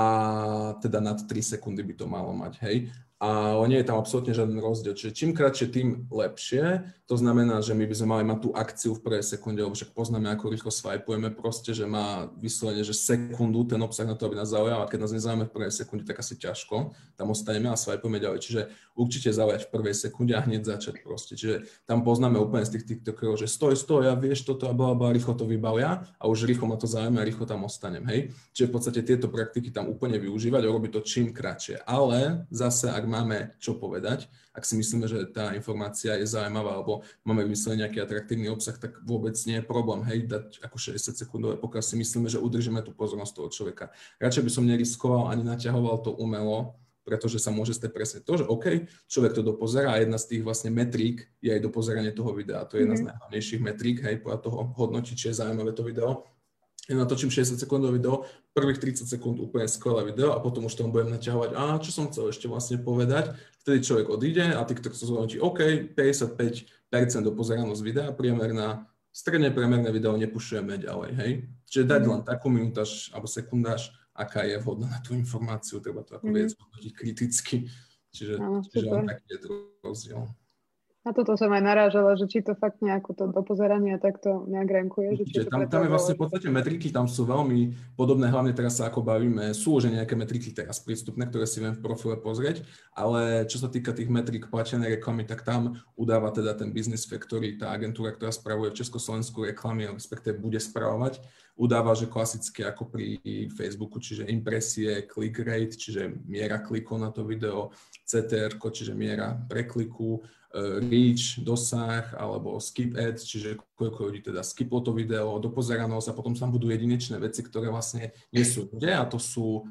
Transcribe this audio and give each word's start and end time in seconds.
teda 0.82 1.00
nad 1.00 1.22
3 1.22 1.30
sekundy 1.58 1.86
by 1.86 1.93
to 1.93 2.06
malo 2.10 2.34
mať, 2.34 2.58
hej 2.66 2.89
ale 3.20 3.67
nie 3.67 3.84
je 3.84 3.88
tam 3.91 3.99
absolútne 3.99 4.32
žiaden 4.32 4.63
rozdiel. 4.63 4.95
Čiže 4.95 5.11
čím 5.11 5.36
kratšie, 5.36 5.67
tým 5.67 6.07
lepšie. 6.07 6.88
To 7.11 7.20
znamená, 7.20 7.59
že 7.59 7.76
my 7.76 7.84
by 7.84 7.95
sme 7.97 8.07
mali 8.07 8.24
mať 8.24 8.39
tú 8.39 8.49
akciu 8.55 8.95
v 8.95 9.03
prvej 9.03 9.26
sekunde, 9.28 9.59
lebo 9.59 9.76
však 9.76 9.91
poznáme, 9.91 10.32
ako 10.32 10.55
rýchlo 10.55 10.72
swipujeme 10.72 11.34
proste, 11.36 11.76
že 11.76 11.84
má 11.84 12.32
vyslovene, 12.39 12.80
že 12.86 12.95
sekundu 12.95 13.67
ten 13.67 13.82
obsah 13.82 14.07
na 14.07 14.15
to, 14.15 14.24
aby 14.30 14.39
nás 14.39 14.55
zaujal 14.55 14.80
a 14.80 14.88
keď 14.88 14.99
nás 15.03 15.11
nezaujíma 15.11 15.51
v 15.51 15.55
prvej 15.57 15.74
sekunde, 15.74 16.07
tak 16.07 16.22
asi 16.24 16.39
ťažko. 16.39 16.95
Tam 17.20 17.28
ostaneme 17.28 17.67
a 17.67 17.76
swipujeme 17.76 18.24
ďalej. 18.24 18.39
Čiže 18.39 18.61
určite 18.95 19.36
zaujať 19.36 19.67
v 19.67 19.72
prvej 19.74 19.95
sekunde 19.99 20.34
a 20.38 20.45
hneď 20.45 20.63
začať 20.63 21.03
proste. 21.03 21.36
Čiže 21.36 21.67
tam 21.84 22.07
poznáme 22.07 22.39
úplne 22.39 22.63
z 22.63 22.80
tých 22.80 22.88
TikTokerov, 22.88 23.36
že 23.36 23.51
stoj, 23.51 23.76
stoj, 23.76 24.07
ja 24.07 24.15
vieš 24.15 24.47
toto 24.47 24.72
a 24.72 24.74
bla, 24.78 24.95
bla, 24.95 25.11
rýchlo 25.11 25.36
to 25.36 25.43
vybavia 25.43 26.07
a 26.15 26.24
už 26.30 26.47
rýchlo 26.47 26.72
ma 26.72 26.80
to 26.80 26.88
zaujíma 26.88 27.20
a 27.20 27.28
rýchlo 27.28 27.43
tam 27.49 27.67
ostanem, 27.67 28.05
hej. 28.07 28.32
Čiže 28.55 28.70
v 28.70 28.74
podstate 28.76 28.99
tieto 29.03 29.28
praktiky 29.28 29.74
tam 29.74 29.89
úplne 29.89 30.22
využívať 30.22 30.61
a 30.61 30.72
robiť 30.72 30.91
to 30.93 31.01
čím 31.01 31.34
kratšie. 31.34 31.82
Ale 31.89 32.45
zase, 32.53 32.93
ak 32.93 33.09
máme 33.10 33.57
čo 33.57 33.76
povedať, 33.76 34.30
ak 34.53 34.62
si 34.62 34.78
myslíme, 34.78 35.10
že 35.10 35.26
tá 35.34 35.51
informácia 35.57 36.14
je 36.16 36.30
zaujímavá 36.30 36.78
alebo 36.78 37.01
máme 37.26 37.43
vymyslený 37.49 37.84
nejaký 37.84 37.99
atraktívny 38.05 38.47
obsah, 38.53 38.78
tak 38.78 39.01
vôbec 39.01 39.34
nie 39.49 39.57
je 39.57 39.66
problém, 39.66 40.05
hej, 40.05 40.30
dať 40.30 40.62
ako 40.62 40.78
60 40.78 41.18
sekundové, 41.18 41.57
pokiaľ 41.57 41.84
si 41.84 41.95
myslíme, 41.97 42.30
že 42.30 42.38
udržíme 42.38 42.86
tú 42.86 42.93
pozornosť 42.93 43.34
toho 43.34 43.49
človeka. 43.49 43.89
Radšej 44.22 44.43
by 44.45 44.51
som 44.53 44.64
neriskoval 44.70 45.34
ani 45.34 45.41
naťahoval 45.41 46.05
to 46.05 46.14
umelo, 46.14 46.78
pretože 47.01 47.41
sa 47.41 47.49
môže 47.49 47.74
stať 47.74 47.89
presne 47.89 48.20
to, 48.22 48.38
že 48.38 48.45
OK, 48.45 48.86
človek 49.10 49.34
to 49.34 49.41
dopozerá 49.41 49.97
a 49.97 50.01
jedna 50.05 50.22
z 50.22 50.38
tých 50.38 50.41
vlastne 50.45 50.70
metrík 50.70 51.26
je 51.41 51.49
aj 51.49 51.66
dopozeranie 51.66 52.14
toho 52.14 52.38
videa. 52.38 52.70
To 52.70 52.78
je 52.78 52.86
jedna 52.86 52.93
mm-hmm. 52.93 53.01
z 53.01 53.03
mhm. 53.03 53.10
najhlavnejších 53.10 53.62
metrík, 53.66 53.97
hej, 54.05 54.16
podľa 54.22 54.39
toho 54.45 54.57
hodnotiť, 54.78 55.16
či 55.18 55.26
je 55.34 55.39
zaujímavé 55.41 55.74
to 55.74 55.82
video 55.82 56.30
ja 56.89 56.97
natočím 56.97 57.29
60 57.29 57.61
sekundové 57.61 58.01
video, 58.01 58.25
prvých 58.57 58.81
30 58.81 59.05
sekúnd 59.05 59.37
úplne 59.37 59.69
skvelé 59.69 60.09
video 60.09 60.33
a 60.33 60.41
potom 60.41 60.65
už 60.65 60.73
tomu 60.73 60.89
budem 60.89 61.13
naťahovať, 61.13 61.53
a 61.53 61.77
čo 61.77 61.93
som 61.93 62.09
chcel 62.09 62.33
ešte 62.33 62.49
vlastne 62.49 62.81
povedať. 62.81 63.37
Vtedy 63.61 63.85
človek 63.85 64.09
odíde 64.09 64.57
a 64.57 64.65
TikTok 64.65 64.97
sa 64.97 65.05
zhodnotí, 65.05 65.37
OK, 65.37 65.93
55% 65.93 66.65
do 67.21 67.31
pozeranosť 67.37 67.81
videa, 67.85 68.09
priemerná, 68.09 68.89
stredne 69.13 69.53
priemerné 69.53 69.93
video 69.93 70.17
nepušujeme 70.17 70.81
ďalej, 70.81 71.11
hej. 71.21 71.31
Čiže 71.69 71.85
dať 71.85 72.01
mhm. 72.01 72.09
len 72.09 72.21
takú 72.25 72.49
minútaž 72.49 73.13
alebo 73.13 73.29
sekundáž, 73.29 73.93
aká 74.17 74.43
je 74.43 74.57
vhodná 74.59 74.89
na 74.89 74.99
tú 74.99 75.13
informáciu, 75.15 75.79
treba 75.79 76.03
to 76.03 76.19
ako 76.19 76.27
mm. 76.27 76.35
viac 76.35 76.51
hodnotiť 76.51 76.91
kriticky. 76.91 77.71
Čiže, 78.11 78.35
no, 78.35 78.59
čiže 78.67 78.87
len 78.91 79.07
taký 79.07 79.25
je 79.31 79.39
to 79.39 79.49
rozdiel. 79.79 80.27
Na 81.08 81.16
toto 81.16 81.32
som 81.39 81.47
aj 81.47 81.64
narážala, 81.64 82.20
že 82.20 82.28
či 82.28 82.43
to 82.43 82.60
fakt 82.60 82.84
nejako 82.84 83.16
to 83.16 83.24
do 83.32 83.39
pozerania 83.39 83.95
takto 83.95 84.43
nejak 84.52 84.68
rankuje. 84.68 85.16
Že 85.16 85.26
či 85.32 85.36
to 85.41 85.47
tam, 85.47 85.64
tam 85.72 85.88
je 85.88 85.91
vlastne 85.95 86.14
v 86.20 86.28
podstate 86.28 86.52
metriky, 86.52 86.91
tam 86.91 87.08
sú 87.08 87.24
veľmi 87.24 87.72
podobné, 87.95 88.28
hlavne 88.28 88.52
teraz 88.52 88.84
sa 88.84 88.91
ako 88.91 89.08
bavíme, 89.08 89.56
sú 89.56 89.80
už 89.80 89.88
nejaké 89.95 90.20
metriky 90.20 90.52
teraz 90.52 90.84
prístupné, 90.84 91.32
ktoré 91.32 91.47
si 91.47 91.64
viem 91.64 91.72
v 91.72 91.80
profile 91.80 92.20
pozrieť, 92.20 92.68
ale 92.91 93.47
čo 93.47 93.64
sa 93.64 93.72
týka 93.72 93.95
tých 93.95 94.12
metrik 94.12 94.52
platenej 94.52 95.00
reklamy, 95.00 95.24
tak 95.24 95.47
tam 95.47 95.80
udáva 95.95 96.36
teda 96.36 96.52
ten 96.60 96.76
Business 96.76 97.08
Factory, 97.08 97.56
tá 97.56 97.72
agentúra, 97.72 98.12
ktorá 98.12 98.36
spravuje 98.36 98.76
v 98.76 98.84
Československu 98.84 99.47
reklamy, 99.47 99.88
respektíve 99.88 100.36
bude 100.36 100.60
spravovať, 100.60 101.24
udáva, 101.60 101.91
že 101.91 102.07
klasicky 102.07 102.64
ako 102.64 102.88
pri 102.88 103.20
Facebooku, 103.51 103.99
čiže 103.99 104.32
impresie, 104.32 105.03
click 105.03 105.36
rate, 105.43 105.76
čiže 105.76 106.16
miera 106.24 106.64
klikov 106.64 107.03
na 107.03 107.12
to 107.12 107.28
video, 107.28 107.76
CTR, 108.07 108.55
čiže 108.55 108.95
miera 108.95 109.36
prekliku, 109.51 110.24
E, 110.49 110.82
reach, 110.82 111.38
dosah 111.45 112.10
alebo 112.18 112.57
skip 112.57 112.97
ads, 112.97 113.22
čiže 113.22 113.62
koľko 113.78 114.10
ľudí 114.10 114.34
teda 114.34 114.41
skiplo 114.41 114.82
to 114.82 114.89
video, 114.97 115.38
dopozeranosť 115.38 116.10
a 116.10 116.18
potom 116.18 116.34
tam 116.34 116.49
budú 116.49 116.74
jedinečné 116.74 117.22
veci, 117.22 117.45
ktoré 117.45 117.70
vlastne 117.70 118.18
nie 118.34 118.41
sú 118.41 118.66
kde 118.66 118.97
a 118.97 119.05
to 119.05 119.22
sú 119.22 119.70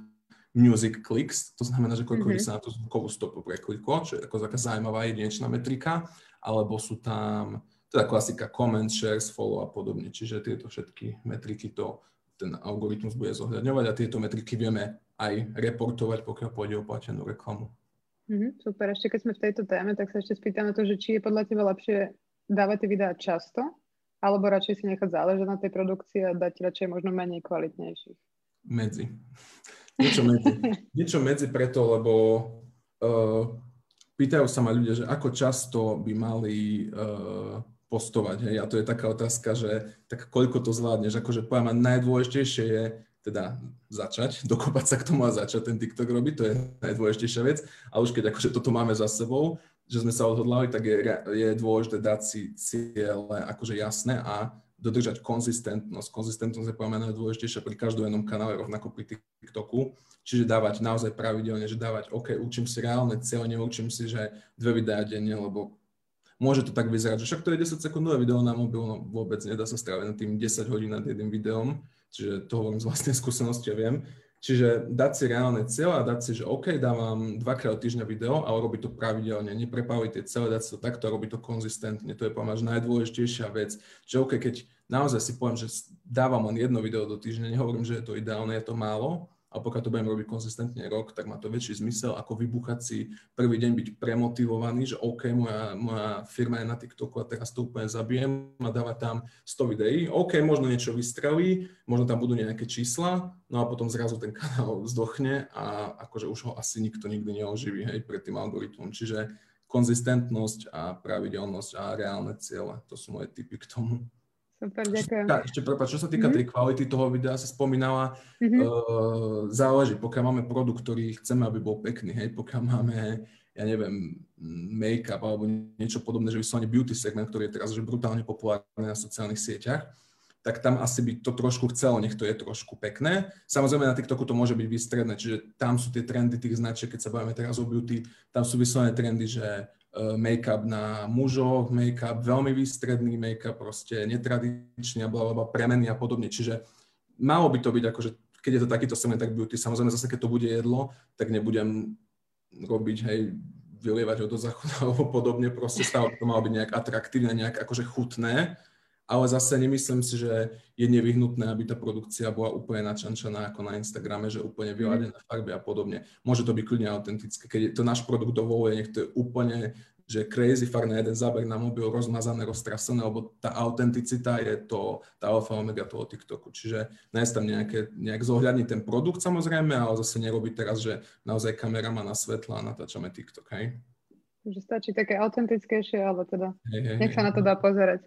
music 0.54 1.02
clicks, 1.02 1.50
to 1.58 1.66
znamená, 1.66 1.98
že 1.98 2.06
koľko 2.06 2.30
mm-hmm. 2.30 2.46
sa 2.46 2.56
na 2.56 2.62
tú 2.62 2.70
zvukovú 2.70 3.10
stopu 3.10 3.42
prekliklo, 3.42 4.06
čo 4.06 4.22
je 4.22 4.30
ako 4.30 4.38
taká 4.38 4.54
zaujímavá 4.54 5.10
jedinečná 5.10 5.50
metrika, 5.50 6.06
alebo 6.38 6.78
sú 6.78 7.02
tam 7.02 7.66
teda 7.88 8.04
klasika 8.04 8.48
comment, 8.52 8.90
shares, 8.92 9.32
follow 9.32 9.64
a 9.64 9.68
podobne, 9.68 10.12
čiže 10.12 10.44
tieto 10.44 10.68
všetky 10.68 11.24
metriky 11.24 11.72
to 11.72 12.04
ten 12.38 12.54
algoritmus 12.54 13.18
bude 13.18 13.34
zohľadňovať 13.34 13.84
a 13.90 13.96
tieto 13.98 14.22
metriky 14.22 14.54
vieme 14.54 15.02
aj 15.18 15.50
reportovať, 15.58 16.22
pokiaľ 16.22 16.50
pôjde 16.54 16.78
o 16.78 16.86
platenú 16.86 17.26
reklamu. 17.26 17.66
Mm-hmm, 18.30 18.62
super, 18.62 18.94
ešte 18.94 19.10
keď 19.10 19.20
sme 19.24 19.32
v 19.34 19.42
tejto 19.42 19.62
téme, 19.66 19.92
tak 19.98 20.14
sa 20.14 20.22
ešte 20.22 20.38
spýtam 20.38 20.70
na 20.70 20.76
to, 20.76 20.86
že 20.86 21.00
či 21.00 21.18
je 21.18 21.24
podľa 21.26 21.42
teba 21.50 21.66
lepšie 21.74 22.14
dávať 22.46 22.86
tie 22.86 22.88
videá 22.88 23.12
často, 23.18 23.74
alebo 24.22 24.46
radšej 24.46 24.74
si 24.78 24.84
nechať 24.86 25.10
záležať 25.10 25.46
na 25.48 25.58
tej 25.58 25.70
produkcii 25.74 26.20
a 26.28 26.36
dať 26.38 26.54
radšej 26.62 26.86
možno 26.92 27.10
menej 27.10 27.42
kvalitnejších? 27.42 28.18
Medzi. 28.70 29.10
Niečo 29.98 30.22
medzi. 30.22 30.52
Niečo 30.98 31.18
medzi 31.18 31.46
preto, 31.50 31.98
lebo 31.98 32.12
uh, 33.02 33.42
pýtajú 34.14 34.46
sa 34.46 34.60
ma 34.62 34.70
ľudia, 34.70 35.02
že 35.02 35.04
ako 35.08 35.28
často 35.34 35.80
by 35.98 36.12
mali 36.14 36.86
uh, 36.92 37.58
postovať. 37.88 38.44
Hej? 38.48 38.56
A 38.60 38.68
to 38.68 38.76
je 38.76 38.84
taká 38.84 39.08
otázka, 39.08 39.56
že 39.56 39.92
tak 40.06 40.28
koľko 40.28 40.60
to 40.60 40.70
zvládneš. 40.72 41.18
Akože 41.18 41.44
poviem, 41.44 41.76
najdôležitejšie 41.80 42.64
je 42.64 42.84
teda 43.24 43.56
začať, 43.88 44.40
dokopať 44.52 44.84
sa 44.84 44.96
k 45.00 45.06
tomu 45.08 45.24
a 45.24 45.34
začať 45.34 45.72
ten 45.72 45.76
TikTok 45.80 46.08
robiť, 46.08 46.34
to 46.36 46.44
je 46.44 46.54
najdôležitejšia 46.84 47.42
vec. 47.44 47.58
A 47.92 48.00
už 48.00 48.12
keď 48.12 48.30
akože 48.30 48.52
toto 48.52 48.70
máme 48.70 48.92
za 48.92 49.08
sebou, 49.08 49.58
že 49.88 50.04
sme 50.04 50.12
sa 50.12 50.28
odhodlali, 50.28 50.68
tak 50.68 50.84
je, 50.84 51.00
je 51.32 51.48
dôležité 51.56 51.96
dať 51.96 52.20
si 52.20 52.40
ciele 52.52 53.40
akože 53.48 53.72
jasné 53.72 54.20
a 54.20 54.52
dodržať 54.78 55.24
konzistentnosť. 55.24 56.08
Konzistentnosť 56.12 56.70
je 56.70 56.76
poviem 56.76 57.02
najdôležitejšia 57.08 57.64
pri 57.64 57.74
každom 57.74 58.06
jednom 58.06 58.22
kanále, 58.22 58.60
rovnako 58.60 58.94
pri 58.94 59.18
TikToku. 59.42 59.96
Čiže 60.22 60.44
dávať 60.44 60.84
naozaj 60.84 61.16
pravidelne, 61.16 61.64
že 61.64 61.80
dávať, 61.80 62.12
OK, 62.12 62.36
učím 62.36 62.68
si 62.68 62.84
reálne 62.84 63.16
cieľe, 63.18 63.48
neučím 63.48 63.88
si, 63.88 64.06
že 64.06 64.28
dve 64.60 64.84
videá 64.84 65.00
denne, 65.02 65.34
lebo 65.34 65.77
môže 66.38 66.62
to 66.64 66.72
tak 66.72 66.90
vyzerať, 66.90 67.22
že 67.22 67.26
však 67.26 67.42
to 67.42 67.50
je 67.54 67.62
10 67.66 67.82
sekundové 67.82 68.22
video 68.22 68.38
na 68.42 68.54
mobil, 68.54 68.80
no 68.82 69.02
vôbec 69.02 69.42
nedá 69.44 69.66
sa 69.66 69.74
stráviť 69.74 70.06
na 70.06 70.14
tým 70.14 70.38
10 70.38 70.70
hodín 70.70 70.94
nad 70.94 71.02
jedným 71.06 71.30
videom 71.30 71.82
Čiže 72.12 72.48
to 72.48 72.54
hovorím 72.56 72.80
z 72.80 72.88
vlastnej 72.88 73.14
skúsenosti, 73.20 73.70
ja 73.70 73.76
viem. 73.76 74.04
Čiže 74.38 74.94
dať 74.94 75.12
si 75.18 75.24
reálne 75.26 75.66
cieľ 75.66 75.98
a 75.98 76.06
dať 76.06 76.18
si, 76.22 76.32
že 76.38 76.46
OK, 76.46 76.78
dávam 76.78 77.42
dvakrát 77.42 77.82
týždňa 77.82 78.06
video, 78.06 78.46
ale 78.46 78.62
robiť 78.62 78.86
to 78.86 78.90
pravidelne, 78.94 79.50
neprepaviť 79.50 80.10
tie 80.14 80.24
celé, 80.30 80.46
dať 80.54 80.62
si 80.62 80.70
to 80.70 80.78
takto 80.78 81.10
a 81.10 81.14
robiť 81.14 81.34
to 81.34 81.38
konzistentne. 81.42 82.14
To 82.14 82.22
je 82.22 82.30
pomáž 82.30 82.62
najdôležitejšia 82.62 83.50
vec. 83.50 83.74
Že 84.06 84.16
OK, 84.22 84.32
keď 84.38 84.62
naozaj 84.86 85.26
si 85.26 85.32
poviem, 85.34 85.58
že 85.58 85.90
dávam 86.06 86.46
len 86.46 86.62
jedno 86.62 86.78
video 86.78 87.02
do 87.02 87.18
týždňa, 87.18 87.50
nehovorím, 87.50 87.82
že 87.82 87.98
je 87.98 88.04
to 88.06 88.14
ideálne, 88.14 88.54
je 88.54 88.62
to 88.62 88.78
málo, 88.78 89.26
a 89.48 89.64
pokiaľ 89.64 89.80
to 89.80 89.88
budem 89.88 90.08
robiť 90.12 90.26
konzistentne 90.28 90.84
rok, 90.92 91.16
tak 91.16 91.24
má 91.24 91.40
to 91.40 91.48
väčší 91.48 91.80
zmysel, 91.80 92.12
ako 92.12 92.36
vybuchať 92.36 92.78
si 92.84 93.08
prvý 93.32 93.56
deň 93.56 93.72
byť 93.72 93.88
premotivovaný, 93.96 94.92
že 94.92 95.00
OK, 95.00 95.32
moja, 95.32 95.72
moja 95.72 96.28
firma 96.28 96.60
je 96.60 96.68
na 96.68 96.76
TikToku 96.76 97.16
a 97.16 97.24
teraz 97.24 97.56
to 97.56 97.64
úplne 97.64 97.88
zabijem 97.88 98.52
a 98.60 98.68
dávať 98.68 98.96
tam 99.00 99.16
100 99.48 99.72
videí. 99.72 99.98
OK, 100.12 100.36
možno 100.44 100.68
niečo 100.68 100.92
vystrelí, 100.92 101.72
možno 101.88 102.04
tam 102.04 102.20
budú 102.20 102.36
nejaké 102.36 102.68
čísla, 102.68 103.32
no 103.48 103.56
a 103.60 103.64
potom 103.64 103.88
zrazu 103.88 104.20
ten 104.20 104.36
kanál 104.36 104.84
zdochne 104.92 105.48
a 105.56 105.96
akože 106.04 106.28
už 106.28 106.40
ho 106.44 106.52
asi 106.60 106.84
nikto 106.84 107.08
nikdy 107.08 107.40
neoživí 107.40 107.88
hej, 107.88 108.04
pred 108.04 108.20
tým 108.20 108.36
algoritmom. 108.36 108.92
Čiže 108.92 109.32
konzistentnosť 109.68 110.72
a 110.72 110.96
pravidelnosť 110.96 111.70
a 111.76 111.96
reálne 111.96 112.36
ciele, 112.40 112.80
to 112.88 112.96
sú 112.96 113.16
moje 113.16 113.32
typy 113.32 113.60
k 113.60 113.68
tomu. 113.68 114.04
Super, 114.58 114.90
ďakujem. 114.90 115.26
Ešte 115.46 115.62
prepáč, 115.62 115.94
čo 115.94 116.02
sa 116.02 116.10
týka 116.10 116.26
mm-hmm. 116.26 116.36
tej 116.42 116.50
kvality 116.50 116.82
toho 116.90 117.06
videa, 117.14 117.38
sa 117.38 117.46
spomínala, 117.46 118.18
mm-hmm. 118.42 118.58
uh, 118.58 119.42
záleží, 119.54 119.94
pokiaľ 119.94 120.22
máme 120.34 120.42
produkt, 120.50 120.82
ktorý 120.82 121.14
chceme, 121.22 121.46
aby 121.46 121.62
bol 121.62 121.78
pekný, 121.78 122.10
hej, 122.10 122.34
pokiaľ 122.34 122.62
máme, 122.66 123.22
ja 123.54 123.62
neviem, 123.62 124.18
make-up 124.74 125.22
alebo 125.22 125.46
niečo 125.78 126.02
podobné, 126.02 126.34
že 126.34 126.42
vyslovene 126.42 126.66
beauty 126.66 126.90
segment, 126.90 127.30
ktorý 127.30 127.46
je 127.46 127.54
teraz 127.54 127.70
že 127.70 127.86
brutálne 127.86 128.26
populárny 128.26 128.82
na 128.82 128.98
sociálnych 128.98 129.38
sieťach, 129.38 129.94
tak 130.42 130.58
tam 130.58 130.82
asi 130.82 131.06
by 131.06 131.12
to 131.22 131.30
trošku 131.34 131.70
chcelo, 131.70 132.02
nech 132.02 132.18
to 132.18 132.26
je 132.26 132.34
trošku 132.34 132.78
pekné. 132.78 133.30
Samozrejme 133.50 133.86
na 133.86 133.94
TikToku 133.94 134.26
to 134.26 134.34
môže 134.34 134.58
byť 134.58 134.66
výstredné, 134.66 135.14
čiže 135.14 135.54
tam 135.54 135.78
sú 135.78 135.94
tie 135.94 136.02
trendy 136.02 136.34
tých 136.38 136.58
značiek, 136.58 136.90
keď 136.90 137.00
sa 137.06 137.14
bavíme 137.14 137.34
teraz 137.34 137.62
o 137.62 137.66
beauty, 137.66 138.06
tam 138.34 138.42
sú 138.42 138.58
vyslovené 138.58 138.94
trendy, 138.94 139.26
že 139.26 139.70
make-up 140.16 140.62
na 140.62 141.06
mužov, 141.10 141.74
make-up, 141.74 142.22
veľmi 142.22 142.54
výstredný 142.54 143.18
make-up, 143.18 143.58
proste 143.58 144.06
netradičný 144.06 145.02
a 145.02 145.10
blablabla, 145.10 145.50
premenný 145.50 145.90
a 145.90 145.98
podobne. 145.98 146.30
Čiže 146.30 146.62
malo 147.18 147.50
by 147.50 147.58
to 147.58 147.70
byť 147.74 147.84
akože, 147.90 148.10
keď 148.38 148.52
je 148.54 148.62
to 148.62 148.72
takýto 148.72 148.96
segment, 148.96 149.18
tak 149.18 149.34
beauty, 149.34 149.58
samozrejme 149.58 149.90
zase 149.90 150.06
keď 150.06 150.18
to 150.22 150.32
bude 150.32 150.46
jedlo, 150.46 150.94
tak 151.18 151.34
nebudem 151.34 151.98
robiť, 152.54 152.98
hej, 153.10 153.34
vylievať 153.78 154.16
ho 154.22 154.26
do 154.26 154.38
záchoda 154.38 154.74
alebo 154.82 155.06
podobne, 155.10 155.50
proste 155.50 155.86
stále 155.86 156.14
to 156.14 156.24
malo 156.26 156.42
byť 156.42 156.52
nejak 156.52 156.70
atraktívne, 156.74 157.32
nejak 157.34 157.56
akože 157.62 157.84
chutné, 157.86 158.58
ale 159.08 159.24
zase 159.24 159.56
nemyslím 159.56 160.04
si, 160.04 160.20
že 160.20 160.60
je 160.76 160.86
nevyhnutné, 160.86 161.48
aby 161.48 161.64
tá 161.64 161.72
produkcia 161.72 162.28
bola 162.28 162.52
úplne 162.52 162.84
načančaná 162.92 163.48
ako 163.48 163.64
na 163.64 163.80
Instagrame, 163.80 164.28
že 164.28 164.44
úplne 164.44 164.76
mhm. 164.76 164.78
vyladené 164.78 165.18
farby 165.24 165.50
a 165.56 165.58
podobne. 165.58 166.04
Môže 166.22 166.44
to 166.44 166.52
byť 166.52 166.64
kľudne 166.68 166.88
autentické. 166.92 167.48
Keď 167.48 167.72
to 167.72 167.82
náš 167.82 168.04
produkt 168.04 168.36
dovoluje, 168.36 168.76
nech 168.76 168.92
to 168.92 169.08
je 169.08 169.12
úplne 169.16 169.72
že 170.08 170.24
crazy 170.24 170.64
na 170.88 171.04
jeden 171.04 171.12
záber 171.12 171.44
na 171.44 171.60
mobil 171.60 171.84
rozmazané, 171.84 172.48
roztrasené, 172.48 173.04
lebo 173.04 173.36
tá 173.44 173.52
autenticita 173.52 174.40
je 174.40 174.56
to, 174.64 175.04
tá 175.20 175.28
alfa 175.28 175.52
omega 175.52 175.84
toho 175.84 176.08
TikToku. 176.08 176.48
Čiže 176.48 176.88
nájsť 177.12 177.32
tam 177.36 177.44
nejaké, 177.44 177.92
nejak 177.92 178.24
zohľadniť 178.24 178.66
ten 178.72 178.80
produkt 178.80 179.20
samozrejme, 179.20 179.76
ale 179.76 180.00
zase 180.00 180.16
nerobiť 180.24 180.52
teraz, 180.56 180.80
že 180.80 181.04
naozaj 181.28 181.60
kamera 181.60 181.92
má 181.92 182.00
na 182.00 182.16
svetla 182.16 182.64
a 182.64 182.66
natáčame 182.72 183.12
TikTok, 183.12 183.52
hej? 183.52 183.76
Že 184.52 184.60
stačí 184.64 184.90
také 184.96 185.16
autentickejšie, 185.20 186.00
ale 186.00 186.24
teda 186.28 186.56
nech 186.98 187.12
sa 187.12 187.24
na 187.24 187.32
to 187.32 187.44
dá 187.44 187.54
pozerať. 187.56 188.04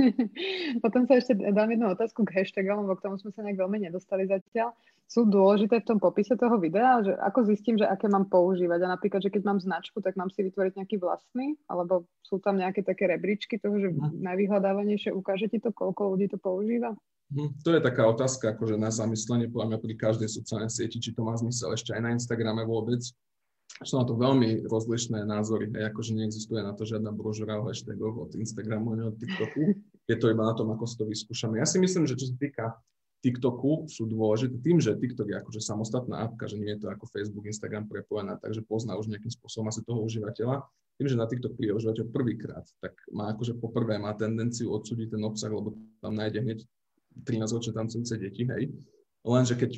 Potom 0.84 1.06
sa 1.06 1.18
ešte 1.18 1.38
dám 1.38 1.70
jednu 1.70 1.90
otázku 1.94 2.26
k 2.26 2.42
hashtagom, 2.42 2.86
lebo 2.86 2.98
k 2.98 3.04
tomu 3.06 3.16
sme 3.18 3.30
sa 3.30 3.42
nejak 3.46 3.58
veľmi 3.58 3.78
nedostali 3.88 4.26
zatiaľ. 4.26 4.74
Sú 5.10 5.26
dôležité 5.26 5.82
v 5.82 5.88
tom 5.90 5.98
popise 5.98 6.38
toho 6.38 6.54
videa, 6.62 7.02
že 7.02 7.10
ako 7.18 7.42
zistím, 7.50 7.74
že 7.74 7.82
aké 7.82 8.06
mám 8.06 8.30
používať. 8.30 8.78
A 8.86 8.92
napríklad, 8.94 9.26
že 9.26 9.34
keď 9.34 9.42
mám 9.42 9.58
značku, 9.58 9.98
tak 9.98 10.14
mám 10.14 10.30
si 10.30 10.46
vytvoriť 10.46 10.78
nejaký 10.78 11.02
vlastný, 11.02 11.58
alebo 11.66 12.06
sú 12.22 12.38
tam 12.38 12.54
nejaké 12.62 12.86
také 12.86 13.10
rebríčky 13.10 13.58
toho, 13.58 13.74
že 13.82 13.90
mhm. 13.90 14.22
najvyhľadávanejšie 14.22 15.10
ukáže 15.10 15.50
ti 15.50 15.58
to, 15.58 15.74
koľko 15.74 16.14
ľudí 16.14 16.30
to 16.30 16.38
používa? 16.38 16.94
Hm, 17.30 17.62
to 17.62 17.74
je 17.74 17.80
taká 17.82 18.10
otázka, 18.10 18.58
akože 18.58 18.74
na 18.74 18.90
zamyslenie, 18.90 19.46
podľa 19.46 19.66
mňa 19.74 19.78
pri 19.78 19.94
každej 19.94 20.26
sociálnej 20.26 20.70
sieti, 20.70 20.98
či 20.98 21.14
to 21.14 21.22
má 21.22 21.38
zmysel 21.38 21.70
ešte 21.70 21.94
aj 21.94 22.02
na 22.02 22.10
Instagrame 22.14 22.66
vôbec 22.66 22.98
sú 23.80 23.94
na 23.96 24.04
to 24.04 24.18
veľmi 24.18 24.66
rozlišné 24.66 25.24
názory, 25.24 25.70
hej, 25.72 25.88
akože 25.94 26.12
neexistuje 26.12 26.60
na 26.60 26.74
to 26.76 26.84
žiadna 26.84 27.14
brožura 27.14 27.62
o 27.62 27.70
hashtagoch 27.70 28.28
od 28.28 28.30
Instagramu 28.36 28.92
ani 28.92 29.08
od 29.08 29.16
TikToku. 29.16 29.62
Je 30.10 30.16
to 30.18 30.26
iba 30.28 30.42
na 30.42 30.52
tom, 30.52 30.68
ako 30.74 30.84
si 30.84 30.98
to 30.98 31.04
vyskúšame. 31.06 31.62
Ja 31.62 31.66
si 31.68 31.78
myslím, 31.78 32.04
že 32.04 32.18
čo 32.18 32.28
sa 32.28 32.36
týka 32.36 32.64
TikToku 33.20 33.84
sú 33.88 34.08
dôležité 34.08 34.56
tým, 34.64 34.80
že 34.80 34.96
TikTok 34.96 35.28
je 35.28 35.36
akože 35.44 35.60
samostatná 35.60 36.24
apka, 36.24 36.48
že 36.48 36.56
nie 36.56 36.72
je 36.72 36.84
to 36.84 36.86
ako 36.88 37.04
Facebook, 37.12 37.44
Instagram 37.44 37.84
prepojená, 37.84 38.40
takže 38.40 38.64
pozná 38.64 38.96
už 38.96 39.12
nejakým 39.12 39.28
spôsobom 39.28 39.68
asi 39.68 39.84
toho 39.84 40.00
užívateľa. 40.00 40.64
Tým, 40.96 41.08
že 41.08 41.20
na 41.20 41.28
TikTok 41.28 41.56
príde 41.56 41.76
užívateľ 41.76 42.04
prvýkrát, 42.12 42.64
tak 42.80 42.96
má 43.12 43.32
akože 43.32 43.60
poprvé 43.60 44.00
má 44.00 44.16
tendenciu 44.16 44.72
odsúdiť 44.72 45.16
ten 45.16 45.22
obsah, 45.24 45.52
lebo 45.52 45.76
tam 46.00 46.16
nájde 46.16 46.40
hneď 46.40 46.58
13-ročné 47.24 47.72
tancujúce 47.76 48.16
deti, 48.16 48.48
hej. 48.48 48.72
Lenže 49.20 49.56
keď 49.56 49.70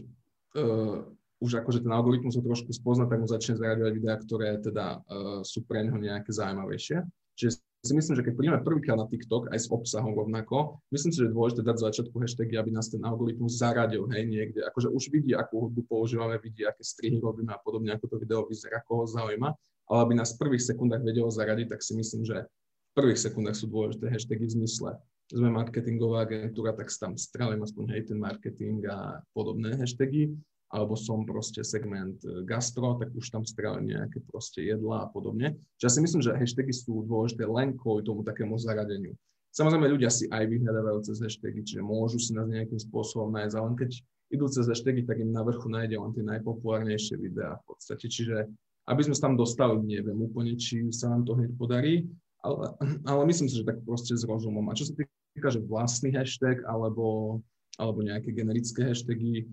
uh, 0.54 1.02
už 1.42 1.66
akože 1.66 1.82
ten 1.82 1.90
algoritmus 1.90 2.38
ho 2.38 2.42
trošku 2.46 2.70
spozna, 2.70 3.10
tak 3.10 3.18
mu 3.18 3.26
začne 3.26 3.58
zaraďovať 3.58 3.92
videá, 3.98 4.14
ktoré 4.14 4.62
teda 4.62 5.02
uh, 5.02 5.42
sú 5.42 5.66
pre 5.66 5.82
neho 5.82 5.98
nejaké 5.98 6.30
zaujímavejšie. 6.30 7.02
Čiže 7.34 7.58
si 7.82 7.92
myslím, 7.98 8.14
že 8.14 8.22
keď 8.22 8.34
prídeme 8.38 8.60
prvýkrát 8.62 8.94
na 8.94 9.10
TikTok 9.10 9.50
aj 9.50 9.58
s 9.58 9.66
obsahom 9.66 10.14
rovnako, 10.14 10.78
myslím 10.94 11.10
si, 11.10 11.18
že 11.18 11.26
je 11.26 11.34
dôležité 11.34 11.66
dať 11.66 11.76
začiatku 11.82 12.14
hashtagy, 12.14 12.54
aby 12.54 12.70
nás 12.70 12.86
ten 12.86 13.02
algoritmus 13.02 13.58
zaradil, 13.58 14.06
hej, 14.14 14.22
niekde. 14.22 14.62
Akože 14.70 14.86
už 14.86 15.10
vidí, 15.10 15.34
akú 15.34 15.66
hudbu 15.66 15.90
používame, 15.90 16.38
vidí, 16.38 16.62
aké 16.62 16.86
strihy 16.86 17.18
robíme 17.18 17.50
a 17.50 17.58
podobne, 17.58 17.90
ako 17.90 18.06
to 18.06 18.16
video 18.22 18.46
vyzerá, 18.46 18.78
koho 18.86 19.10
zaujíma, 19.10 19.50
ale 19.90 19.98
aby 19.98 20.14
nás 20.14 20.38
v 20.38 20.46
prvých 20.46 20.62
sekundách 20.62 21.02
vedelo 21.02 21.26
zaradiť, 21.26 21.74
tak 21.74 21.82
si 21.82 21.98
myslím, 21.98 22.22
že 22.22 22.46
v 22.46 22.92
prvých 22.94 23.18
sekundách 23.18 23.58
sú 23.58 23.66
dôležité 23.66 24.14
hashtagy 24.14 24.46
v 24.46 24.62
zmysle 24.62 24.94
sme 25.32 25.48
marketingová 25.48 26.28
agentúra, 26.28 26.76
tak 26.76 26.92
tam 26.92 27.16
strelím 27.16 27.64
aspoň 27.64 27.84
hej 27.96 28.02
ten 28.12 28.20
marketing 28.20 28.84
a 28.84 29.24
podobné 29.32 29.72
hashtagy 29.80 30.28
alebo 30.72 30.96
som 30.96 31.28
proste 31.28 31.60
segment 31.60 32.16
e, 32.24 32.48
gastro, 32.48 32.96
tak 32.96 33.12
už 33.12 33.28
tam 33.28 33.44
strelím 33.44 33.92
nejaké 33.92 34.24
proste 34.24 34.64
jedla 34.64 35.04
a 35.04 35.10
podobne. 35.12 35.60
Čiže 35.76 35.84
ja 35.84 35.92
si 35.92 36.00
myslím, 36.00 36.22
že 36.24 36.32
hashtagy 36.32 36.72
sú 36.72 37.04
dôležité 37.04 37.44
len 37.44 37.76
kvôli 37.76 38.00
tomu 38.00 38.24
takému 38.24 38.56
zaradeniu. 38.56 39.12
Samozrejme, 39.52 39.92
ľudia 39.92 40.08
si 40.08 40.32
aj 40.32 40.48
vyhľadávajú 40.48 40.98
cez 41.04 41.20
hashtagy, 41.20 41.60
čiže 41.60 41.84
môžu 41.84 42.16
si 42.16 42.32
nás 42.32 42.48
nejakým 42.48 42.80
spôsobom 42.80 43.28
nájsť, 43.36 43.54
ale 43.60 43.68
keď 43.76 43.90
idú 44.32 44.48
cez 44.48 44.64
hashtagy, 44.64 45.04
tak 45.04 45.20
im 45.20 45.28
na 45.28 45.44
vrchu 45.44 45.68
nájde 45.68 46.00
len 46.00 46.12
tie 46.16 46.24
najpopulárnejšie 46.24 47.20
videá 47.20 47.60
v 47.60 47.64
podstate. 47.76 48.08
Čiže 48.08 48.48
aby 48.88 49.00
sme 49.04 49.14
sa 49.14 49.28
tam 49.28 49.36
dostali, 49.36 49.76
neviem 49.84 50.16
úplne, 50.24 50.56
či 50.56 50.88
sa 50.88 51.12
nám 51.12 51.28
to 51.28 51.36
hneď 51.36 51.52
podarí, 51.60 52.08
ale, 52.40 52.74
ale 53.12 53.22
myslím 53.28 53.46
si, 53.52 53.60
že 53.60 53.68
tak 53.68 53.84
proste 53.84 54.16
s 54.16 54.24
rozumom. 54.24 54.66
A 54.72 54.74
čo 54.74 54.88
sa 54.88 54.96
týka, 54.96 55.52
že 55.52 55.60
vlastný 55.60 56.16
hashtag 56.16 56.64
alebo, 56.64 57.38
alebo 57.76 58.00
nejaké 58.00 58.32
generické 58.32 58.88
hashtagy, 58.88 59.46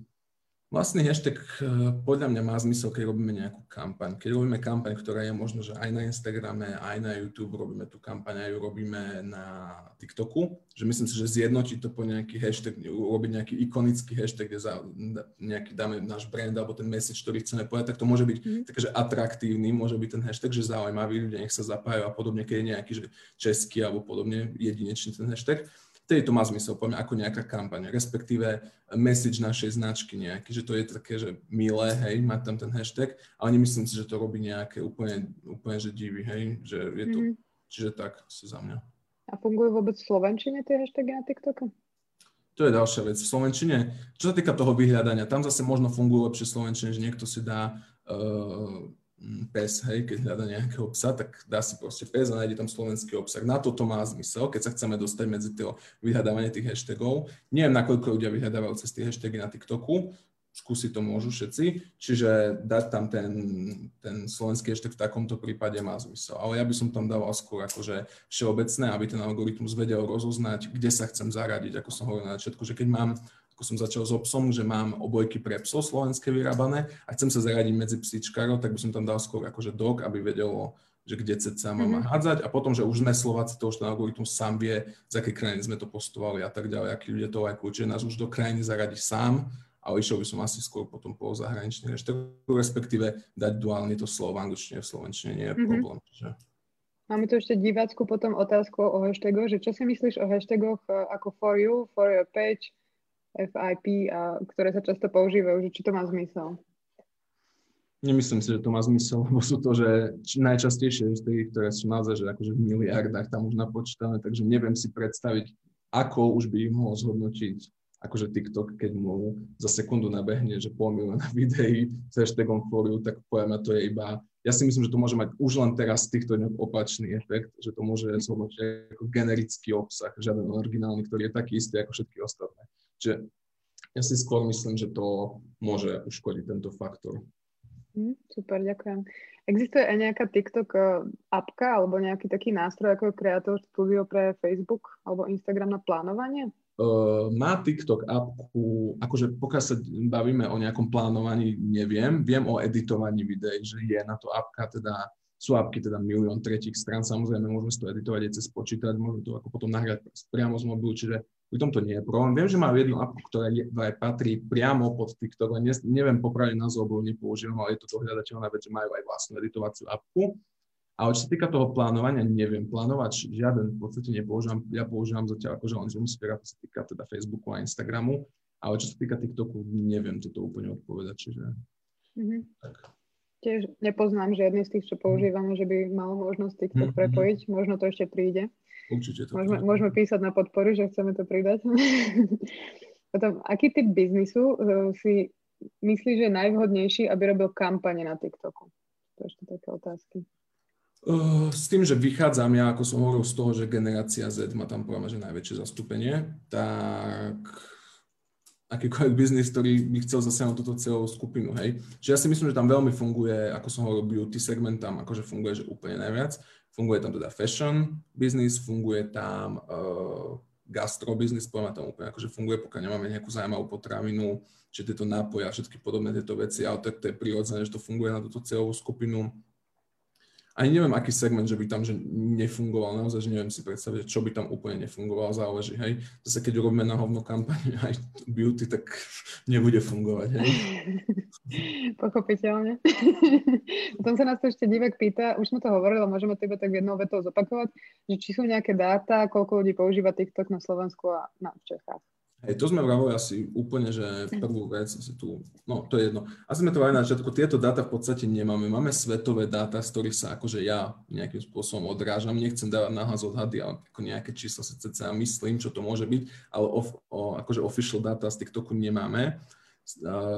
Vlastný 0.69 1.01
hashtag 1.01 1.41
eh, 1.41 1.65
podľa 2.05 2.29
mňa 2.29 2.41
má 2.45 2.53
zmysel, 2.61 2.93
keď 2.93 3.09
robíme 3.09 3.33
nejakú 3.33 3.65
kampaň. 3.65 4.21
Keď 4.21 4.37
robíme 4.37 4.61
kampaň, 4.61 4.93
ktorá 5.01 5.25
je 5.25 5.33
možno, 5.33 5.65
že 5.65 5.73
aj 5.73 5.89
na 5.89 6.05
Instagrame, 6.05 6.77
aj 6.77 6.97
na 7.01 7.17
YouTube, 7.17 7.57
robíme 7.57 7.89
tú 7.89 7.97
kampaň, 7.97 8.45
aj 8.45 8.53
ju 8.53 8.57
robíme 8.61 9.01
na 9.25 9.45
TikToku, 9.97 10.61
že 10.77 10.85
myslím 10.85 11.09
si, 11.09 11.17
že 11.17 11.41
zjednotiť 11.41 11.77
to 11.81 11.89
po 11.89 12.05
nejaký 12.05 12.37
hashtag, 12.37 12.85
urobiť 12.85 13.29
nejaký 13.41 13.55
ikonický 13.65 14.13
hashtag, 14.13 14.45
kde 14.45 14.61
za, 14.61 14.77
nejaký 15.41 15.73
dáme 15.73 16.05
náš 16.05 16.29
brand 16.29 16.53
alebo 16.53 16.77
ten 16.77 16.85
message, 16.85 17.17
ktorý 17.25 17.41
chceme 17.41 17.65
povedať, 17.65 17.97
tak 17.97 17.97
to 17.97 18.05
môže 18.05 18.29
byť 18.29 18.37
mm. 18.37 18.63
také, 18.69 18.79
že 18.85 18.93
atraktívny, 18.93 19.73
môže 19.73 19.97
byť 19.97 20.21
ten 20.21 20.21
hashtag, 20.21 20.53
že 20.53 20.69
zaujímavý, 20.69 21.25
ľudia 21.25 21.41
nech 21.41 21.55
sa 21.55 21.65
zapájajú 21.65 22.05
a 22.05 22.13
podobne, 22.13 22.45
keď 22.45 22.55
je 22.61 22.69
nejaký 22.77 22.91
že 22.93 23.05
český 23.41 23.81
alebo 23.81 24.05
podobne 24.05 24.53
jedinečný 24.53 25.17
ten 25.17 25.25
hashtag 25.33 25.65
vtedy 26.09 26.25
to 26.25 26.33
má 26.33 26.41
zmysel, 26.41 26.73
poviem, 26.73 26.97
ako 26.97 27.13
nejaká 27.13 27.45
kampaň, 27.45 27.93
respektíve 27.93 28.65
message 28.97 29.37
našej 29.37 29.77
značky 29.77 30.17
nejaký, 30.17 30.49
že 30.49 30.65
to 30.65 30.73
je 30.73 30.83
také, 30.89 31.21
že 31.21 31.37
milé, 31.53 31.93
hej, 32.01 32.25
mať 32.25 32.49
tam 32.49 32.57
ten 32.57 32.73
hashtag, 32.73 33.13
ale 33.37 33.53
nemyslím 33.53 33.85
si, 33.85 33.93
že 33.93 34.09
to 34.09 34.17
robí 34.17 34.41
nejaké 34.41 34.81
úplne, 34.81 35.29
úplne 35.45 35.77
že 35.77 35.93
divy, 35.93 36.25
hej, 36.25 36.65
že 36.65 36.81
je 36.81 37.05
to, 37.13 37.19
mm-hmm. 37.21 37.35
čiže 37.69 37.89
tak 37.93 38.17
si 38.25 38.49
za 38.49 38.57
mňa. 38.57 38.81
A 39.29 39.37
fungujú 39.37 39.69
vôbec 39.69 39.93
v 39.93 40.01
Slovenčine 40.09 40.65
tie 40.65 40.81
hashtagy 40.81 41.13
na 41.13 41.21
TikToku? 41.21 41.69
To 42.57 42.65
je 42.65 42.73
ďalšia 42.73 43.01
vec. 43.05 43.17
V 43.21 43.29
Slovenčine, 43.29 43.77
čo 44.17 44.33
sa 44.33 44.35
týka 44.35 44.57
toho 44.57 44.73
vyhľadania, 44.73 45.29
tam 45.29 45.45
zase 45.45 45.61
možno 45.61 45.93
fungujú 45.93 46.25
lepšie 46.25 46.49
v 46.49 46.53
Slovenčine, 46.57 46.89
že 46.89 47.05
niekto 47.05 47.29
si 47.29 47.45
dá 47.45 47.77
uh, 48.09 48.89
pes, 49.51 49.83
hej, 49.85 50.07
keď 50.07 50.17
hľada 50.23 50.45
nejakého 50.47 50.87
psa, 50.95 51.11
tak 51.11 51.43
dá 51.45 51.59
si 51.59 51.75
proste 51.75 52.07
pes 52.07 52.31
a 52.31 52.39
nájde 52.39 52.55
tam 52.55 52.71
slovenský 52.71 53.19
obsah. 53.19 53.43
Na 53.43 53.59
to 53.59 53.75
to 53.75 53.83
má 53.83 53.99
zmysel, 54.07 54.47
keď 54.47 54.61
sa 54.67 54.73
chceme 54.73 54.95
dostať 54.95 55.25
medzi 55.27 55.49
to 55.53 55.75
vyhľadávanie 55.99 56.49
tých 56.49 56.71
hashtagov. 56.71 57.27
Neviem, 57.51 57.75
nakoľko 57.75 58.15
ľudia 58.15 58.31
vyhľadávajú 58.31 58.73
cez 58.79 58.95
tie 58.95 59.03
hashtagy 59.07 59.37
na 59.37 59.51
TikToku, 59.51 60.15
skúsiť 60.49 60.91
to 60.91 61.01
môžu 61.05 61.29
všetci, 61.29 61.95
čiže 62.01 62.63
dať 62.65 62.85
tam 62.89 63.05
ten, 63.07 63.31
ten 64.01 64.25
slovenský 64.25 64.73
hashtag 64.73 64.97
v 64.97 65.01
takomto 65.05 65.37
prípade 65.37 65.77
má 65.79 65.95
zmysel. 66.01 66.35
Ale 66.41 66.57
ja 66.59 66.65
by 66.65 66.73
som 66.73 66.89
tam 66.89 67.05
dával 67.05 67.31
skôr 67.37 67.63
akože 67.69 68.09
všeobecné, 68.27 68.85
aby 68.91 69.05
ten 69.07 69.21
algoritmus 69.21 69.77
vedel 69.77 70.03
rozoznať, 70.03 70.73
kde 70.73 70.89
sa 70.89 71.05
chcem 71.07 71.29
zaradiť, 71.29 71.79
ako 71.79 71.89
som 71.93 72.09
hovoril 72.09 72.27
na 72.27 72.35
začiatku, 72.35 72.65
že 72.65 72.75
keď 72.75 72.87
mám 72.89 73.09
ako 73.59 73.75
som 73.75 73.83
začal 73.83 74.07
s 74.07 74.15
obsom, 74.15 74.55
že 74.55 74.63
mám 74.63 74.95
obojky 75.03 75.35
pre 75.43 75.59
psov 75.59 75.83
slovenské 75.83 76.31
vyrábané 76.31 76.87
a 77.03 77.11
chcem 77.11 77.27
sa 77.27 77.43
zaradiť 77.43 77.75
medzi 77.75 77.99
psíčkarov, 77.99 78.63
tak 78.63 78.71
by 78.71 78.79
som 78.79 78.95
tam 78.95 79.03
dal 79.03 79.19
skôr 79.19 79.43
akože 79.51 79.75
dog, 79.75 79.99
aby 80.07 80.23
vedelo, 80.23 80.79
že 81.03 81.19
kde 81.19 81.35
ceca 81.35 81.75
mám 81.75 81.99
mm-hmm. 81.99 82.07
hádzať 82.07 82.37
a 82.39 82.47
potom, 82.47 82.71
že 82.71 82.87
už 82.87 83.03
sme 83.03 83.11
Slováci, 83.11 83.59
to 83.59 83.67
už 83.67 83.83
ten 83.83 83.91
algoritmus 83.91 84.31
sám 84.31 84.63
vie, 84.63 84.87
z 85.11 85.13
akej 85.19 85.35
krajiny 85.35 85.67
sme 85.67 85.75
to 85.75 85.91
postovali 85.91 86.39
a 86.39 86.47
tak 86.47 86.71
ďalej, 86.71 86.95
akí 86.95 87.11
ľudia 87.11 87.27
to 87.27 87.43
lajkujú, 87.43 87.69
čiže 87.83 87.91
nás 87.91 88.07
už 88.07 88.15
do 88.15 88.31
krajiny 88.31 88.63
zaradi 88.63 88.95
sám, 88.95 89.51
ale 89.83 89.99
išiel 89.99 90.23
by 90.23 90.27
som 90.31 90.39
asi 90.39 90.63
skôr 90.63 90.87
potom 90.87 91.11
po 91.11 91.35
zahraničných 91.35 91.99
hashtagu, 91.99 92.31
respektíve 92.47 93.27
dať 93.35 93.53
duálne 93.59 93.99
to 93.99 94.07
slovo 94.07 94.39
v 94.39 94.47
angličtine, 94.47 94.79
v 94.79 94.87
slovenčine 94.87 95.35
nie 95.35 95.51
je 95.51 95.55
mm-hmm. 95.59 95.67
problém. 95.67 95.99
Že... 96.15 96.31
Máme 97.11 97.27
tu 97.27 97.35
ešte 97.35 97.59
divácku 97.59 98.07
potom 98.07 98.39
otázku 98.39 98.79
o 98.87 99.03
hashtagoch, 99.03 99.51
že 99.51 99.59
čo 99.59 99.75
si 99.75 99.83
myslíš 99.83 100.15
o 100.15 100.31
hashtagoch 100.31 100.79
e, 100.87 100.95
ako 101.11 101.35
for 101.35 101.59
you, 101.59 101.91
for 101.91 102.07
your 102.07 102.23
page, 102.31 102.71
FIP, 103.37 104.09
a 104.09 104.41
ktoré 104.55 104.73
sa 104.73 104.81
často 104.81 105.05
používajú, 105.11 105.65
že 105.67 105.73
či 105.73 105.81
to 105.85 105.91
má 105.93 106.01
zmysel? 106.07 106.57
Nemyslím 107.99 108.39
si, 108.39 108.55
že 108.55 108.63
to 108.63 108.71
má 108.71 108.79
zmysel, 108.79 109.27
lebo 109.27 109.43
sú 109.43 109.59
to, 109.59 109.75
že 109.75 110.15
najčastejšie 110.39 111.19
z 111.19 111.21
tých, 111.21 111.51
ktoré 111.51 111.67
sú 111.69 111.91
naozaj, 111.91 112.23
že 112.23 112.25
akože 112.31 112.55
v 112.55 112.61
miliardách 112.75 113.27
tam 113.27 113.51
už 113.51 113.59
napočítané, 113.59 114.23
takže 114.23 114.47
neviem 114.47 114.71
si 114.71 114.87
predstaviť, 114.87 115.51
ako 115.91 116.39
už 116.39 116.47
by 116.47 116.57
ich 116.69 116.71
mohol 116.71 116.95
zhodnotiť 116.95 117.57
akože 117.99 118.31
TikTok, 118.31 118.79
keď 118.79 118.95
mu 118.95 119.35
za 119.59 119.67
sekundu 119.67 120.07
nabehne, 120.07 120.55
že 120.55 120.71
pol 120.71 120.95
milióna 120.95 121.27
videí 121.35 121.91
s 122.07 122.15
hashtagom 122.15 122.71
fóriu, 122.71 123.03
tak 123.03 123.19
poviem, 123.27 123.59
to 123.59 123.75
je 123.75 123.91
iba, 123.91 124.23
ja 124.47 124.55
si 124.55 124.63
myslím, 124.63 124.87
že 124.87 124.93
to 124.95 125.01
môže 125.01 125.19
mať 125.19 125.35
už 125.35 125.59
len 125.59 125.75
teraz 125.75 126.07
týchto 126.07 126.39
opačný 126.55 127.11
efekt, 127.11 127.51
že 127.59 127.75
to 127.75 127.83
môže 127.83 128.07
zhodnotiť 128.07 128.95
ako 128.95 129.03
generický 129.11 129.75
obsah, 129.75 130.15
žiaden 130.15 130.47
originálny, 130.47 131.03
ktorý 131.11 131.27
je 131.27 131.35
taký 131.35 131.59
istý 131.59 131.83
ako 131.83 131.91
všetky 131.91 132.23
ostatné. 132.23 132.63
Čiže 132.99 133.15
ja 133.95 134.01
si 134.05 134.15
skôr 134.19 134.45
myslím, 134.45 134.77
že 134.77 134.91
to 134.91 135.39
môže 135.63 136.03
uškodiť 136.05 136.43
tento 136.45 136.69
faktor. 136.75 137.23
Mm, 137.97 138.15
super, 138.29 138.61
ďakujem. 138.61 139.01
Existuje 139.49 139.81
aj 139.81 139.97
nejaká 139.97 140.29
TikTok 140.29 140.69
eh, 140.77 140.85
apka 141.33 141.81
alebo 141.81 141.97
nejaký 141.97 142.29
taký 142.29 142.53
nástroj 142.53 142.93
ako 142.93 143.17
Creator 143.17 143.57
Studio 143.73 144.05
pre 144.05 144.37
Facebook 144.37 144.85
alebo 145.01 145.25
Instagram 145.25 145.73
na 145.73 145.81
plánovanie? 145.81 146.53
Uh, 146.79 147.27
má 147.35 147.59
TikTok 147.59 148.07
apku, 148.07 148.95
akože 149.03 149.35
pokiaľ 149.35 149.63
sa 149.63 149.75
bavíme 149.83 150.47
o 150.47 150.55
nejakom 150.55 150.87
plánovaní, 150.87 151.59
neviem. 151.59 152.23
Viem 152.23 152.47
o 152.47 152.63
editovaní 152.63 153.27
videí, 153.27 153.59
že 153.67 153.83
je 153.83 153.99
na 154.07 154.15
to 154.15 154.31
apka, 154.31 154.79
teda 154.79 155.11
sú 155.35 155.59
apky 155.59 155.83
teda 155.83 155.99
milión 155.99 156.39
tretích 156.39 156.79
strán, 156.79 157.03
samozrejme 157.03 157.51
môžeme 157.51 157.71
si 157.71 157.79
to 157.83 157.91
editovať 157.91 158.21
aj 158.27 158.31
cez 158.31 158.47
počítač, 158.47 158.95
môžeme 158.95 159.27
to 159.27 159.35
ako 159.35 159.47
potom 159.51 159.75
nahrať 159.75 160.07
priamo 160.31 160.55
z 160.55 160.63
mobilu, 160.71 160.95
čiže 160.95 161.19
pri 161.49 161.57
tomto 161.57 161.81
nie 161.81 161.97
je 161.97 162.05
problém. 162.05 162.37
Viem, 162.37 162.49
že 162.49 162.61
mám 162.61 162.77
jednu 162.77 163.01
apku, 163.01 163.19
ktorá 163.25 163.49
je, 163.49 163.65
patrí 163.97 164.37
priamo 164.37 164.93
pod 164.93 165.17
TikTok, 165.17 165.57
len 165.57 165.65
neviem 165.89 166.21
popraviť 166.21 166.53
názov, 166.53 166.85
lebo 166.85 167.01
nepoužívam, 167.01 167.57
ale 167.65 167.73
je 167.73 167.81
to 167.81 167.97
dohľadateľná 167.97 168.47
vec, 168.53 168.61
že 168.61 168.69
majú 168.69 168.89
aj 168.93 169.03
vlastnú 169.03 169.33
editovaciu 169.41 169.85
apku. 169.89 170.37
Ale 170.99 171.15
čo 171.15 171.25
sa 171.25 171.29
týka 171.31 171.47
toho 171.47 171.71
plánovania, 171.71 172.27
neviem 172.27 172.67
plánovať, 172.67 173.31
žiaden 173.31 173.71
v 173.71 173.77
podstate 173.79 174.11
nepoužívam. 174.11 174.67
Ja 174.69 174.83
používam 174.83 175.25
zatiaľ 175.25 175.55
akože 175.55 175.75
len 175.79 175.89
Zoomsphere, 175.89 176.35
to 176.37 176.45
sa 176.45 176.57
týka 176.59 176.81
teda 176.85 177.07
Facebooku 177.07 177.55
a 177.55 177.63
Instagramu, 177.63 178.27
ale 178.59 178.75
čo 178.83 178.91
sa 178.91 178.95
týka 178.99 179.15
TikToku, 179.15 179.63
neviem 179.71 180.19
toto 180.19 180.43
úplne 180.43 180.75
odpovedať, 180.75 181.15
čiže 181.15 181.43
mm-hmm. 182.19 182.41
tak. 182.59 182.75
Tiež 183.39 183.71
nepoznám 183.79 184.35
žiadny 184.35 184.67
z 184.67 184.71
tých, 184.75 184.91
čo 184.91 184.99
používame, 184.99 185.55
že 185.55 185.63
by 185.63 185.87
mal 185.95 186.19
možnosť 186.19 186.67
TikTok 186.67 186.91
mm-hmm. 186.91 186.99
prepojiť. 186.99 187.39
Možno 187.47 187.79
to 187.79 187.87
ešte 187.87 188.03
príde. 188.03 188.51
Určite 188.89 189.29
to 189.29 189.37
môžeme, 189.37 189.61
môžeme 189.61 189.91
písať 189.93 190.19
na 190.19 190.33
podporu, 190.33 190.73
že 190.73 190.89
chceme 190.89 191.13
to 191.13 191.23
pridať. 191.23 191.61
Potom, 193.13 193.41
aký 193.45 193.73
typ 193.73 193.89
biznisu 193.93 194.43
uh, 194.57 194.89
si 194.97 195.29
myslíš, 195.81 196.15
že 196.19 196.25
je 196.29 196.37
najvhodnejší, 196.37 197.03
aby 197.09 197.33
robil 197.33 197.49
kampane 197.53 198.05
na 198.05 198.17
TikToku? 198.17 198.69
To 199.17 199.21
ešte 199.25 199.45
také 199.45 199.67
otázky. 199.69 200.17
Uh, 200.99 201.47
s 201.49 201.71
tým, 201.71 201.87
že 201.87 201.95
vychádzam 201.95 202.51
ja, 202.59 202.75
ako 202.75 202.83
som 202.83 202.99
hovoril, 202.99 203.23
z 203.23 203.33
toho, 203.33 203.51
že 203.55 203.71
generácia 203.71 204.27
Z 204.27 204.51
má 204.51 204.67
tam 204.67 204.83
poviem, 204.83 205.07
že 205.07 205.21
najväčšie 205.21 205.63
zastúpenie, 205.63 206.35
tak 206.51 207.39
akýkoľvek 208.69 209.13
biznis, 209.17 209.49
ktorý 209.49 209.89
by 209.89 209.99
chcel 210.05 210.21
zasiahnuť 210.21 210.57
túto 210.61 210.77
celú 210.77 211.09
skupinu, 211.09 211.57
hej. 211.57 211.81
Čiže 212.03 212.13
ja 212.13 212.19
si 212.21 212.29
myslím, 212.29 212.53
že 212.53 212.57
tam 212.57 212.69
veľmi 212.69 212.93
funguje, 212.93 213.49
ako 213.49 213.67
som 213.71 213.89
hovoril, 213.89 214.05
beauty 214.05 214.37
segment, 214.37 214.77
tam 214.77 215.01
akože 215.01 215.25
funguje, 215.25 215.63
že 215.63 215.69
úplne 215.71 215.97
najviac. 215.97 216.37
Funguje 216.69 217.01
tam 217.01 217.11
teda 217.11 217.29
fashion 217.33 217.97
business, 218.13 218.61
funguje 218.61 219.09
tam 219.09 219.59
uh, 219.65 220.37
gastro 220.69 221.17
business, 221.17 221.49
poviem 221.49 221.73
tam 221.73 221.89
úplne 221.89 222.13
akože 222.13 222.29
funguje, 222.29 222.61
pokiaľ 222.61 222.81
nemáme 222.85 223.09
nejakú 223.09 223.33
zaujímavú 223.33 223.65
potravinu, 223.65 224.45
či 224.69 224.85
tieto 224.85 225.01
nápoje 225.01 225.49
a 225.49 225.51
všetky 225.51 225.81
podobné 225.81 226.13
tieto 226.13 226.37
veci, 226.37 226.61
ale 226.61 226.77
tak 226.77 227.01
to 227.01 227.09
je 227.09 227.17
prirodzené, 227.17 227.65
že 227.65 227.73
to 227.73 227.81
funguje 227.81 228.13
na 228.13 228.21
túto 228.21 228.37
celú 228.45 228.69
skupinu 228.69 229.33
ani 230.59 230.75
neviem, 230.75 230.91
aký 230.91 231.15
segment, 231.15 231.47
že 231.47 231.55
by 231.55 231.65
tam 231.71 231.87
že 231.87 231.95
nefungoval, 232.35 232.99
naozaj, 232.99 233.23
že 233.23 233.31
neviem 233.31 233.47
si 233.47 233.63
predstaviť, 233.63 234.03
čo 234.03 234.19
by 234.19 234.35
tam 234.35 234.51
úplne 234.51 234.83
nefungoval, 234.83 235.31
záleží, 235.31 235.79
hej. 235.79 236.03
Zase 236.27 236.43
keď 236.43 236.59
robíme 236.59 236.83
na 236.83 236.99
hovno 236.99 237.23
kampaň 237.23 237.79
aj 237.87 237.95
beauty, 238.27 238.67
tak 238.67 238.91
nebude 239.47 239.79
fungovať, 239.79 240.29
hej. 240.35 240.49
Pochopiteľne. 242.03 242.83
Potom 244.03 244.13
sa 244.19 244.27
nás 244.27 244.43
to 244.43 244.51
ešte 244.51 244.67
divek 244.67 244.99
pýta, 244.99 245.39
už 245.39 245.47
sme 245.47 245.63
to 245.63 245.71
hovorili, 245.71 246.03
môžeme 246.03 246.35
to 246.35 246.43
iba 246.43 246.59
tak 246.59 246.75
jednou 246.75 246.99
vetou 246.99 247.23
zopakovať, 247.23 247.71
že 248.11 248.15
či 248.19 248.35
sú 248.35 248.43
nejaké 248.43 248.75
dáta, 248.75 249.31
koľko 249.31 249.63
ľudí 249.63 249.71
používa 249.71 250.11
TikTok 250.11 250.51
na 250.51 250.59
Slovensku 250.59 251.07
a 251.07 251.31
na 251.39 251.55
Čechách. 251.63 252.03
Hej, 252.39 252.55
to 252.55 252.71
sme 252.71 252.79
vravili 252.79 253.11
asi 253.11 253.51
úplne, 253.51 253.91
že 253.91 254.31
prvú 254.39 254.71
vec, 254.71 254.87
asi 254.87 255.11
tu, 255.19 255.43
no 255.67 255.83
to 255.91 255.99
je 255.99 256.07
jedno. 256.07 256.23
A 256.47 256.55
sme 256.55 256.71
to 256.71 256.79
aj 256.79 256.95
na 256.95 257.03
začiatku, 257.03 257.35
tieto 257.35 257.59
dáta 257.59 257.83
v 257.83 257.91
podstate 257.91 258.31
nemáme. 258.31 258.71
Máme 258.71 258.95
svetové 258.95 259.43
dáta, 259.43 259.83
z 259.83 259.91
ktorých 259.91 260.15
sa 260.15 260.27
akože 260.39 260.63
ja 260.63 260.95
nejakým 261.11 261.43
spôsobom 261.43 261.91
odrážam. 261.91 262.39
Nechcem 262.39 262.71
dávať 262.71 262.95
nahlas 262.95 263.27
odhady, 263.27 263.59
ale 263.59 263.83
ako 263.91 263.99
nejaké 264.07 264.31
čísla 264.31 264.63
si 264.63 264.79
cca 264.79 265.11
myslím, 265.19 265.59
čo 265.59 265.67
to 265.67 265.83
môže 265.83 266.07
byť, 266.07 266.21
ale 266.55 266.67
of, 266.71 266.95
o, 267.11 267.35
akože 267.35 267.59
official 267.59 267.99
data 267.99 268.31
z 268.31 268.47
TikToku 268.47 268.71
nemáme. 268.71 269.35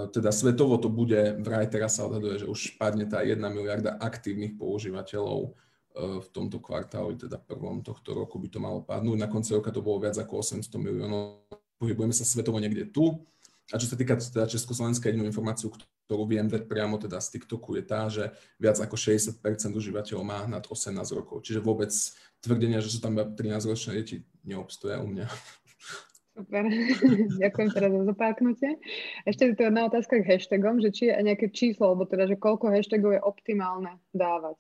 Teda 0.10 0.34
svetovo 0.34 0.82
to 0.82 0.90
bude, 0.90 1.38
vraj 1.46 1.70
teraz 1.70 2.02
sa 2.02 2.10
odhaduje, 2.10 2.42
že 2.42 2.50
už 2.50 2.82
padne 2.82 3.06
tá 3.06 3.22
1 3.22 3.38
miliarda 3.38 4.02
aktívnych 4.02 4.58
používateľov 4.58 5.54
v 6.02 6.28
tomto 6.32 6.64
kvartáli, 6.64 7.20
teda 7.20 7.36
prvom 7.36 7.84
tohto 7.84 8.16
roku 8.16 8.40
by 8.40 8.48
to 8.48 8.64
malo 8.64 8.80
padnúť. 8.80 9.18
Na 9.20 9.28
konci 9.28 9.52
roka 9.52 9.76
to 9.76 9.84
bolo 9.84 10.00
viac 10.00 10.16
ako 10.16 10.40
800 10.40 10.72
miliónov 10.80 11.44
pohybujeme 11.82 12.14
sa 12.14 12.22
svetovo 12.22 12.62
niekde 12.62 12.86
tu. 12.86 13.26
A 13.74 13.80
čo 13.82 13.90
sa 13.90 13.98
týka 13.98 14.20
teda 14.20 14.46
Československa, 14.46 15.10
jedinú 15.10 15.26
informáciu, 15.26 15.74
ktorú 16.06 16.28
viem 16.28 16.46
dať 16.46 16.68
priamo 16.68 17.00
teda 17.00 17.18
z 17.24 17.40
TikToku 17.40 17.80
je 17.80 17.84
tá, 17.88 18.06
že 18.12 18.30
viac 18.60 18.78
ako 18.78 19.00
60% 19.00 19.40
užívateľov 19.72 20.24
má 20.28 20.44
nad 20.44 20.62
18 20.68 20.92
rokov. 21.16 21.42
Čiže 21.48 21.64
vôbec 21.64 21.90
tvrdenia, 22.44 22.84
že 22.84 22.92
sú 22.92 23.00
tam 23.00 23.16
13-ročné 23.16 23.92
deti, 23.96 24.28
neobstoja 24.44 25.00
u 25.00 25.08
mňa. 25.08 25.26
Super, 26.32 26.64
ďakujem 27.44 27.70
teraz 27.72 27.92
za 27.96 28.04
zopáknutie. 28.12 28.72
Ešte 29.24 29.56
tu 29.56 29.64
jedna 29.64 29.88
otázka 29.88 30.20
k 30.20 30.28
hashtagom, 30.36 30.84
že 30.84 30.92
či 30.92 31.08
je 31.08 31.16
nejaké 31.16 31.48
číslo, 31.52 31.92
alebo 31.92 32.04
teda, 32.08 32.28
že 32.28 32.40
koľko 32.40 32.76
hashtagov 32.76 33.16
je 33.16 33.22
optimálne 33.24 34.00
dávať. 34.12 34.60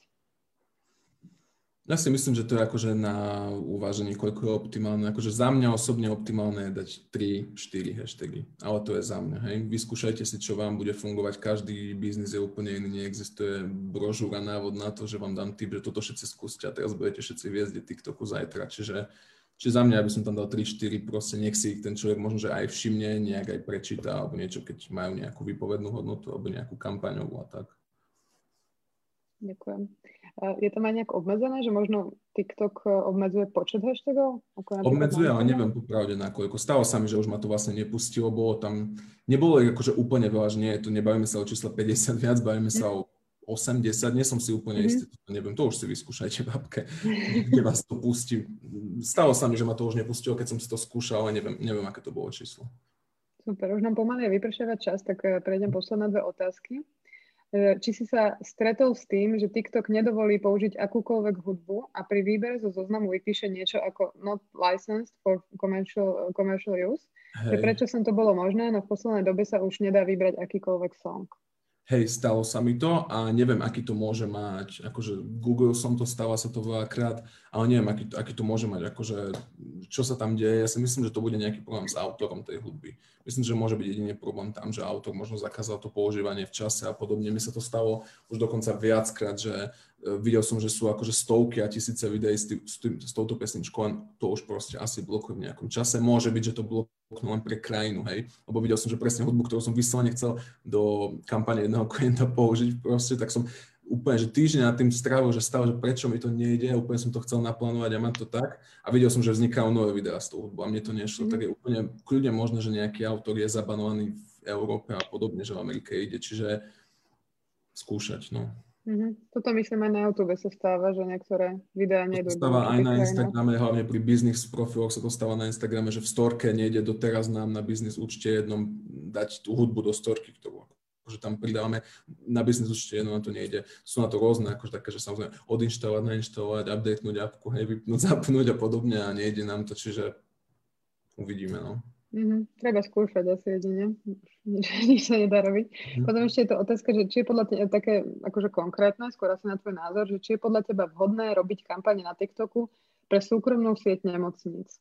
Ja 1.92 2.00
si 2.00 2.08
myslím, 2.08 2.40
že 2.40 2.48
to 2.48 2.56
je 2.56 2.64
akože 2.64 2.96
na 2.96 3.52
uváženie, 3.52 4.16
koľko 4.16 4.48
je 4.48 4.54
optimálne. 4.56 5.12
Akože 5.12 5.28
za 5.28 5.52
mňa 5.52 5.76
osobne 5.76 6.08
optimálne 6.08 6.72
je 6.72 6.78
dať 6.80 6.90
3-4 7.12 8.00
hashtagy. 8.00 8.48
Ale 8.64 8.80
to 8.88 8.96
je 8.96 9.04
za 9.04 9.20
mňa. 9.20 9.44
Hej. 9.52 9.58
Vyskúšajte 9.68 10.24
si, 10.24 10.40
čo 10.40 10.56
vám 10.56 10.80
bude 10.80 10.96
fungovať. 10.96 11.44
Každý 11.44 11.92
biznis 12.00 12.32
je 12.32 12.40
úplne 12.40 12.80
iný. 12.80 13.04
Neexistuje 13.04 13.68
brožúra, 13.68 14.40
návod 14.40 14.80
na 14.80 14.88
to, 14.96 15.04
že 15.04 15.20
vám 15.20 15.36
dám 15.36 15.52
tip, 15.52 15.76
že 15.76 15.84
toto 15.84 16.00
všetci 16.00 16.26
skúste 16.32 16.64
a 16.64 16.72
teraz 16.72 16.96
budete 16.96 17.20
všetci 17.20 17.46
viesť 17.52 17.84
TikToku 17.84 18.24
zajtra. 18.24 18.72
Čiže, 18.72 19.12
čiže 19.60 19.76
za 19.76 19.84
mňa, 19.84 20.00
aby 20.00 20.08
som 20.16 20.24
tam 20.24 20.40
dal 20.40 20.48
3-4, 20.48 20.96
proste 21.04 21.36
nech 21.44 21.60
si 21.60 21.76
ich 21.76 21.84
ten 21.84 22.00
človek 22.00 22.24
možno, 22.24 22.40
že 22.40 22.56
aj 22.56 22.72
všimne, 22.72 23.20
nejak 23.20 23.52
aj 23.52 23.60
prečíta, 23.68 24.16
alebo 24.16 24.40
niečo, 24.40 24.64
keď 24.64 24.88
majú 24.96 25.20
nejakú 25.20 25.44
výpovednú 25.44 25.92
hodnotu, 25.92 26.32
alebo 26.32 26.48
nejakú 26.48 26.80
kampaňovú 26.80 27.36
a 27.44 27.52
tak. 27.52 27.68
Ďakujem. 29.44 29.92
Je 30.40 30.70
tam 30.72 30.88
aj 30.88 30.94
nejak 30.96 31.12
obmedzené, 31.12 31.60
že 31.62 31.76
možno 31.76 32.16
TikTok 32.34 32.88
e, 32.88 32.90
obmedzuje 32.90 33.46
počet 33.52 33.84
hashtagov? 33.84 34.40
obmedzuje, 34.58 35.28
ale 35.28 35.44
neviem 35.44 35.76
popravde 35.76 36.16
na 36.16 36.32
koľko. 36.32 36.56
Stalo 36.56 36.88
sa 36.88 36.98
mi, 36.98 37.12
že 37.12 37.20
už 37.20 37.28
ma 37.28 37.38
to 37.38 37.52
vlastne 37.52 37.76
nepustilo, 37.76 38.32
bolo 38.32 38.56
tam, 38.56 38.96
nebolo 39.28 39.60
ich 39.60 39.76
akože 39.76 39.92
úplne 39.94 40.32
veľa, 40.32 40.48
že 40.48 40.58
nie, 40.58 40.74
tu 40.80 40.88
nebavíme 40.90 41.28
sa 41.28 41.44
o 41.44 41.46
čísle 41.46 41.70
50 41.70 42.16
viac, 42.16 42.38
bavíme 42.40 42.72
sa 42.72 42.90
o 42.90 43.12
80, 43.44 44.16
nie 44.16 44.24
som 44.24 44.40
si 44.40 44.56
úplne 44.56 44.86
mm-hmm. 44.86 45.04
istý, 45.04 45.04
to 45.12 45.32
neviem, 45.36 45.54
to 45.58 45.68
už 45.68 45.76
si 45.76 45.86
vyskúšajte, 45.90 46.48
babke, 46.48 46.88
kde 47.52 47.62
vás 47.62 47.84
to 47.84 48.00
pustí. 48.00 48.48
Stalo 49.04 49.36
sa 49.36 49.52
mi, 49.52 49.60
že 49.60 49.68
ma 49.68 49.76
to 49.76 49.84
už 49.90 50.00
nepustilo, 50.00 50.40
keď 50.40 50.56
som 50.56 50.60
si 50.62 50.72
to 50.72 50.80
skúšal, 50.80 51.28
ale 51.28 51.36
neviem, 51.36 51.60
neviem 51.60 51.84
aké 51.84 52.00
to 52.00 52.16
bolo 52.16 52.32
číslo. 52.32 52.70
Super, 53.42 53.74
už 53.74 53.82
nám 53.82 53.98
pomaly 53.98 54.30
vypršovať 54.38 54.78
čas, 54.78 55.00
tak 55.02 55.26
e, 55.26 55.42
prejdem 55.42 55.74
posledné 55.74 56.14
dve 56.14 56.22
otázky. 56.22 56.86
Či 57.52 57.92
si 57.92 58.04
sa 58.08 58.40
stretol 58.40 58.96
s 58.96 59.04
tým, 59.12 59.36
že 59.36 59.52
TikTok 59.52 59.92
nedovolí 59.92 60.40
použiť 60.40 60.80
akúkoľvek 60.80 61.36
hudbu 61.44 61.92
a 61.92 62.00
pri 62.08 62.24
výbere 62.24 62.64
zo 62.64 62.72
zoznamu 62.72 63.12
vypíše 63.12 63.52
niečo 63.52 63.84
ako 63.84 64.16
not 64.24 64.40
licensed 64.56 65.12
for 65.20 65.44
commercial, 65.60 66.32
commercial 66.32 66.80
use? 66.80 67.04
Hej. 67.44 67.60
Prečo 67.60 67.86
som 67.92 68.08
to 68.08 68.16
bolo 68.16 68.32
možné, 68.32 68.72
no 68.72 68.80
v 68.80 68.88
poslednej 68.88 69.28
dobe 69.28 69.44
sa 69.44 69.60
už 69.60 69.84
nedá 69.84 70.08
vybrať 70.08 70.40
akýkoľvek 70.40 70.96
song 70.96 71.28
hej, 71.90 72.08
stalo 72.08 72.46
sa 72.46 72.62
mi 72.62 72.78
to 72.78 73.10
a 73.10 73.34
neviem, 73.34 73.60
aký 73.60 73.82
to 73.84 73.92
môže 73.92 74.30
mať, 74.30 74.86
akože 74.88 75.18
Google 75.42 75.74
som 75.76 75.98
to, 75.98 76.06
stáva 76.06 76.38
sa 76.38 76.48
to 76.48 76.62
veľakrát, 76.64 77.26
ale 77.52 77.64
neviem, 77.68 77.90
aký 77.92 78.04
to, 78.08 78.16
aký 78.16 78.34
to 78.38 78.44
môže 78.46 78.68
mať, 78.70 78.82
akože 78.94 79.18
čo 79.92 80.02
sa 80.08 80.16
tam 80.16 80.40
deje, 80.40 80.64
ja 80.64 80.70
si 80.72 80.80
myslím, 80.80 81.10
že 81.10 81.14
to 81.14 81.20
bude 81.20 81.36
nejaký 81.36 81.66
problém 81.66 81.92
s 81.92 82.00
autorom 82.00 82.48
tej 82.48 82.64
hudby. 82.64 82.96
Myslím, 83.22 83.44
že 83.46 83.60
môže 83.60 83.78
byť 83.78 83.86
jedine 83.86 84.14
problém 84.18 84.50
tam, 84.50 84.74
že 84.74 84.82
autor 84.82 85.14
možno 85.14 85.38
zakázal 85.38 85.78
to 85.78 85.94
používanie 85.94 86.50
v 86.50 86.56
čase 86.56 86.90
a 86.90 86.94
podobne. 86.96 87.30
Mi 87.30 87.38
sa 87.38 87.54
to 87.54 87.62
stalo 87.62 88.08
už 88.34 88.42
dokonca 88.42 88.74
viackrát, 88.74 89.38
že 89.38 89.70
videl 90.02 90.42
som, 90.42 90.58
že 90.58 90.70
sú 90.70 90.90
akože 90.90 91.14
stovky 91.14 91.62
a 91.62 91.70
tisíce 91.70 92.02
videí 92.10 92.34
s, 92.34 92.50
tý, 92.50 92.58
s, 92.66 92.82
tý, 92.82 92.98
s 92.98 93.14
touto 93.14 93.38
pesničkou, 93.38 93.80
len 93.86 93.94
to 94.18 94.34
už 94.34 94.50
proste 94.50 94.76
asi 94.82 95.06
blokuje 95.06 95.38
v 95.38 95.44
nejakom 95.50 95.70
čase. 95.70 96.02
Môže 96.02 96.34
byť, 96.34 96.44
že 96.52 96.58
to 96.58 96.64
blokuje 96.66 97.30
len 97.30 97.42
pre 97.46 97.62
krajinu, 97.62 98.02
hej, 98.10 98.26
lebo 98.50 98.58
videl 98.66 98.82
som, 98.82 98.90
že 98.90 98.98
presne 98.98 99.28
hudbu, 99.30 99.46
ktorú 99.46 99.62
som 99.62 99.78
vyslovene 99.78 100.14
chcel 100.18 100.42
do 100.66 101.16
kampane 101.30 101.70
jedného 101.70 101.86
klienta 101.94 102.26
použiť 102.26 102.82
proste, 102.82 103.14
tak 103.14 103.30
som 103.30 103.46
úplne, 103.92 104.18
že 104.24 104.32
týždeň 104.32 104.62
nad 104.64 104.76
tým 104.80 104.88
strávil, 104.88 105.36
že 105.36 105.44
stále, 105.44 105.68
že 105.68 105.76
prečo 105.76 106.08
mi 106.08 106.16
to 106.16 106.32
nejde, 106.32 106.72
úplne 106.80 106.96
som 106.96 107.12
to 107.12 107.20
chcel 107.28 107.44
naplánovať 107.44 107.92
a 107.92 108.00
mať 108.00 108.14
to 108.24 108.28
tak 108.32 108.64
a 108.82 108.88
videl 108.88 109.12
som, 109.12 109.20
že 109.20 109.36
vznikajú 109.36 109.68
nové 109.68 109.92
videá 109.92 110.16
z 110.24 110.32
toho 110.32 110.48
a 110.48 110.66
mne 110.72 110.80
to 110.80 110.96
nešlo, 110.96 111.28
mm. 111.28 111.32
tak 111.36 111.40
je 111.44 111.50
úplne 111.52 111.80
kľudne 112.08 112.32
možné, 112.32 112.64
že 112.64 112.72
nejaký 112.72 113.04
autor 113.04 113.36
je 113.36 113.52
zabanovaný 113.52 114.16
v 114.16 114.48
Európe 114.48 114.96
a 114.96 115.04
podobne, 115.04 115.44
že 115.44 115.52
v 115.52 115.62
Amerike 115.62 115.92
ide, 115.92 116.24
čiže 116.24 116.64
skúšať, 117.76 118.32
no. 118.32 118.48
Mm-hmm. 118.82 119.12
Toto 119.30 119.54
myslím 119.54 119.80
aj 119.86 119.92
na 119.94 120.02
YouTube 120.10 120.34
sa 120.34 120.50
stáva, 120.50 120.90
že 120.90 121.06
niektoré 121.06 121.62
videá 121.78 122.10
nejdú. 122.10 122.34
To 122.34 122.42
stáva 122.42 122.74
aj 122.74 122.80
na 122.82 122.94
Instagrame, 122.98 123.54
hlavne 123.54 123.86
pri 123.86 124.00
business 124.02 124.50
profiloch 124.50 124.90
sa 124.90 125.06
to 125.06 125.14
stáva 125.14 125.38
na 125.38 125.46
Instagrame, 125.46 125.94
že 125.94 126.02
v 126.02 126.10
storke 126.10 126.50
nejde 126.50 126.82
doteraz 126.82 127.30
nám 127.30 127.54
na 127.54 127.62
business 127.62 128.02
účte 128.02 128.42
jednom 128.42 128.74
dať 129.14 129.46
tú 129.46 129.54
hudbu 129.54 129.86
do 129.86 129.94
storky, 129.94 130.34
ktorú 130.34 130.66
že 131.12 131.20
tam 131.20 131.36
pridávame 131.36 131.84
na 132.24 132.40
biznis 132.40 132.72
určite 132.72 133.04
jedno 133.04 133.12
na 133.12 133.22
to 133.22 133.36
nejde. 133.36 133.68
Sú 133.84 134.00
na 134.00 134.08
to 134.08 134.16
rôzne, 134.16 134.48
akože 134.56 134.80
také, 134.80 134.96
že 134.96 135.04
samozrejme 135.04 135.36
odinštalovať, 135.52 136.04
nainštalovať, 136.08 136.66
updatenúť 136.72 137.18
appku, 137.20 137.48
hej, 137.52 137.64
vypnúť, 137.68 138.00
zapnúť 138.08 138.48
a 138.54 138.56
podobne 138.56 138.98
a 139.04 139.12
nejde 139.12 139.44
nám 139.44 139.68
to, 139.68 139.76
čiže 139.76 140.16
uvidíme, 141.20 141.60
no. 141.60 141.84
Mm-hmm. 142.12 142.60
Treba 142.60 142.84
skúšať 142.84 143.24
asi 143.24 143.48
jedine. 143.56 143.96
Nič, 144.44 144.68
nič 144.92 145.02
sa 145.08 145.16
nedá 145.16 145.40
robiť. 145.40 145.68
Mm-hmm. 145.72 146.06
Potom 146.06 146.22
ešte 146.28 146.40
je 146.44 146.50
to 146.52 146.58
otázka, 146.60 146.90
že 146.92 147.04
či 147.08 147.18
je 147.24 147.30
podľa 147.32 147.46
teba 147.48 147.66
také 147.72 148.04
akože 148.04 148.50
konkrétne, 148.52 149.08
skôr 149.16 149.32
asi 149.32 149.48
na 149.48 149.56
tvoj 149.56 149.80
názor, 149.80 150.12
že 150.12 150.20
či 150.20 150.30
je 150.36 150.44
podľa 150.44 150.68
teba 150.68 150.92
vhodné 150.92 151.32
robiť 151.32 151.64
kampane 151.64 152.04
na 152.04 152.12
TikToku 152.12 152.68
pre 153.08 153.24
súkromnú 153.24 153.80
sieť 153.80 154.04
nemocníc. 154.04 154.80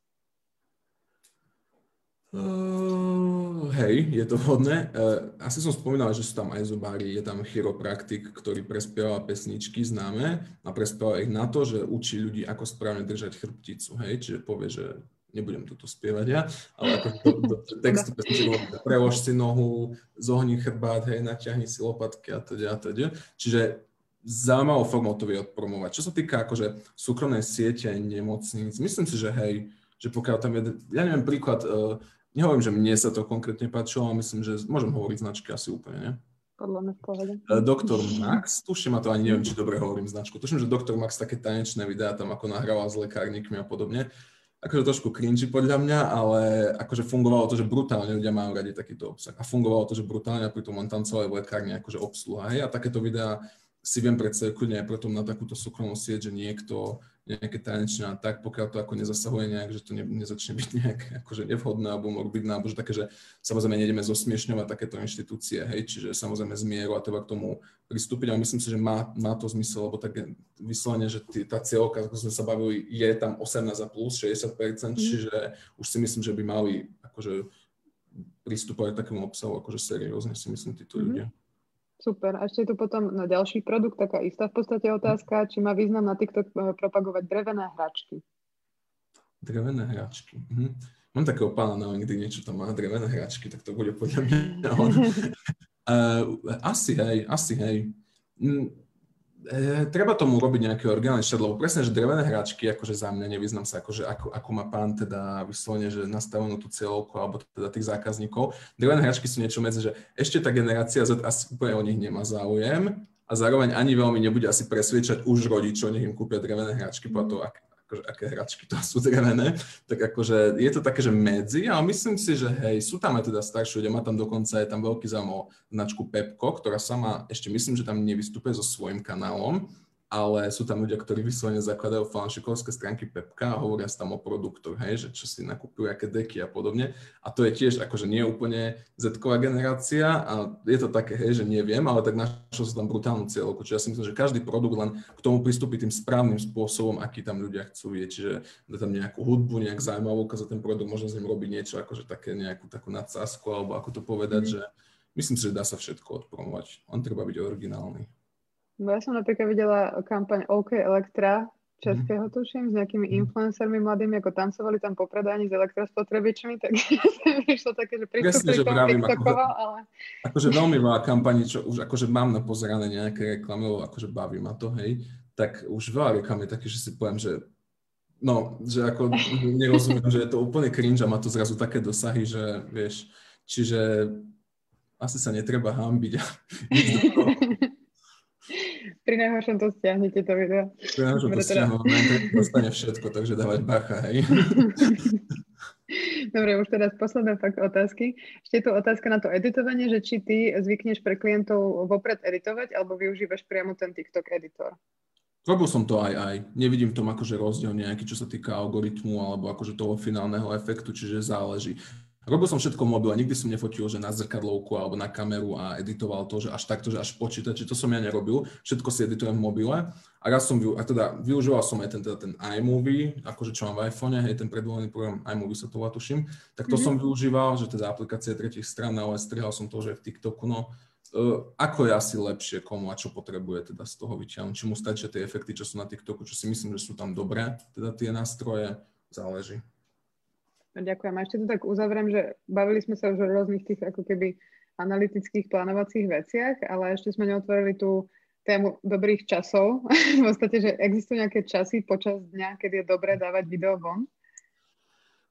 Uh, 2.30 3.66
hej, 3.74 4.06
je 4.14 4.22
to 4.22 4.38
vhodné. 4.38 4.86
Uh, 4.94 5.34
asi 5.42 5.58
som 5.58 5.74
spomínal, 5.74 6.14
že 6.14 6.22
sú 6.22 6.38
tam 6.38 6.54
aj 6.54 6.62
zubári, 6.62 7.10
je 7.18 7.26
tam 7.26 7.42
chiropraktik, 7.42 8.30
ktorý 8.30 8.62
prespieva 8.62 9.18
pesničky 9.26 9.82
známe 9.82 10.38
a 10.62 10.68
prespieva 10.70 11.18
ich 11.18 11.26
na 11.26 11.50
to, 11.50 11.66
že 11.66 11.82
učí 11.82 12.22
ľudí, 12.22 12.46
ako 12.46 12.62
správne 12.62 13.02
držať 13.02 13.34
chrbticu. 13.34 13.98
Hej, 14.06 14.14
čiže 14.22 14.38
povie, 14.46 14.70
že 14.70 15.02
nebudem 15.32 15.66
toto 15.66 15.86
spievať 15.86 16.26
ja, 16.26 16.40
ale 16.74 16.98
ako 16.98 17.08
do, 17.10 17.30
do, 17.40 17.56
do 17.62 17.74
textu 17.82 18.10
pesničky 18.12 18.80
prelož 18.82 19.22
si 19.22 19.32
nohu, 19.32 19.94
zohni 20.18 20.58
chrbát, 20.58 21.06
hej, 21.06 21.22
natiahni 21.22 21.66
si 21.70 21.82
lopatky 21.82 22.34
a 22.34 22.40
teda 22.42 22.74
a 22.74 22.76
teda. 22.76 23.14
Čiže 23.38 23.86
zaujímavou 24.24 24.84
formou 24.84 25.14
to 25.16 25.24
vie 25.24 25.40
odpromovať. 25.40 25.90
Čo 25.96 26.02
sa 26.10 26.12
týka 26.12 26.44
akože 26.44 26.76
súkromnej 26.92 27.40
siete 27.40 27.88
nemocníc, 27.96 28.76
myslím 28.76 29.06
si, 29.08 29.16
že 29.16 29.32
hej, 29.32 29.72
že 29.96 30.08
pokiaľ 30.12 30.36
tam 30.40 30.52
je, 30.56 30.62
ja 30.92 31.02
neviem, 31.04 31.24
príklad, 31.24 31.64
uh, 31.64 31.96
nehovorím, 32.36 32.64
že 32.64 32.72
mne 32.72 32.94
sa 32.96 33.08
to 33.12 33.24
konkrétne 33.24 33.68
páčilo, 33.72 34.08
ale 34.08 34.20
myslím, 34.20 34.44
že 34.44 34.60
môžem 34.68 34.92
hovoriť 34.92 35.18
značky 35.24 35.48
asi 35.52 35.72
úplne, 35.72 35.98
nie? 36.00 36.14
Podľa 36.60 36.80
mňa 36.84 36.92
v 36.92 37.00
pohode. 37.00 37.32
Uh, 37.48 37.64
Doktor 37.64 38.00
Max, 38.20 38.60
tuším, 38.60 38.96
a 38.96 39.00
to 39.00 39.08
ani 39.08 39.32
neviem, 39.32 39.44
či 39.44 39.56
dobre 39.56 39.80
hovorím 39.80 40.04
značku, 40.04 40.36
tuším, 40.36 40.60
že 40.60 40.68
Doktor 40.68 41.00
Max 41.00 41.16
také 41.16 41.40
tanečné 41.40 41.88
videá 41.88 42.12
tam 42.12 42.28
ako 42.32 42.52
nahrával 42.52 42.88
s 42.92 43.00
lekárnikmi 43.00 43.56
a 43.56 43.64
podobne 43.64 44.12
akože 44.60 44.84
trošku 44.84 45.08
cringy 45.08 45.48
podľa 45.48 45.80
mňa, 45.80 46.00
ale 46.12 46.40
akože 46.76 47.08
fungovalo 47.08 47.48
to, 47.48 47.56
že 47.56 47.64
brutálne 47.64 48.12
ľudia 48.12 48.28
majú 48.28 48.52
radi 48.52 48.76
takýto 48.76 49.16
obsah. 49.16 49.32
A 49.40 49.42
fungovalo 49.42 49.88
to, 49.88 49.96
že 49.96 50.04
brutálne 50.04 50.44
a 50.44 50.52
pritom 50.52 50.76
on 50.76 50.88
celé 51.04 51.24
v 51.32 51.40
lekárni 51.40 51.72
akože 51.80 51.96
obsluha. 51.96 52.52
Hej? 52.52 52.68
A 52.68 52.72
takéto 52.72 53.00
videá 53.00 53.40
si 53.80 54.04
viem 54.04 54.20
predstaviť 54.20 54.52
kľudne 54.52 54.84
aj 54.84 54.86
preto 54.86 55.08
na 55.08 55.24
takúto 55.24 55.56
súkromnú 55.56 55.96
sieť, 55.96 56.28
že 56.28 56.32
niekto 56.36 57.00
nejaké 57.30 57.58
tanečné 57.62 58.10
a 58.10 58.18
tak, 58.18 58.42
pokiaľ 58.42 58.66
to 58.74 58.82
ako 58.82 58.98
nezasahuje 58.98 59.46
nejak, 59.46 59.70
že 59.70 59.80
to 59.86 59.94
ne, 59.94 60.02
nezačne 60.02 60.58
byť 60.58 60.68
nejak 60.74 61.00
akože 61.22 61.46
nevhodné 61.46 61.86
alebo 61.86 62.10
morbidné, 62.10 62.50
alebo 62.58 62.66
že 62.66 62.74
také, 62.74 62.90
že 62.90 63.06
samozrejme 63.46 63.78
nejdeme 63.78 64.02
zosmiešňovať 64.02 64.66
takéto 64.66 64.98
inštitúcie, 64.98 65.62
hej, 65.62 65.86
čiže 65.86 66.08
samozrejme 66.10 66.58
zmieru 66.58 66.98
a 66.98 67.04
treba 67.04 67.22
k 67.22 67.30
tomu 67.30 67.62
pristúpiť, 67.86 68.34
ale 68.34 68.42
myslím 68.42 68.58
si, 68.58 68.68
že 68.70 68.78
má, 68.78 69.14
má 69.14 69.38
to 69.38 69.46
zmysel, 69.46 69.86
lebo 69.86 70.02
tak 70.02 70.18
vyslovene, 70.58 71.06
že 71.06 71.22
tý, 71.22 71.46
tá 71.46 71.62
cieľka, 71.62 72.06
ako 72.06 72.16
sme 72.18 72.32
sa 72.34 72.42
bavili, 72.42 72.82
je 72.90 73.08
tam 73.14 73.38
18 73.38 73.70
a 73.78 73.86
plus 73.86 74.18
60%, 74.18 74.50
mm. 74.54 74.98
čiže 74.98 75.34
už 75.78 75.86
si 75.86 75.98
myslím, 76.02 76.22
že 76.26 76.34
by 76.34 76.42
mali 76.42 76.90
akože 77.06 77.46
pristupovať 78.42 78.90
k 78.94 79.00
takému 79.06 79.22
obsahu, 79.22 79.58
akože 79.62 79.78
seriózne 79.78 80.34
si 80.34 80.50
myslím 80.50 80.74
títo 80.74 80.98
mm. 80.98 81.02
ľudia. 81.02 81.26
Super. 82.00 82.40
A 82.40 82.48
ešte 82.48 82.64
je 82.64 82.68
tu 82.72 82.74
potom 82.80 83.12
na 83.12 83.28
ďalší 83.28 83.60
produkt 83.60 84.00
taká 84.00 84.24
istá 84.24 84.48
v 84.48 84.56
podstate 84.56 84.88
otázka, 84.88 85.44
či 85.52 85.60
má 85.60 85.76
význam 85.76 86.08
na 86.08 86.16
TikTok 86.16 86.48
eh, 86.48 86.72
propagovať 86.72 87.28
drevené 87.28 87.68
hračky. 87.76 88.24
Drevené 89.40 89.84
hračky. 89.84 90.40
Mhm. 90.48 90.80
Mám 91.10 91.26
takého 91.26 91.50
pána 91.50 91.74
na 91.74 91.90
LinkedIn, 91.90 92.22
niečo 92.22 92.46
tam 92.46 92.62
má 92.62 92.70
drevené 92.70 93.02
hračky, 93.10 93.50
tak 93.50 93.66
to 93.66 93.74
bude 93.74 93.98
podľa 93.98 94.30
mňa 94.30 94.38
on. 94.78 94.90
uh, 94.94 95.02
asi 96.70 96.94
hej, 96.94 97.26
asi 97.26 97.52
hej. 97.58 97.76
Mm, 98.38 98.70
e, 99.46 99.86
treba 99.88 100.12
tomu 100.12 100.36
robiť 100.36 100.60
nejaký 100.68 100.84
orgánny 100.90 101.24
štát, 101.24 101.40
lebo 101.40 101.56
presne, 101.56 101.86
že 101.86 101.94
drevené 101.94 102.26
hračky, 102.26 102.68
akože 102.72 102.92
za 102.92 103.08
mňa 103.14 103.26
nevyznam 103.30 103.64
sa, 103.64 103.80
akože 103.80 104.04
ako, 104.04 104.34
ako 104.34 104.50
má 104.52 104.64
pán 104.68 104.98
teda 104.98 105.46
vyslovene, 105.48 105.88
že 105.88 106.04
nastavenú 106.04 106.58
tú 106.58 106.68
cieľovku 106.68 107.14
alebo 107.16 107.40
teda 107.56 107.70
tých 107.70 107.88
zákazníkov. 107.88 108.52
Drevené 108.76 109.00
hračky 109.06 109.30
sú 109.30 109.40
niečo 109.40 109.64
medzi, 109.64 109.86
že 109.86 109.96
ešte 110.18 110.42
tá 110.42 110.50
generácia 110.50 111.06
Z 111.06 111.22
asi 111.22 111.54
úplne 111.54 111.74
o 111.78 111.82
nich 111.86 111.96
nemá 111.96 112.26
záujem 112.26 113.06
a 113.30 113.32
zároveň 113.38 113.78
ani 113.78 113.94
veľmi 113.94 114.18
nebude 114.18 114.50
asi 114.50 114.66
presviečať 114.66 115.22
už 115.22 115.46
rodičov, 115.46 115.94
nech 115.94 116.02
im 116.02 116.18
kúpia 116.18 116.42
drevené 116.42 116.74
hračky, 116.74 117.06
po 117.06 117.22
to, 117.22 117.46
ak, 117.46 117.62
akože, 117.90 118.02
aké 118.06 118.24
hračky 118.30 118.64
to 118.70 118.78
sú 118.78 119.02
drevené, 119.02 119.58
tak 119.90 119.98
akože 119.98 120.62
je 120.62 120.70
to 120.70 120.78
také, 120.78 121.02
že 121.02 121.10
medzi, 121.10 121.66
ale 121.66 121.82
myslím 121.90 122.14
si, 122.14 122.38
že 122.38 122.46
hej, 122.46 122.78
sú 122.86 123.02
tam 123.02 123.18
aj 123.18 123.26
teda 123.26 123.42
starší 123.42 123.82
ľudia, 123.82 123.90
má 123.90 124.06
tam 124.06 124.14
dokonca 124.14 124.62
je 124.62 124.70
tam 124.70 124.78
veľký 124.78 125.10
záujem 125.10 125.50
značku 125.74 126.06
Pepko, 126.06 126.62
ktorá 126.62 126.78
sama 126.78 127.26
ešte 127.26 127.50
myslím, 127.50 127.74
že 127.74 127.82
tam 127.82 127.98
nevystupuje 127.98 128.54
so 128.54 128.62
svojím 128.62 129.02
kanálom, 129.02 129.66
ale 130.10 130.50
sú 130.50 130.66
tam 130.66 130.82
ľudia, 130.82 130.98
ktorí 130.98 131.22
vyslovene 131.22 131.62
zakladajú 131.62 132.10
fanšikovské 132.10 132.74
stránky 132.74 133.06
Pepka 133.06 133.54
a 133.54 133.62
hovoria 133.62 133.86
sa 133.86 134.02
tam 134.02 134.10
o 134.10 134.18
produktoch, 134.18 134.74
hej, 134.82 135.06
že 135.06 135.08
čo 135.14 135.30
si 135.30 135.46
nakupujú, 135.46 135.86
aké 135.86 136.10
deky 136.10 136.42
a 136.42 136.50
podobne. 136.50 136.98
A 137.22 137.30
to 137.30 137.46
je 137.46 137.54
tiež 137.54 137.78
akože 137.78 138.10
nie 138.10 138.26
úplne 138.26 138.82
z 138.98 139.14
generácia 139.14 140.10
a 140.10 140.50
je 140.66 140.78
to 140.82 140.90
také, 140.90 141.14
hej, 141.14 141.38
že 141.40 141.44
neviem, 141.46 141.86
ale 141.86 142.02
tak 142.02 142.18
našiel 142.18 142.66
sa 142.66 142.82
tam 142.82 142.90
brutálnu 142.90 143.30
cieľovku. 143.30 143.62
Čiže 143.62 143.74
ja 143.78 143.82
si 143.86 143.88
myslím, 143.94 144.06
že 144.10 144.18
každý 144.18 144.42
produkt 144.42 144.74
len 144.74 144.98
k 144.98 145.20
tomu 145.22 145.46
pristúpi 145.46 145.78
tým 145.78 145.94
správnym 145.94 146.42
spôsobom, 146.42 146.98
aký 146.98 147.22
tam 147.22 147.38
ľudia 147.38 147.70
chcú 147.70 147.94
vie. 147.94 148.10
Čiže 148.10 148.42
dá 148.66 148.76
tam 148.82 148.90
nejakú 148.90 149.22
hudbu, 149.22 149.62
nejak 149.62 149.78
zaujímavú 149.78 150.26
ukázať 150.26 150.50
ten 150.50 150.58
produkt, 150.58 150.90
možno 150.90 151.06
s 151.06 151.14
ním 151.14 151.30
robiť 151.30 151.48
niečo 151.54 151.78
akože 151.78 152.10
také 152.10 152.34
nejakú 152.34 152.66
takú 152.66 152.90
nadsázku, 152.90 153.46
alebo 153.54 153.78
ako 153.78 153.94
to 153.94 154.00
povedať, 154.02 154.42
mm. 154.42 154.50
že 154.58 154.60
myslím 155.14 155.38
si, 155.38 155.46
že 155.46 155.54
dá 155.54 155.62
sa 155.62 155.78
všetko 155.78 156.26
odpromovať. 156.26 156.82
On 156.90 156.98
treba 156.98 157.22
byť 157.22 157.36
originálny. 157.38 158.10
Bo 158.80 158.96
ja 158.96 159.00
som 159.04 159.12
napríklad 159.12 159.46
videla 159.52 159.92
kampaň 160.08 160.48
OK 160.48 160.72
Elektra, 160.72 161.44
českého 161.80 162.28
mm. 162.28 162.32
tuším, 162.32 162.64
s 162.70 162.74
nejakými 162.76 163.08
mm. 163.08 163.16
influencermi 163.24 163.80
mladými, 163.80 164.20
ako 164.20 164.30
tancovali 164.36 164.76
tam 164.80 164.92
po 164.92 165.08
predaní 165.08 165.48
s 165.48 165.52
elektrospotrebičmi, 165.52 166.60
tak 166.60 166.72
vyšlo 167.48 167.72
také, 167.72 168.00
že 168.00 168.06
pristúpili 168.06 168.56
že 168.56 168.64
vravím, 168.64 169.04
ako, 169.04 169.32
ale... 169.36 169.78
Akože 170.28 170.48
veľmi 170.52 170.76
veľa 170.76 171.00
kampaní, 171.04 171.48
čo 171.48 171.64
už 171.64 171.88
akože 171.88 172.06
mám 172.08 172.36
na 172.36 172.44
pozerané 172.44 172.88
nejaké 172.88 173.40
reklamy, 173.40 173.64
lebo 173.68 173.84
akože 173.88 174.08
baví 174.12 174.38
ma 174.40 174.52
to, 174.56 174.72
hej, 174.76 175.00
tak 175.32 175.64
už 175.64 175.92
veľa 175.92 176.20
reklam 176.20 176.44
je 176.44 176.48
také, 176.52 176.66
že 176.68 176.78
si 176.78 176.90
poviem, 177.00 177.16
že 177.16 177.40
no, 178.20 178.60
že 178.60 178.84
ako 178.84 179.16
nerozumiem, 179.56 180.08
že 180.12 180.28
je 180.28 180.30
to 180.36 180.44
úplne 180.44 180.68
cringe 180.68 181.00
a 181.00 181.08
má 181.08 181.16
to 181.16 181.32
zrazu 181.32 181.56
také 181.56 181.80
dosahy, 181.80 182.28
že 182.28 182.60
vieš, 182.68 183.08
čiže 183.48 184.12
asi 185.00 185.16
sa 185.16 185.32
netreba 185.32 185.72
hambiť. 185.72 186.12
Pri 189.10 189.18
najhoršom 189.18 189.58
to 189.58 189.74
stiahnete 189.74 190.22
to 190.22 190.32
video. 190.38 190.70
Pri 190.78 191.02
najhoršom 191.02 191.34
to 191.34 191.42
teda... 191.42 191.66
dostane 192.30 192.70
všetko, 192.70 193.10
takže 193.10 193.34
dávať 193.34 193.60
bacha, 193.66 194.06
hej. 194.06 194.22
Dobre, 196.34 196.54
už 196.54 196.70
teraz 196.70 196.94
posledné 196.94 197.34
fakt 197.42 197.58
otázky. 197.58 198.14
Ešte 198.46 198.62
je 198.62 198.64
tu 198.66 198.70
otázka 198.70 199.10
na 199.10 199.18
to 199.18 199.26
editovanie, 199.26 199.90
že 199.90 199.98
či 199.98 200.22
ty 200.22 200.54
zvykneš 200.54 201.02
pre 201.02 201.18
klientov 201.18 201.90
vopred 201.90 202.22
editovať, 202.22 202.70
alebo 202.70 202.94
využívaš 202.94 203.42
priamo 203.50 203.74
ten 203.74 203.90
TikTok 203.90 204.30
editor? 204.30 204.78
Robil 205.42 205.66
som 205.66 205.82
to 205.82 205.98
aj 205.98 206.14
aj. 206.14 206.34
Nevidím 206.54 206.94
v 206.94 207.02
tom 207.02 207.10
akože 207.10 207.34
rozdiel 207.34 207.74
nejaký, 207.74 208.06
čo 208.06 208.14
sa 208.14 208.30
týka 208.30 208.54
algoritmu 208.54 209.18
alebo 209.18 209.50
akože 209.50 209.74
toho 209.74 209.98
finálneho 209.98 210.54
efektu, 210.54 210.94
čiže 210.94 211.18
záleží. 211.18 211.74
Robil 212.28 212.44
som 212.44 212.60
všetko 212.60 212.84
v 212.84 212.92
mobile, 212.92 213.16
nikdy 213.16 213.32
som 213.32 213.48
nefotil, 213.48 213.88
že 213.88 213.96
na 213.96 214.12
zrkadlovku 214.12 214.76
alebo 214.76 214.92
na 214.92 215.08
kameru 215.08 215.56
a 215.56 215.80
editoval 215.80 216.28
to, 216.28 216.44
že 216.44 216.52
až 216.52 216.68
takto, 216.68 216.92
že 216.92 217.00
až 217.00 217.16
počítači, 217.16 217.64
to 217.64 217.72
som 217.72 217.88
ja 217.88 217.96
nerobil, 217.96 218.44
všetko 218.60 218.92
si 218.92 219.08
editujem 219.08 219.32
v 219.32 219.40
mobile. 219.40 219.88
A 220.20 220.26
raz 220.28 220.44
som, 220.44 220.60
a 220.76 220.82
teda 220.84 221.16
využíval 221.24 221.64
som 221.64 221.80
aj 221.80 221.96
ten, 221.96 222.04
teda 222.04 222.20
ten 222.20 222.32
iMovie, 222.60 223.24
akože 223.24 223.56
čo 223.56 223.72
mám 223.72 223.80
v 223.80 223.88
iPhone, 223.88 224.20
hej, 224.20 224.36
ten 224.36 224.52
predvolený 224.52 224.92
program 224.92 225.24
iMovie 225.24 225.56
sa 225.56 225.72
to 225.72 225.80
volá, 225.80 225.88
tuším, 225.88 226.28
tak 226.52 226.68
to 226.68 226.76
mm-hmm. 226.76 226.84
som 226.84 227.00
využíval, 227.00 227.56
že 227.56 227.72
teda 227.72 227.88
aplikácie 227.88 228.36
tretich 228.36 228.68
stran, 228.68 228.92
ale 229.00 229.16
strihal 229.16 229.48
som 229.48 229.64
to, 229.72 229.80
že 229.80 229.96
v 229.96 230.12
TikToku, 230.12 230.44
no, 230.44 230.76
uh, 231.16 231.48
ako 231.56 231.88
je 231.88 231.92
asi 231.96 232.14
lepšie 232.20 232.58
komu 232.60 232.92
a 232.92 233.00
čo 233.00 233.16
potrebuje 233.16 233.72
teda 233.72 233.88
z 233.88 233.96
toho 233.96 234.20
vyťahnuť, 234.20 234.52
či 234.52 234.68
mu 234.68 234.76
stačia 234.76 235.08
tie 235.08 235.24
efekty, 235.24 235.56
čo 235.56 235.64
sú 235.64 235.80
na 235.80 235.88
TikToku, 235.88 236.28
čo 236.28 236.36
si 236.36 236.52
myslím, 236.52 236.76
že 236.76 236.84
sú 236.84 236.92
tam 236.92 237.16
dobré, 237.16 237.56
teda 237.72 237.96
tie 237.96 238.12
nástroje, 238.12 238.76
záleží. 239.08 239.64
Ďakujem. 240.80 241.14
A 241.16 241.22
ešte 241.24 241.40
to 241.40 241.46
tak 241.46 241.62
uzavriem, 241.68 242.08
že 242.08 242.34
bavili 242.48 242.80
sme 242.80 242.96
sa 242.96 243.12
už 243.12 243.20
o 243.20 243.28
rôznych 243.28 243.64
tých 243.68 243.80
ako 243.84 244.02
keby 244.04 244.36
analytických 244.80 245.52
plánovacích 245.52 246.08
veciach, 246.08 246.56
ale 246.72 246.96
ešte 246.96 247.12
sme 247.12 247.28
neotvorili 247.28 247.76
tú 247.76 248.08
tému 248.48 248.80
dobrých 248.80 249.28
časov. 249.28 249.84
v 250.18 250.24
podstate, 250.24 250.56
že 250.64 250.70
existujú 250.80 251.20
nejaké 251.20 251.44
časy 251.44 251.84
počas 251.84 252.24
dňa, 252.32 252.56
keď 252.56 252.70
je 252.80 252.84
dobré 252.88 253.20
dávať 253.20 253.44
video 253.46 253.76
von? 253.76 254.08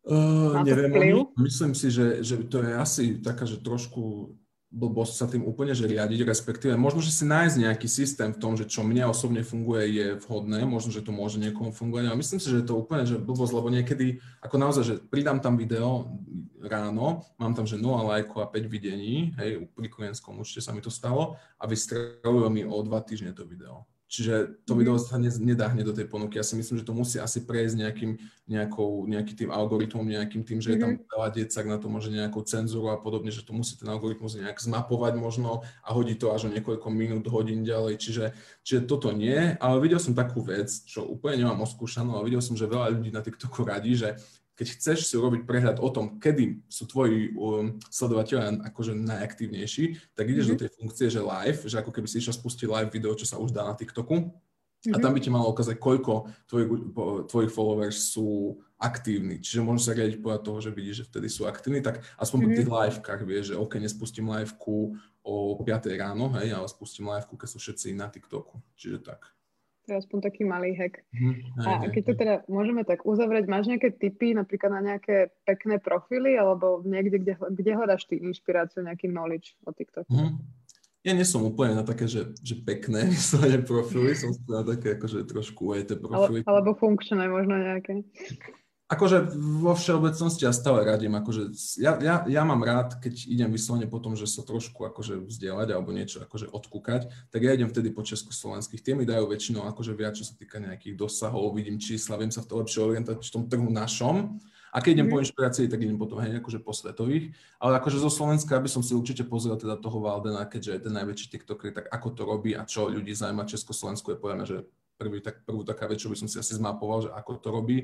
Uh, 0.10 0.64
neviem, 0.64 0.96
myslím 1.44 1.76
si, 1.76 1.92
že, 1.92 2.24
že 2.24 2.40
to 2.48 2.64
je 2.64 2.72
asi 2.72 3.20
taká, 3.20 3.44
že 3.44 3.60
trošku 3.60 4.32
blbosť 4.70 5.14
sa 5.18 5.26
tým 5.26 5.42
úplne 5.42 5.74
že 5.74 5.90
riadiť, 5.90 6.30
respektíve 6.30 6.78
možno, 6.78 7.02
že 7.02 7.10
si 7.10 7.26
nájsť 7.26 7.56
nejaký 7.58 7.90
systém 7.90 8.30
v 8.30 8.42
tom, 8.42 8.54
že 8.54 8.70
čo 8.70 8.86
mne 8.86 9.10
osobne 9.10 9.42
funguje 9.42 9.84
je 9.90 10.08
vhodné, 10.22 10.62
možno, 10.70 10.94
že 10.94 11.02
to 11.02 11.10
môže 11.10 11.42
niekomu 11.42 11.74
fungovať, 11.74 12.06
ale 12.06 12.22
myslím 12.22 12.38
si, 12.38 12.54
že 12.54 12.62
je 12.62 12.68
to 12.70 12.78
úplne 12.78 13.02
že 13.10 13.18
blbosť, 13.18 13.54
lebo 13.58 13.74
niekedy, 13.74 14.22
ako 14.46 14.56
naozaj, 14.62 14.84
že 14.86 14.96
pridám 15.02 15.42
tam 15.42 15.58
video 15.58 16.14
ráno, 16.62 17.26
mám 17.42 17.58
tam, 17.58 17.66
že 17.66 17.82
0 17.82 18.14
lajkov 18.14 18.46
a 18.46 18.52
5 18.52 18.70
videní, 18.70 19.34
hej, 19.42 19.66
pri 19.74 19.90
klientskom 19.90 20.38
určite 20.38 20.62
sa 20.62 20.70
mi 20.70 20.86
to 20.86 20.94
stalo 20.94 21.42
a 21.58 21.66
vystrelujú 21.66 22.54
mi 22.54 22.62
o 22.62 22.78
dva 22.86 23.02
týždne 23.02 23.34
to 23.34 23.50
video. 23.50 23.90
Čiže 24.10 24.66
to 24.66 24.74
video 24.74 24.98
sa 24.98 25.22
ne, 25.22 25.30
nedá 25.38 25.70
hneď 25.70 25.94
do 25.94 25.94
tej 25.94 26.10
ponuky. 26.10 26.42
Ja 26.42 26.44
si 26.44 26.58
myslím, 26.58 26.82
že 26.82 26.88
to 26.90 26.98
musí 26.98 27.22
asi 27.22 27.46
prejsť 27.46 27.78
nejakým, 27.78 28.12
nejakou, 28.50 29.06
nejakým 29.06 29.38
tým 29.46 29.50
algoritmom, 29.54 30.02
nejakým 30.02 30.42
tým, 30.42 30.58
že 30.58 30.74
je 30.74 30.82
tam 30.82 30.98
mhm. 30.98 31.06
veľa 31.06 31.28
decak 31.30 31.66
na 31.70 31.78
to 31.78 31.94
môže 31.94 32.10
nejakú 32.10 32.42
cenzúru 32.42 32.90
a 32.90 32.98
podobne, 32.98 33.30
že 33.30 33.46
to 33.46 33.54
musí 33.54 33.78
ten 33.78 33.86
algoritmus 33.86 34.34
nejak 34.34 34.58
zmapovať 34.58 35.14
možno 35.14 35.62
a 35.86 35.90
hodí 35.94 36.18
to 36.18 36.34
až 36.34 36.50
o 36.50 36.54
niekoľko 36.54 36.90
minút, 36.90 37.30
hodín 37.30 37.62
ďalej. 37.62 38.02
Čiže, 38.02 38.26
čiže 38.66 38.90
toto 38.90 39.14
nie, 39.14 39.54
ale 39.62 39.78
videl 39.78 40.02
som 40.02 40.18
takú 40.18 40.42
vec, 40.42 40.74
čo 40.90 41.06
úplne 41.06 41.46
nemám 41.46 41.62
oskúšanú, 41.70 42.18
ale 42.18 42.34
videl 42.34 42.42
som, 42.42 42.58
že 42.58 42.66
veľa 42.66 42.98
ľudí 42.98 43.14
na 43.14 43.22
TikToku 43.22 43.62
radí, 43.62 43.94
že 43.94 44.18
keď 44.60 44.76
chceš 44.76 45.08
si 45.08 45.16
urobiť 45.16 45.48
prehľad 45.48 45.80
o 45.80 45.88
tom, 45.88 46.20
kedy 46.20 46.68
sú 46.68 46.84
tvoji 46.84 47.32
um, 47.32 47.80
sledovateľia 47.88 48.60
akože 48.68 48.92
najaktívnejší, 48.92 50.12
tak 50.12 50.28
ideš 50.28 50.52
mm-hmm. 50.52 50.60
do 50.60 50.62
tej 50.68 50.72
funkcie, 50.76 51.08
že 51.08 51.24
live, 51.24 51.64
že 51.64 51.80
ako 51.80 51.96
keby 51.96 52.12
si 52.12 52.20
išiel 52.20 52.36
spustiť 52.36 52.68
live 52.68 52.92
video, 52.92 53.16
čo 53.16 53.24
sa 53.24 53.40
už 53.40 53.56
dá 53.56 53.64
na 53.64 53.80
TikToku. 53.80 54.20
Mm-hmm. 54.20 54.96
A 54.96 54.98
tam 55.00 55.16
by 55.16 55.20
ti 55.24 55.32
malo 55.32 55.48
ukázať, 55.48 55.80
koľko 55.80 56.28
tvojich, 56.52 56.70
tvojich 57.32 57.52
followers 57.56 58.12
sú 58.12 58.60
aktívni. 58.76 59.40
Čiže 59.40 59.64
môžeš 59.64 59.84
sa 59.88 59.96
riadiť 59.96 60.20
podľa 60.20 60.40
toho, 60.44 60.58
že 60.60 60.76
vidíš, 60.76 60.96
že 61.04 61.08
vtedy 61.08 61.28
sú 61.32 61.48
aktívni, 61.48 61.80
tak 61.80 62.04
aspoň 62.20 62.38
mm-hmm. 62.44 62.52
po 62.52 62.58
tých 62.60 62.72
livekách 62.76 63.22
vieš, 63.24 63.46
že 63.56 63.60
OK, 63.60 63.80
nespustím 63.80 64.28
liveku 64.28 65.00
o 65.24 65.56
5 65.64 65.88
ráno, 65.96 66.36
hej, 66.36 66.52
ale 66.52 66.68
spustím 66.68 67.08
liveku, 67.08 67.40
keď 67.40 67.48
sú 67.48 67.64
všetci 67.64 67.96
na 67.96 68.12
TikToku. 68.12 68.60
Čiže 68.76 69.08
tak. 69.08 69.39
To 69.90 69.98
je 69.98 70.02
aspoň 70.06 70.20
taký 70.22 70.46
malý 70.46 70.78
hack. 70.78 71.02
Mm, 71.18 71.66
a 71.66 71.90
keď 71.90 72.04
to 72.06 72.14
teda 72.14 72.36
môžeme 72.46 72.86
tak 72.86 73.10
uzavrieť, 73.10 73.50
máš 73.50 73.66
nejaké 73.66 73.90
tipy 73.90 74.38
napríklad 74.38 74.78
na 74.78 74.94
nejaké 74.94 75.34
pekné 75.50 75.82
profily 75.82 76.38
alebo 76.38 76.86
niekde, 76.86 77.18
kde, 77.18 77.34
kde 77.42 77.72
hľadaš 77.74 78.06
ty 78.06 78.22
inšpiráciu, 78.22 78.86
nejaký 78.86 79.10
knowledge 79.10 79.58
o 79.66 79.74
TikToku? 79.74 80.14
Mm. 80.14 80.38
Ja 81.02 81.18
nie 81.18 81.26
som 81.26 81.42
úplne 81.42 81.80
na 81.80 81.82
také, 81.82 82.06
že, 82.06 82.38
že 82.38 82.54
pekné 82.62 83.08
vyslovene 83.18 83.66
profily, 83.66 84.14
som 84.14 84.30
na 84.46 84.62
také 84.62 84.94
akože 84.94 85.26
trošku 85.26 85.74
ujete 85.74 85.98
profily. 85.98 86.46
Ale, 86.46 86.54
alebo 86.54 86.78
funkčné 86.78 87.26
možno 87.26 87.58
nejaké. 87.58 88.06
Akože 88.90 89.38
vo 89.38 89.78
všeobecnosti 89.78 90.50
ja 90.50 90.54
stále 90.54 90.82
radím, 90.82 91.14
akože 91.14 91.54
ja, 91.78 92.02
ja, 92.02 92.26
ja 92.26 92.42
mám 92.42 92.66
rád, 92.66 92.98
keď 92.98 93.30
idem 93.30 93.54
vyslovene 93.54 93.86
po 93.86 94.02
tom, 94.02 94.18
že 94.18 94.26
sa 94.26 94.42
trošku 94.42 94.82
akože 94.82 95.30
vzdielať 95.30 95.78
alebo 95.78 95.94
niečo 95.94 96.26
akože 96.26 96.50
odkúkať, 96.50 97.30
tak 97.30 97.40
ja 97.46 97.54
idem 97.54 97.70
vtedy 97.70 97.94
po 97.94 98.02
československých. 98.02 98.82
Tie 98.82 98.98
mi 98.98 99.06
dajú 99.06 99.30
väčšinou 99.30 99.70
akože 99.70 99.94
viac, 99.94 100.18
čo 100.18 100.26
sa 100.26 100.34
týka 100.34 100.58
nejakých 100.58 100.98
dosahov, 100.98 101.54
vidím 101.54 101.78
čísla, 101.78 102.18
viem 102.18 102.34
sa 102.34 102.42
v 102.42 102.50
to 102.50 102.58
lepšie 102.66 102.82
orientovať 102.82 103.22
v 103.22 103.30
tom 103.30 103.46
trhu 103.46 103.70
našom. 103.70 104.42
A 104.74 104.82
keď 104.82 105.02
idem 105.02 105.06
mm. 105.06 105.14
po 105.14 105.18
mhm. 105.18 105.24
inšpirácii, 105.26 105.66
tak 105.70 105.80
idem 105.86 105.98
potom 106.02 106.18
hej, 106.26 106.42
akože 106.42 106.60
po 106.62 106.74
svetových. 106.74 107.26
Ale 107.62 107.78
akože 107.78 108.02
zo 108.02 108.10
Slovenska 108.10 108.58
by 108.58 108.70
som 108.74 108.82
si 108.82 108.98
určite 108.98 109.22
pozrel 109.22 109.54
teda 109.54 109.78
toho 109.78 110.02
Valdena, 110.02 110.50
keďže 110.50 110.72
je 110.74 110.82
ten 110.90 110.94
najväčší 110.98 111.26
TikToker, 111.38 111.78
tak 111.78 111.86
ako 111.94 112.08
to 112.18 112.22
robí 112.26 112.58
a 112.58 112.66
čo 112.66 112.90
ľudí 112.90 113.14
zaujíma 113.14 113.46
Československu 113.46 114.14
je 114.14 114.18
povedané, 114.18 114.46
že 114.50 114.66
prvý, 114.98 115.22
tak, 115.22 115.46
prvú 115.46 115.62
taká 115.62 115.86
vec, 115.86 116.02
čo 116.02 116.10
by 116.10 116.18
som 116.20 116.28
si 116.28 116.42
asi 116.42 116.58
zmapoval, 116.58 117.06
že 117.06 117.10
ako 117.14 117.32
to 117.38 117.50
robí 117.54 117.78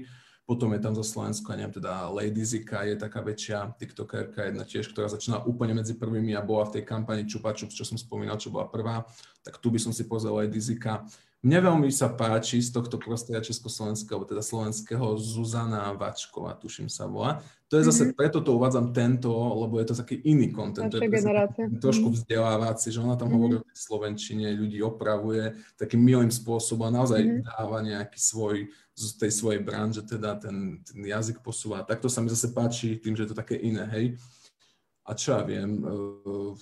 potom 0.46 0.78
je 0.78 0.80
tam 0.80 0.94
zo 0.94 1.02
Slovenska, 1.02 1.58
neviem, 1.58 1.74
teda 1.74 2.06
Lady 2.14 2.46
Zika 2.46 2.86
je 2.86 2.94
taká 2.94 3.26
väčšia 3.26 3.74
tiktokerka, 3.82 4.46
jedna 4.46 4.62
tiež, 4.62 4.94
ktorá 4.94 5.10
začínala 5.10 5.42
úplne 5.50 5.74
medzi 5.74 5.98
prvými 5.98 6.38
a 6.38 6.46
bola 6.46 6.70
v 6.70 6.80
tej 6.80 6.84
kampani 6.86 7.26
Čupa 7.26 7.50
Čups, 7.58 7.74
čo 7.74 7.82
som 7.82 7.98
spomínal, 7.98 8.38
čo 8.38 8.54
bola 8.54 8.70
prvá. 8.70 9.02
Tak 9.42 9.58
tu 9.58 9.74
by 9.74 9.82
som 9.82 9.90
si 9.90 10.06
pozrel 10.06 10.38
Lady 10.38 10.62
Zika. 10.62 11.02
Mne 11.46 11.62
veľmi 11.62 11.94
sa 11.94 12.10
páči 12.10 12.58
z 12.58 12.74
tohto 12.74 12.98
prostredia 12.98 13.38
Československého, 13.38 14.18
teda 14.26 14.42
slovenského 14.42 15.14
Zuzana 15.22 15.94
Vačková, 15.94 16.58
tuším 16.58 16.90
sa 16.90 17.06
volá. 17.06 17.46
To 17.70 17.78
je 17.78 17.86
zase, 17.86 18.10
mm-hmm. 18.10 18.18
preto 18.18 18.42
to 18.42 18.58
uvádzam 18.58 18.90
tento, 18.90 19.30
lebo 19.30 19.78
je 19.78 19.94
to 19.94 19.96
taký 20.02 20.26
iný 20.26 20.50
kontent. 20.50 20.90
To 20.90 20.98
je 20.98 21.06
trošku 21.78 22.10
mhm. 22.10 22.16
vzdelávací, 22.18 22.90
že 22.90 22.98
ona 22.98 23.14
tam 23.14 23.30
mm-hmm. 23.30 23.38
hovorí 23.38 23.56
o 23.62 23.66
slovenčine, 23.78 24.58
ľudí 24.58 24.82
opravuje 24.82 25.54
takým 25.78 26.02
milým 26.02 26.34
spôsobom 26.34 26.90
a 26.90 26.98
naozaj 26.98 27.22
mm-hmm. 27.22 27.46
dáva 27.46 27.78
nejaký 27.86 28.18
svoj, 28.18 28.66
z 28.96 29.12
tej 29.20 29.32
svojej 29.36 29.62
branže, 29.62 30.02
teda 30.02 30.40
ten, 30.42 30.82
ten 30.82 31.00
jazyk 31.04 31.46
posúva. 31.46 31.86
Takto 31.86 32.10
sa 32.10 32.26
mi 32.26 32.32
zase 32.32 32.56
páči 32.56 32.98
tým, 32.98 33.14
že 33.14 33.28
je 33.28 33.30
to 33.36 33.38
také 33.38 33.60
iné, 33.60 33.86
hej. 33.94 34.18
A 35.06 35.14
čo 35.14 35.38
ja 35.38 35.46
viem, 35.46 35.84
uh, 35.84 36.58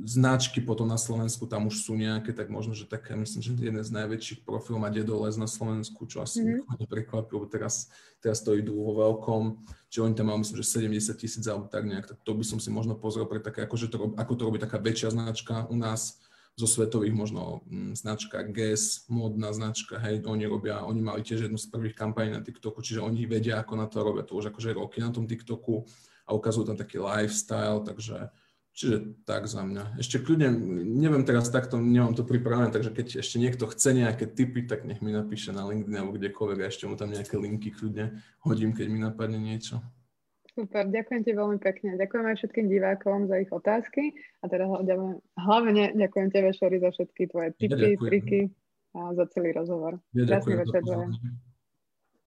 značky 0.00 0.64
potom 0.64 0.88
na 0.88 0.96
Slovensku, 0.96 1.44
tam 1.44 1.68
už 1.68 1.84
sú 1.84 1.92
nejaké, 1.92 2.32
tak 2.32 2.48
možno, 2.48 2.72
že 2.72 2.88
také, 2.88 3.12
myslím, 3.12 3.40
že 3.44 3.52
jeden 3.52 3.84
z 3.84 3.92
najväčších 3.92 4.40
profil 4.40 4.80
má 4.80 4.88
Dedoles 4.88 5.36
na 5.36 5.44
Slovensku, 5.44 6.08
čo 6.08 6.24
asi 6.24 6.40
mm-hmm. 6.40 6.52
nikoho 6.64 6.76
neprekvapilo, 6.80 7.36
lebo 7.44 7.48
teraz, 7.52 7.92
teraz 8.24 8.40
to 8.40 8.56
idú 8.56 8.72
vo 8.72 8.96
veľkom, 9.04 9.68
že 9.92 10.00
oni 10.00 10.16
tam 10.16 10.32
majú, 10.32 10.40
myslím, 10.40 10.58
že 10.64 10.80
70 11.12 11.20
tisíc 11.20 11.44
alebo 11.44 11.68
tak 11.68 11.84
nejak, 11.84 12.08
tak 12.08 12.18
to 12.24 12.32
by 12.32 12.44
som 12.44 12.56
si 12.56 12.72
možno 12.72 12.96
pozrel 12.96 13.28
pre 13.28 13.38
také, 13.44 13.68
akože 13.68 13.92
to, 13.92 14.16
ako 14.16 14.32
to 14.32 14.42
robí 14.48 14.58
taká 14.58 14.80
väčšia 14.80 15.12
značka 15.12 15.68
u 15.68 15.76
nás, 15.76 16.22
zo 16.52 16.68
svetových 16.68 17.16
možno 17.16 17.64
m, 17.64 17.92
mm, 17.92 17.92
značka 17.96 18.44
GES, 18.44 19.08
módna 19.08 19.56
značka, 19.56 19.96
hej, 19.96 20.20
oni 20.28 20.44
robia, 20.44 20.84
oni 20.84 21.00
mali 21.00 21.24
tiež 21.24 21.48
jednu 21.48 21.56
z 21.56 21.68
prvých 21.72 21.96
kampaní 21.96 22.36
na 22.36 22.44
TikToku, 22.44 22.84
čiže 22.84 23.00
oni 23.00 23.24
vedia, 23.24 23.60
ako 23.60 23.72
na 23.76 23.88
to 23.88 24.04
robia, 24.04 24.24
to 24.24 24.36
už 24.36 24.52
akože 24.52 24.76
roky 24.76 25.00
na 25.00 25.08
tom 25.08 25.24
TikToku 25.24 25.88
a 26.28 26.36
ukazujú 26.36 26.68
tam 26.68 26.76
taký 26.76 27.00
lifestyle, 27.00 27.80
takže 27.80 28.28
Čiže 28.72 29.28
tak 29.28 29.52
za 29.52 29.60
mňa. 29.68 30.00
Ešte 30.00 30.16
kľudne, 30.16 30.48
neviem 30.88 31.28
teraz 31.28 31.52
takto, 31.52 31.76
nemám 31.76 32.16
to 32.16 32.24
pripravené, 32.24 32.72
takže 32.72 32.88
keď 32.88 33.20
ešte 33.20 33.36
niekto 33.36 33.68
chce 33.68 33.92
nejaké 33.92 34.24
tipy, 34.24 34.64
tak 34.64 34.88
nech 34.88 35.04
mi 35.04 35.12
napíše 35.12 35.52
na 35.52 35.68
LinkedIn 35.68 35.92
alebo 35.92 36.16
kdekoľvek 36.16 36.58
a 36.64 36.70
ešte 36.72 36.88
mu 36.88 36.96
tam 36.96 37.12
nejaké 37.12 37.36
linky 37.36 37.68
kľudne 37.68 38.16
hodím, 38.40 38.72
keď 38.72 38.86
mi 38.88 38.96
napadne 38.96 39.36
niečo. 39.36 39.84
Super, 40.56 40.88
ďakujem 40.88 41.20
ti 41.20 41.32
veľmi 41.36 41.60
pekne. 41.60 42.00
Ďakujem 42.00 42.24
aj 42.28 42.36
všetkým 42.40 42.66
divákom 42.72 43.28
za 43.28 43.44
ich 43.44 43.52
otázky 43.52 44.16
a 44.40 44.48
teda 44.48 44.64
hlavne 45.36 45.92
ďakujem 45.92 46.28
tebe, 46.32 46.52
Šori, 46.56 46.80
za 46.80 46.92
všetky 46.96 47.28
tvoje 47.28 47.52
tipy, 47.60 47.92
ja 47.92 48.00
triky 48.00 48.40
a 48.96 49.12
za 49.16 49.28
celý 49.32 49.52
rozhovor. 49.52 50.00
Ja 50.16 50.40
ďakujem. 50.40 50.64
Večer, 50.64 50.84